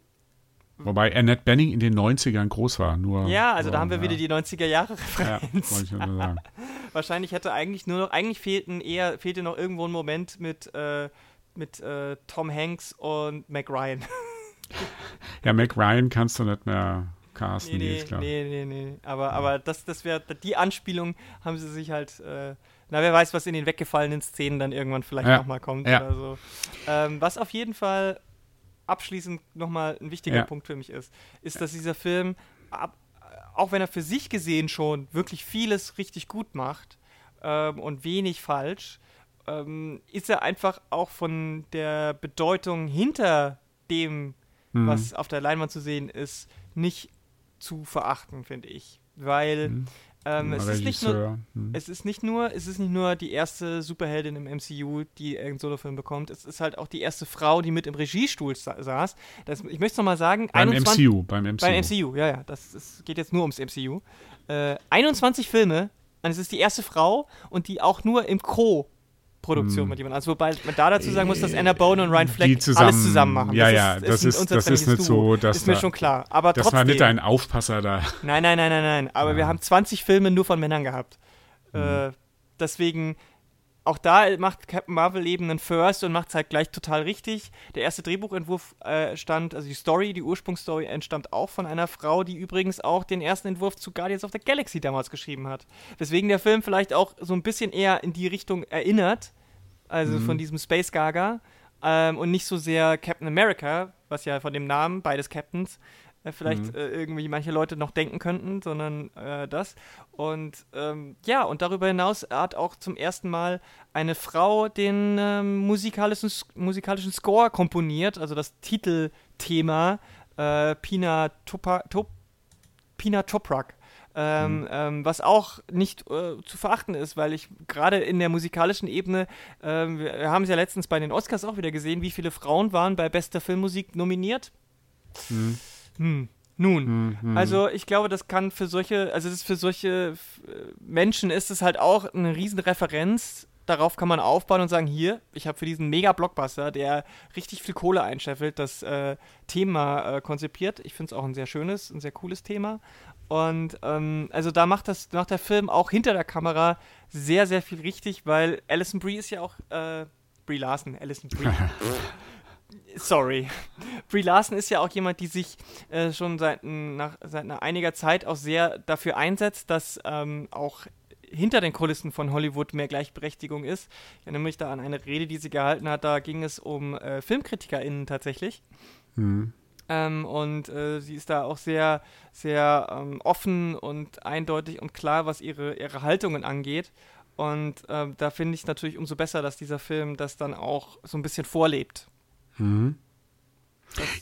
[0.78, 2.96] Wobei Annette Benning in den 90ern groß war.
[2.96, 4.02] Nur, ja, also so, da haben wir ja.
[4.04, 5.90] wieder die 90er Jahre Referenz.
[5.90, 6.36] Ja, sagen.
[6.92, 11.08] Wahrscheinlich hätte eigentlich nur noch, eigentlich fehlten eher, fehlte noch irgendwo ein Moment mit, äh,
[11.56, 14.04] mit äh, Tom Hanks und Mac Ryan.
[15.44, 18.20] ja, Mac Ryan kannst du nicht mehr casten, nee, nee, ist klar.
[18.20, 18.98] Nee, nee, nee.
[19.02, 19.30] Aber, ja.
[19.30, 21.14] aber das, das wäre, die Anspielung
[21.44, 22.54] haben sie sich halt, äh,
[22.90, 25.38] na, wer weiß, was in den weggefallenen Szenen dann irgendwann vielleicht ja.
[25.38, 26.06] nochmal kommt ja.
[26.06, 26.38] oder so.
[26.86, 28.20] Ähm, was auf jeden Fall
[28.88, 30.44] abschließend nochmal ein wichtiger ja.
[30.44, 31.12] Punkt für mich ist,
[31.42, 32.36] ist, dass dieser Film,
[32.70, 32.96] ab,
[33.54, 36.98] auch wenn er für sich gesehen schon wirklich vieles richtig gut macht
[37.42, 39.00] ähm, und wenig falsch,
[39.46, 43.58] ähm, ist er einfach auch von der Bedeutung hinter
[43.90, 44.34] dem,
[44.72, 44.86] mhm.
[44.86, 47.10] was auf der Leinwand zu sehen ist, nicht
[47.58, 49.00] zu verachten, finde ich.
[49.16, 49.84] Weil mhm.
[50.28, 51.70] Ähm, es, ist nicht nur, hm.
[51.72, 55.58] es ist nicht nur, es ist nicht nur die erste Superheldin im MCU, die einen
[55.58, 56.28] Solofilm bekommt.
[56.28, 59.16] Es ist halt auch die erste Frau, die mit im Regiestuhl saß.
[59.46, 60.50] Das, ich möchte es nochmal sagen.
[60.52, 61.56] Beim 21, MCU, beim MCU.
[61.60, 62.42] Beim MCU, ja, ja.
[62.44, 64.00] Das, das geht jetzt nur ums MCU.
[64.48, 65.88] Äh, 21 Filme
[66.22, 68.88] und es ist die erste Frau und die auch nur im Co
[69.42, 69.88] Produktion hm.
[69.88, 70.16] mit jemandem.
[70.16, 73.02] Also wobei man da dazu sagen muss, dass Anna Bone und Ryan Fleck zusammen, alles
[73.02, 73.52] zusammen machen.
[73.54, 75.92] Ja, das ja, ist, das ist, das ist nicht so, dass ist mir da, schon
[75.92, 76.24] klar.
[76.30, 78.02] Aber das trotzdem, war nicht ein Aufpasser da.
[78.22, 79.10] Nein, nein, nein, nein, nein.
[79.14, 79.36] Aber ja.
[79.36, 81.18] wir haben 20 Filme nur von Männern gehabt.
[81.72, 81.82] Hm.
[81.82, 82.12] Äh,
[82.58, 83.16] deswegen
[83.88, 87.50] auch da macht Captain Marvel eben einen First und macht es halt gleich total richtig.
[87.74, 92.22] Der erste Drehbuchentwurf äh, stand, also die Story, die Ursprungsstory entstammt auch von einer Frau,
[92.22, 95.66] die übrigens auch den ersten Entwurf zu Guardians of the Galaxy damals geschrieben hat.
[95.96, 99.32] Weswegen der Film vielleicht auch so ein bisschen eher in die Richtung erinnert,
[99.88, 100.26] also mhm.
[100.26, 101.40] von diesem Space Gaga.
[101.82, 105.78] Ähm, und nicht so sehr Captain America, was ja von dem Namen beides Captains
[106.32, 106.74] vielleicht mhm.
[106.74, 109.74] äh, irgendwie manche Leute noch denken könnten, sondern äh, das.
[110.12, 113.60] Und ähm, ja, und darüber hinaus hat auch zum ersten Mal
[113.92, 119.98] eine Frau den ähm, musikalischen, musikalischen Score komponiert, also das Titelthema
[120.38, 122.10] äh, Pina, Topa, Top,
[122.96, 123.74] Pina Toprak.
[124.14, 124.68] Ähm, mhm.
[124.70, 129.28] ähm, was auch nicht äh, zu verachten ist, weil ich gerade in der musikalischen Ebene,
[129.62, 132.72] äh, wir haben es ja letztens bei den Oscars auch wieder gesehen, wie viele Frauen
[132.72, 134.50] waren bei bester Filmmusik nominiert.
[135.28, 135.60] Mhm.
[135.98, 136.28] Hm.
[136.60, 137.36] Nun, hm, hm.
[137.36, 140.14] also ich glaube, das kann für solche, also das ist für solche
[140.80, 143.46] Menschen ist es halt auch eine riesen Referenz.
[143.64, 147.04] Darauf kann man aufbauen und sagen, hier, ich habe für diesen Mega-Blockbuster, der
[147.36, 149.16] richtig viel Kohle einscheffelt, das äh,
[149.46, 150.80] Thema äh, konzipiert.
[150.80, 152.80] Ich finde es auch ein sehr schönes, ein sehr cooles Thema.
[153.28, 157.60] Und ähm, also da macht das, macht der Film auch hinter der Kamera sehr, sehr
[157.62, 160.06] viel richtig, weil Alison Brie ist ja auch äh,
[160.46, 161.46] Brie Larson, Alison Brie.
[162.96, 163.48] Sorry.
[164.10, 165.56] Brie Larson ist ja auch jemand, die sich
[165.88, 170.86] äh, schon seit, nach, seit einiger Zeit auch sehr dafür einsetzt, dass ähm, auch
[171.30, 173.90] hinter den Kulissen von Hollywood mehr Gleichberechtigung ist.
[174.20, 176.94] Ich erinnere mich da an eine Rede, die sie gehalten hat, da ging es um
[176.94, 178.62] äh, FilmkritikerInnen tatsächlich.
[179.16, 179.52] Mhm.
[179.90, 185.24] Ähm, und äh, sie ist da auch sehr, sehr ähm, offen und eindeutig und klar,
[185.24, 186.92] was ihre, ihre Haltungen angeht.
[187.36, 191.16] Und äh, da finde ich natürlich umso besser, dass dieser Film das dann auch so
[191.16, 192.08] ein bisschen vorlebt.
[192.58, 192.96] Mhm.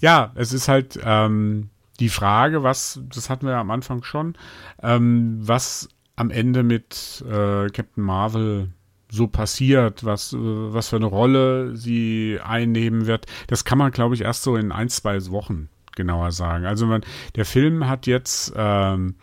[0.01, 4.37] Ja, es ist halt ähm, die Frage, was, das hatten wir ja am Anfang schon,
[4.83, 8.71] ähm, was am Ende mit äh, Captain Marvel
[9.11, 14.15] so passiert, was, äh, was für eine Rolle sie einnehmen wird, das kann man, glaube
[14.15, 16.67] ich, erst so in ein, zwei Wochen genauer sagen.
[16.67, 17.03] Also man,
[17.35, 19.17] der Film hat jetzt ähm,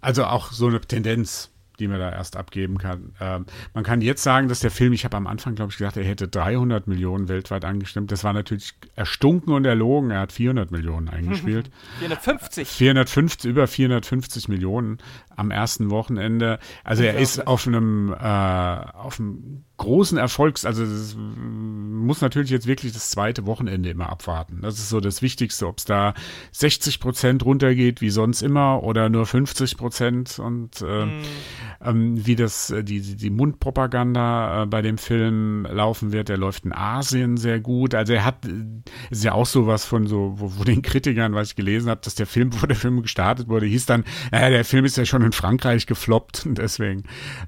[0.00, 3.14] also auch so eine Tendenz die man da erst abgeben kann.
[3.20, 5.96] Ähm, man kann jetzt sagen, dass der Film, ich habe am Anfang, glaube ich, gesagt,
[5.96, 8.12] er hätte 300 Millionen weltweit angestimmt.
[8.12, 10.10] Das war natürlich erstunken und erlogen.
[10.10, 11.70] Er hat 400 Millionen eingespielt.
[11.98, 12.68] 450.
[12.68, 14.98] 450, über 450 Millionen.
[15.34, 16.58] am ersten Wochenende.
[16.84, 22.68] Also er ist auf einem, äh, auf einem großen Erfolgs, also es muss natürlich jetzt
[22.68, 24.60] wirklich das zweite Wochenende immer abwarten.
[24.62, 26.14] Das ist so das Wichtigste, ob es da
[26.52, 31.22] 60 Prozent runtergeht wie sonst immer oder nur 50 Prozent und äh, mm.
[31.84, 36.28] ähm, wie das äh, die die Mundpropaganda äh, bei dem Film laufen wird.
[36.28, 37.94] Der läuft in Asien sehr gut.
[37.94, 38.46] Also er hat
[39.10, 42.14] ist ja auch sowas von so wo, wo den Kritikern, was ich gelesen habe, dass
[42.14, 45.22] der Film, bevor der Film gestartet wurde, hieß dann, naja, der Film ist ja schon
[45.22, 47.02] in Frankreich gefloppt und deswegen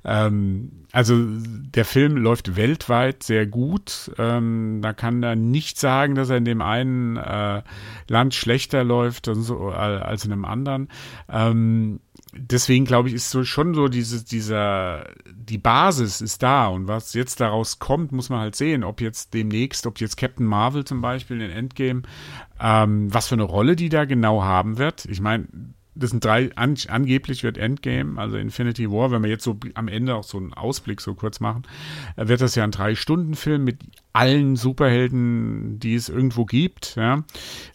[0.05, 4.11] ähm, also der Film läuft weltweit sehr gut.
[4.19, 7.63] Ähm, da kann da nicht sagen, dass er in dem einen äh,
[8.09, 10.89] Land schlechter läuft so, als in einem anderen.
[11.29, 12.01] Ähm,
[12.33, 17.15] deswegen glaube ich, ist so schon so diese, dieser, die Basis ist da und was
[17.15, 21.01] jetzt daraus kommt, muss man halt sehen, ob jetzt demnächst, ob jetzt Captain Marvel zum
[21.01, 22.03] Beispiel in Endgame,
[22.61, 25.05] ähm, was für eine Rolle die da genau haben wird.
[25.07, 25.47] Ich meine,
[25.95, 29.89] das sind drei, an, angeblich wird Endgame, also Infinity War, wenn wir jetzt so am
[29.89, 31.63] Ende auch so einen Ausblick so kurz machen,
[32.17, 33.79] äh, wird das ja ein Drei-Stunden-Film mit
[34.13, 36.97] allen Superhelden, die es irgendwo gibt.
[36.97, 37.25] Ja.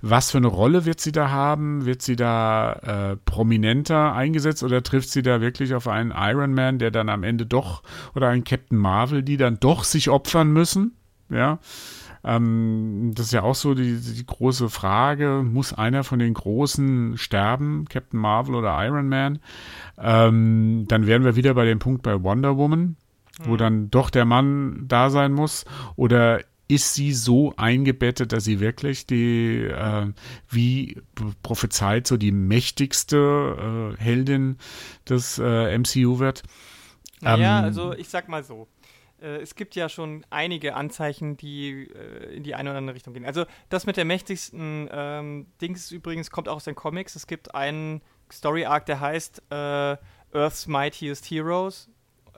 [0.02, 1.86] Was für eine Rolle wird sie da haben?
[1.86, 6.80] Wird sie da äh, prominenter eingesetzt oder trifft sie da wirklich auf einen Iron Man,
[6.80, 7.84] der dann am Ende doch,
[8.16, 10.94] oder einen Captain Marvel, die dann doch sich opfern müssen?
[11.30, 11.60] Ja.
[12.24, 17.18] Ähm, das ist ja auch so die, die große Frage, muss einer von den Großen
[17.18, 19.40] sterben, Captain Marvel oder Iron Man?
[19.98, 22.98] Ähm, dann wären wir wieder bei dem Punkt bei Wonder Woman,
[23.42, 23.58] wo mhm.
[23.58, 25.66] dann doch der Mann da sein muss.
[25.96, 30.06] Oder ist sie so eingebettet, dass sie wirklich die, äh,
[30.50, 31.02] wie
[31.42, 34.58] prophezeit, so die mächtigste äh, Heldin
[35.10, 36.44] des äh, MCU wird?
[37.22, 38.68] Naja, ähm, also ich sag mal so
[39.22, 43.26] es gibt ja schon einige Anzeichen, die äh, in die eine oder andere Richtung gehen.
[43.26, 47.16] Also das mit der mächtigsten ähm, Dings übrigens kommt auch aus den Comics.
[47.16, 48.02] Es gibt einen
[48.32, 49.98] Story Arc, der heißt äh,
[50.34, 51.90] Earth's Mightiest Heroes.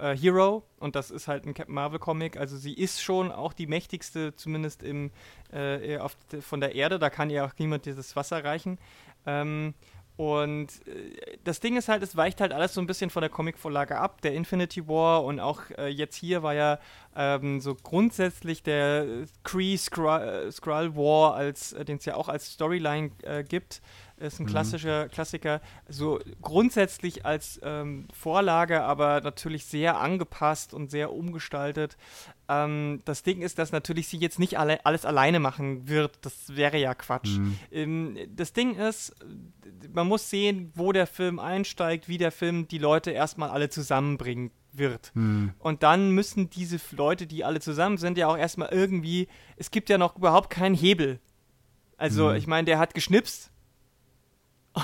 [0.02, 2.38] Äh, Hero und das ist halt ein Captain Marvel Comic.
[2.38, 5.12] Also sie ist schon auch die mächtigste, zumindest im,
[5.52, 6.98] äh, auf, von der Erde.
[6.98, 8.80] Da kann ihr auch niemand dieses Wasser reichen.
[9.26, 9.76] Ähm,
[10.22, 13.32] und äh, das Ding ist halt, es weicht halt alles so ein bisschen von der
[13.32, 14.22] Comicvorlage ab.
[14.22, 16.78] Der Infinity War und auch äh, jetzt hier war ja
[17.16, 22.52] ähm, so grundsätzlich der Kree Skrull, äh, War, als, äh, den es ja auch als
[22.52, 23.82] Storyline äh, gibt,
[24.18, 24.50] ist ein mhm.
[24.50, 25.60] klassischer Klassiker.
[25.90, 31.98] So grundsätzlich als ähm, Vorlage, aber natürlich sehr angepasst und sehr umgestaltet.
[32.52, 36.20] Ähm, das Ding ist, dass natürlich sie jetzt nicht alle, alles alleine machen wird.
[36.22, 37.38] Das wäre ja Quatsch.
[37.38, 37.60] Mhm.
[37.72, 39.16] Ähm, das Ding ist,
[39.94, 44.52] man muss sehen, wo der Film einsteigt, wie der Film die Leute erstmal alle zusammenbringen
[44.74, 45.12] wird.
[45.14, 45.54] Mhm.
[45.60, 49.90] Und dann müssen diese Leute, die alle zusammen sind, ja auch erstmal irgendwie, es gibt
[49.90, 51.20] ja noch überhaupt keinen Hebel.
[51.98, 52.36] Also, mhm.
[52.36, 53.51] ich meine, der hat geschnipst,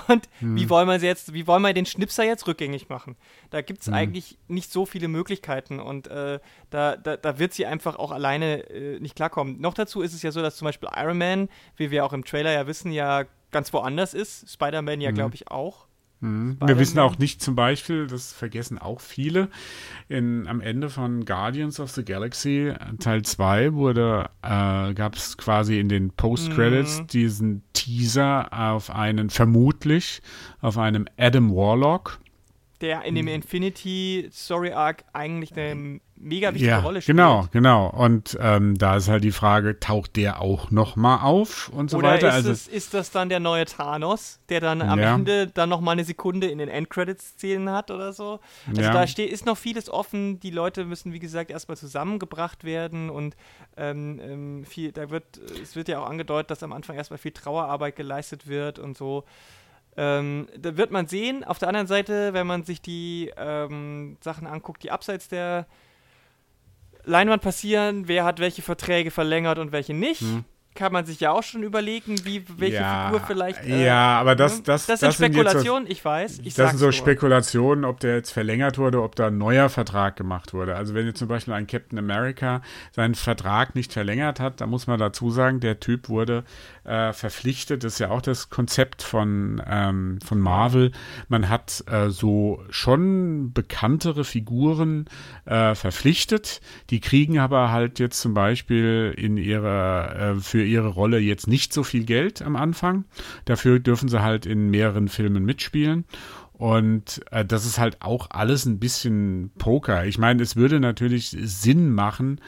[0.08, 0.56] und hm.
[0.56, 3.16] wie wollen wir jetzt, wie wollen wir den Schnipser jetzt rückgängig machen?
[3.50, 3.94] Da gibt es hm.
[3.94, 6.40] eigentlich nicht so viele Möglichkeiten und äh,
[6.70, 9.62] da, da, da, wird sie einfach auch alleine äh, nicht klarkommen.
[9.62, 12.26] Noch dazu ist es ja so, dass zum Beispiel Iron Man, wie wir auch im
[12.26, 14.52] Trailer ja wissen, ja ganz woanders ist.
[14.52, 15.16] Spider-Man ja, hm.
[15.16, 15.87] glaube ich, auch.
[16.20, 16.58] Mhm.
[16.66, 19.50] Wir wissen auch nicht zum Beispiel, das vergessen auch viele,
[20.10, 25.80] in, am Ende von Guardians of the Galaxy Teil 2 wurde, äh, gab es quasi
[25.80, 27.08] in den Post-Credits mhm.
[27.08, 30.22] diesen Teaser auf einen, vermutlich,
[30.62, 32.20] auf einem Adam Warlock.
[32.82, 37.18] Der in dem Infinity Story Arc eigentlich eine mega wichtige ja, Rolle spielt.
[37.18, 37.90] Genau, genau.
[37.90, 41.98] Und ähm, da ist halt die Frage, taucht der auch noch mal auf und so
[41.98, 42.30] Oder weiter?
[42.30, 45.16] Ist, also, es, ist das dann der neue Thanos, der dann am ja.
[45.16, 48.40] Ende dann noch mal eine Sekunde in den Endcredits-Szenen hat oder so?
[48.68, 48.92] Also ja.
[48.92, 50.40] da steht, ist noch vieles offen.
[50.40, 53.36] Die Leute müssen, wie gesagt, erstmal zusammengebracht werden und
[53.76, 57.32] ähm, ähm, viel, da wird, es wird ja auch angedeutet, dass am Anfang erstmal viel
[57.32, 59.24] Trauerarbeit geleistet wird und so.
[59.98, 61.44] Ähm, da wird man sehen.
[61.44, 65.66] Auf der anderen Seite, wenn man sich die ähm, Sachen anguckt, die abseits der
[67.04, 70.22] Leinwand passieren, wer hat welche Verträge verlängert und welche nicht.
[70.22, 70.44] Hm.
[70.76, 73.66] Kann man sich ja auch schon überlegen, wie welche ja, Figur vielleicht.
[73.66, 76.42] Äh, ja, aber das, das, das, das sind Spekulationen, ich weiß.
[76.44, 76.92] Ich das sind so nur.
[76.92, 80.76] Spekulationen, ob der jetzt verlängert wurde, ob da ein neuer Vertrag gemacht wurde.
[80.76, 82.62] Also wenn jetzt zum Beispiel ein Captain America
[82.92, 86.44] seinen Vertrag nicht verlängert hat, dann muss man dazu sagen, der Typ wurde
[86.88, 87.84] äh, verpflichtet.
[87.84, 90.92] Das ist ja auch das Konzept von, ähm, von Marvel.
[91.28, 95.06] Man hat äh, so schon bekanntere Figuren
[95.46, 96.62] äh, verpflichtet.
[96.90, 101.74] Die kriegen aber halt jetzt zum Beispiel in ihrer, äh, für ihre Rolle jetzt nicht
[101.74, 103.06] so viel Geld am Anfang.
[103.46, 106.06] Dafür dürfen sie halt in mehreren Filmen mitspielen.
[106.54, 110.06] Und äh, das ist halt auch alles ein bisschen Poker.
[110.06, 112.42] Ich meine, es würde natürlich Sinn machen,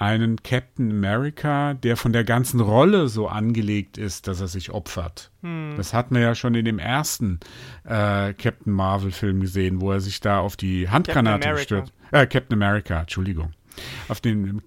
[0.00, 5.30] einen Captain America, der von der ganzen Rolle so angelegt ist, dass er sich opfert.
[5.42, 5.74] Hm.
[5.76, 7.38] Das hatten wir ja schon in dem ersten
[7.84, 11.92] äh, Captain Marvel-Film gesehen, wo er sich da auf die Handgranate stürzt.
[12.12, 13.52] Äh, Captain America, Entschuldigung
[14.08, 14.62] auf den,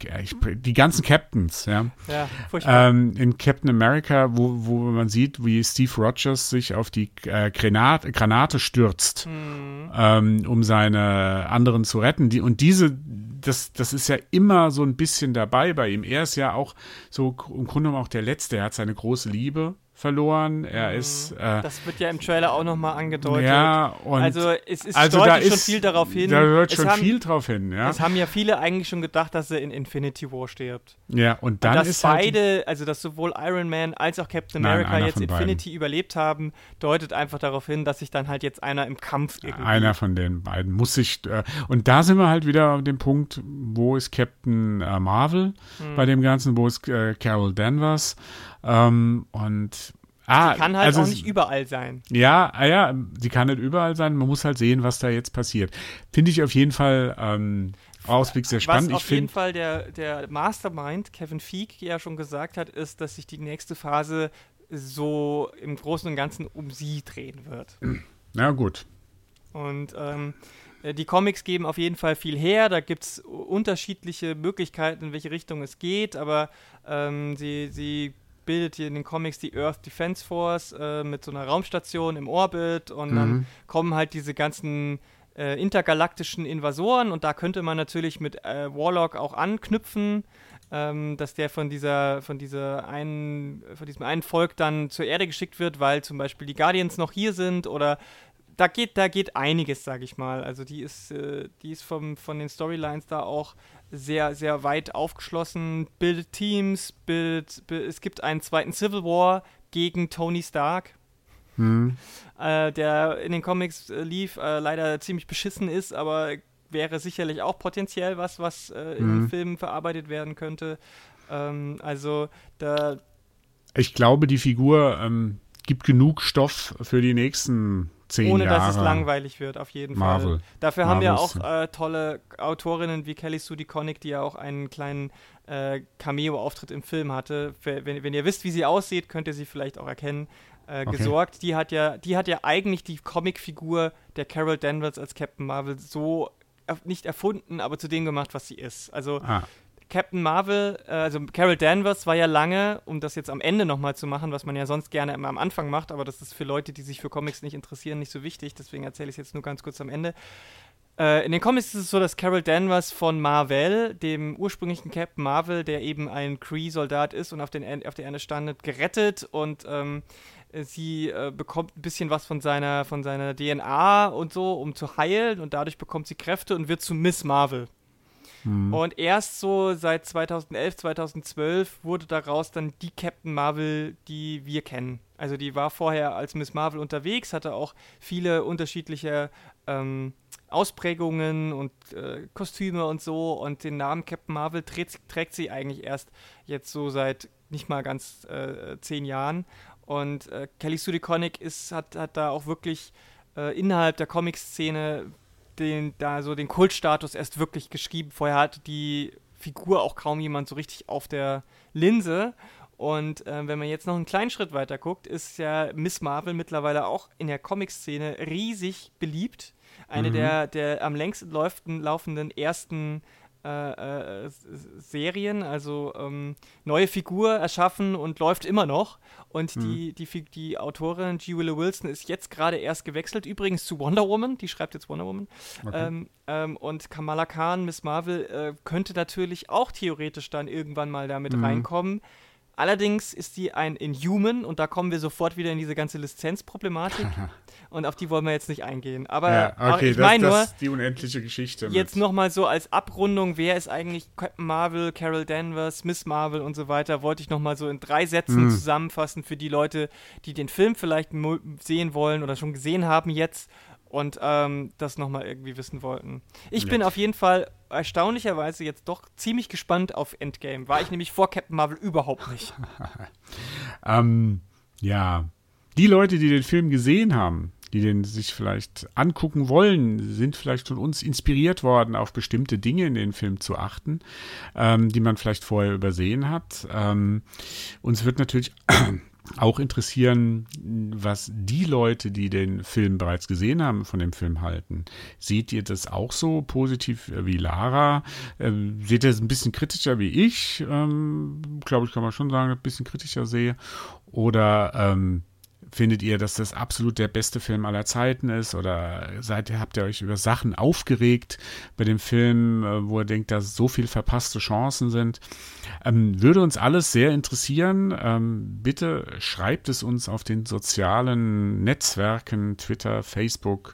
[0.55, 1.87] die ganzen Captains, ja.
[2.07, 2.27] ja
[2.65, 7.51] ähm, in Captain America, wo, wo man sieht, wie Steve Rogers sich auf die äh,
[7.51, 9.91] Granate, Granate stürzt, mhm.
[9.95, 12.29] ähm, um seine anderen zu retten.
[12.29, 12.97] Die, und diese,
[13.41, 16.03] das, das ist ja immer so ein bisschen dabei bei ihm.
[16.03, 16.75] Er ist ja auch
[17.09, 18.57] so im Grunde genommen auch der Letzte.
[18.57, 20.65] Er hat seine große Liebe verloren.
[20.65, 20.99] Er mhm.
[20.99, 21.31] ist.
[21.31, 23.47] Äh, das wird ja im Trailer auch nochmal angedeutet.
[23.47, 26.29] Ja, und also es ist also deutet schon viel darauf hin.
[26.29, 27.89] Da deutet schon haben, viel drauf hin, ja.
[27.89, 30.97] Es haben ja viele eigentlich schon gedacht, dass er in Infinity War stirbt.
[31.07, 34.27] Ja, und dann und dass ist beide, halt also dass sowohl Iron Man als auch
[34.27, 35.77] Captain America Nein, jetzt Infinity beiden.
[35.77, 39.63] überlebt haben, deutet einfach darauf hin, dass sich dann halt jetzt einer im Kampf irgendwie.
[39.63, 41.25] Einer von den beiden muss sich.
[41.27, 45.53] Äh, und da sind wir halt wieder an dem Punkt, wo ist Captain äh, Marvel
[45.77, 45.95] hm.
[45.95, 48.17] bei dem Ganzen, wo ist äh, Carol Danvers?
[48.63, 49.93] Ähm, und
[50.25, 52.01] Ah, sie kann halt also auch nicht überall sein.
[52.09, 54.15] Ja, ah ja, sie kann nicht überall sein.
[54.15, 55.75] Man muss halt sehen, was da jetzt passiert.
[56.13, 57.73] Finde ich auf jeden Fall ähm,
[58.07, 58.91] Ausblick sehr spannend.
[58.91, 63.15] Was auf jeden Fall der, der Mastermind, Kevin Feige, ja schon gesagt hat, ist, dass
[63.15, 64.31] sich die nächste Phase
[64.69, 67.77] so im Großen und Ganzen um sie drehen wird.
[68.33, 68.85] Na gut.
[69.51, 70.33] Und ähm,
[70.83, 72.69] äh, die Comics geben auf jeden Fall viel her.
[72.69, 76.49] Da gibt es unterschiedliche Möglichkeiten, in welche Richtung es geht, aber
[76.87, 78.13] ähm, sie, sie
[78.45, 82.27] bildet hier in den Comics die Earth Defense Force äh, mit so einer Raumstation im
[82.27, 83.15] Orbit und mhm.
[83.15, 84.99] dann kommen halt diese ganzen
[85.37, 90.23] äh, intergalaktischen Invasoren und da könnte man natürlich mit äh, Warlock auch anknüpfen,
[90.71, 95.27] ähm, dass der von dieser, von dieser einen, von diesem einen Volk dann zur Erde
[95.27, 97.97] geschickt wird, weil zum Beispiel die Guardians noch hier sind oder
[98.57, 100.43] da geht, da geht einiges, sag ich mal.
[100.43, 103.55] Also die ist, äh, die ist vom, von den Storylines da auch
[103.93, 110.09] sehr, sehr weit aufgeschlossen, bildet Teams, bildet, bildet, es gibt einen zweiten Civil War gegen
[110.09, 110.95] Tony Stark.
[111.57, 111.95] Hm.
[112.39, 116.37] Äh, der in den Comics äh, lief, äh, leider ziemlich beschissen ist, aber
[116.71, 119.29] wäre sicherlich auch potenziell was, was äh, in hm.
[119.29, 120.79] Filmen verarbeitet werden könnte.
[121.29, 122.97] Ähm, also da.
[123.75, 128.59] Ich glaube, die Figur ähm, gibt genug Stoff für die nächsten zehn Ohne, Jahre.
[128.59, 130.37] dass es langweilig wird, auf jeden Marvel.
[130.37, 130.41] Fall.
[130.59, 134.35] Dafür Marvel haben wir auch äh, tolle Autorinnen wie Kelly Sue DeConnick, die ja auch
[134.35, 135.11] einen kleinen
[135.47, 137.53] äh, Cameo-Auftritt im Film hatte.
[137.63, 140.27] Wenn, wenn, ihr wisst, wie sie aussieht, könnt ihr sie vielleicht auch erkennen.
[140.65, 140.97] Äh, okay.
[140.97, 141.41] gesorgt.
[141.41, 145.77] Die hat ja, die hat ja eigentlich die Comicfigur der Carol Danvers als Captain Marvel
[145.77, 146.29] so
[146.85, 148.89] nicht erfunden, aber zu dem gemacht, was sie ist.
[148.93, 149.43] Also ah.
[149.93, 153.95] Captain Marvel, äh, also Carol Danvers war ja lange, um das jetzt am Ende nochmal
[153.95, 156.45] zu machen, was man ja sonst gerne immer am Anfang macht, aber das ist für
[156.45, 159.33] Leute, die sich für Comics nicht interessieren, nicht so wichtig, deswegen erzähle ich es jetzt
[159.35, 160.15] nur ganz kurz am Ende.
[160.97, 165.23] Äh, in den Comics ist es so, dass Carol Danvers von Marvel, dem ursprünglichen Captain
[165.23, 169.63] Marvel, der eben ein Kree-Soldat ist und auf, den, auf der Erde standet, gerettet und
[169.67, 170.01] ähm,
[170.53, 174.97] sie äh, bekommt ein bisschen was von seiner, von seiner DNA und so, um zu
[174.97, 177.67] heilen und dadurch bekommt sie Kräfte und wird zu Miss Marvel.
[178.43, 178.73] Mhm.
[178.73, 184.99] Und erst so seit 2011, 2012 wurde daraus dann die Captain Marvel, die wir kennen.
[185.17, 189.29] Also die war vorher als Miss Marvel unterwegs, hatte auch viele unterschiedliche
[189.67, 190.13] ähm,
[190.49, 193.33] Ausprägungen und äh, Kostüme und so.
[193.33, 196.11] Und den Namen Captain Marvel trägt, trägt, sie eigentlich erst
[196.45, 199.45] jetzt so seit nicht mal ganz äh, zehn Jahren.
[199.85, 202.93] Und äh, Kelly Sue DeConnick ist, hat, hat da auch wirklich
[203.35, 205.11] äh, innerhalb der Comic-Szene
[205.59, 208.11] den, da so den Kultstatus erst wirklich geschrieben.
[208.11, 211.43] Vorher hatte die Figur auch kaum jemand so richtig auf der
[211.73, 212.33] Linse.
[212.77, 216.33] Und äh, wenn man jetzt noch einen kleinen Schritt weiter guckt, ist ja Miss Marvel
[216.33, 219.53] mittlerweile auch in der Comic-Szene riesig beliebt.
[219.87, 220.13] Eine mhm.
[220.13, 223.01] der, der am längsten laufenden ersten
[223.45, 224.29] äh, äh,
[224.77, 228.99] Serien, also ähm, neue Figur erschaffen und läuft immer noch.
[229.29, 229.61] Und mhm.
[229.61, 231.35] die, die, die Autorin G.
[231.35, 235.05] Willow Wilson ist jetzt gerade erst gewechselt, übrigens zu Wonder Woman, die schreibt jetzt Wonder
[235.05, 235.27] Woman.
[235.65, 235.87] Okay.
[235.87, 241.07] Ähm, ähm, und Kamala Khan, Miss Marvel, äh, könnte natürlich auch theoretisch dann irgendwann mal
[241.07, 241.43] damit mhm.
[241.43, 242.01] reinkommen.
[242.55, 247.07] Allerdings ist die ein Inhuman und da kommen wir sofort wieder in diese ganze Lizenzproblematik
[247.71, 249.07] und auf die wollen wir jetzt nicht eingehen.
[249.07, 251.67] Aber ja, okay, ich meine nur, die unendliche Geschichte.
[251.71, 256.55] Jetzt nochmal so als Abrundung, wer ist eigentlich Captain Marvel, Carol Danvers, Miss Marvel und
[256.55, 258.49] so weiter, wollte ich nochmal so in drei Sätzen mhm.
[258.51, 259.89] zusammenfassen für die Leute,
[260.25, 261.09] die den Film vielleicht
[261.59, 263.49] sehen wollen oder schon gesehen haben jetzt
[263.93, 266.23] und ähm, das nochmal irgendwie wissen wollten.
[266.49, 266.69] Ich ja.
[266.71, 270.67] bin auf jeden Fall erstaunlicherweise jetzt doch ziemlich gespannt auf Endgame.
[270.67, 272.55] War ich nämlich vor Captain Marvel überhaupt nicht.
[273.85, 274.41] ähm,
[274.81, 275.25] ja,
[275.77, 280.69] die Leute, die den Film gesehen haben, die den sich vielleicht angucken wollen, sind vielleicht
[280.69, 283.99] von uns inspiriert worden, auf bestimmte Dinge in den Film zu achten,
[284.55, 286.67] ähm, die man vielleicht vorher übersehen hat.
[286.73, 287.21] Ähm,
[287.83, 288.53] uns wird natürlich
[289.37, 294.85] auch interessieren, was die Leute, die den Film bereits gesehen haben, von dem Film halten.
[295.19, 298.03] Seht ihr das auch so positiv wie Lara?
[298.39, 300.63] Ähm, seht ihr es ein bisschen kritischer wie ich?
[300.69, 303.55] Ähm, Glaube ich, kann man schon sagen, ein bisschen kritischer sehe.
[304.11, 305.23] Oder ähm,
[305.73, 308.53] Findet ihr, dass das absolut der beste Film aller Zeiten ist?
[308.53, 311.39] Oder seid ihr, habt ihr euch über Sachen aufgeregt
[311.77, 315.19] bei dem Film, äh, wo ihr denkt, dass so viele verpasste Chancen sind?
[315.83, 317.91] Ähm, würde uns alles sehr interessieren.
[317.99, 323.73] Ähm, bitte schreibt es uns auf den sozialen Netzwerken, Twitter, Facebook.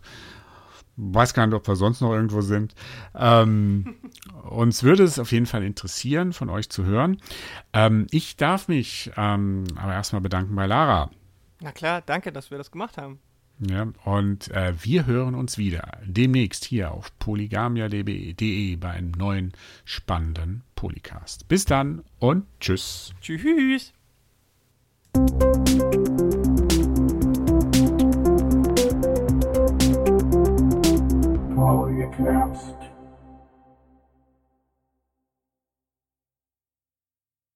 [0.96, 2.76] Weiß gar nicht, ob wir sonst noch irgendwo sind.
[3.14, 3.96] Ähm,
[4.50, 7.18] uns würde es auf jeden Fall interessieren, von euch zu hören.
[7.74, 11.12] Ähm, ich darf mich ähm, aber erstmal bedanken bei Lara.
[11.62, 13.20] Na klar, danke, dass wir das gemacht haben.
[13.60, 19.52] Ja, und äh, wir hören uns wieder demnächst hier auf polygamia.de bei einem neuen
[19.84, 21.50] spannenden Polycast.
[21.50, 23.14] Bis dann und tschüss.
[23.20, 23.92] Tschüss.
[31.54, 32.79] Polycast.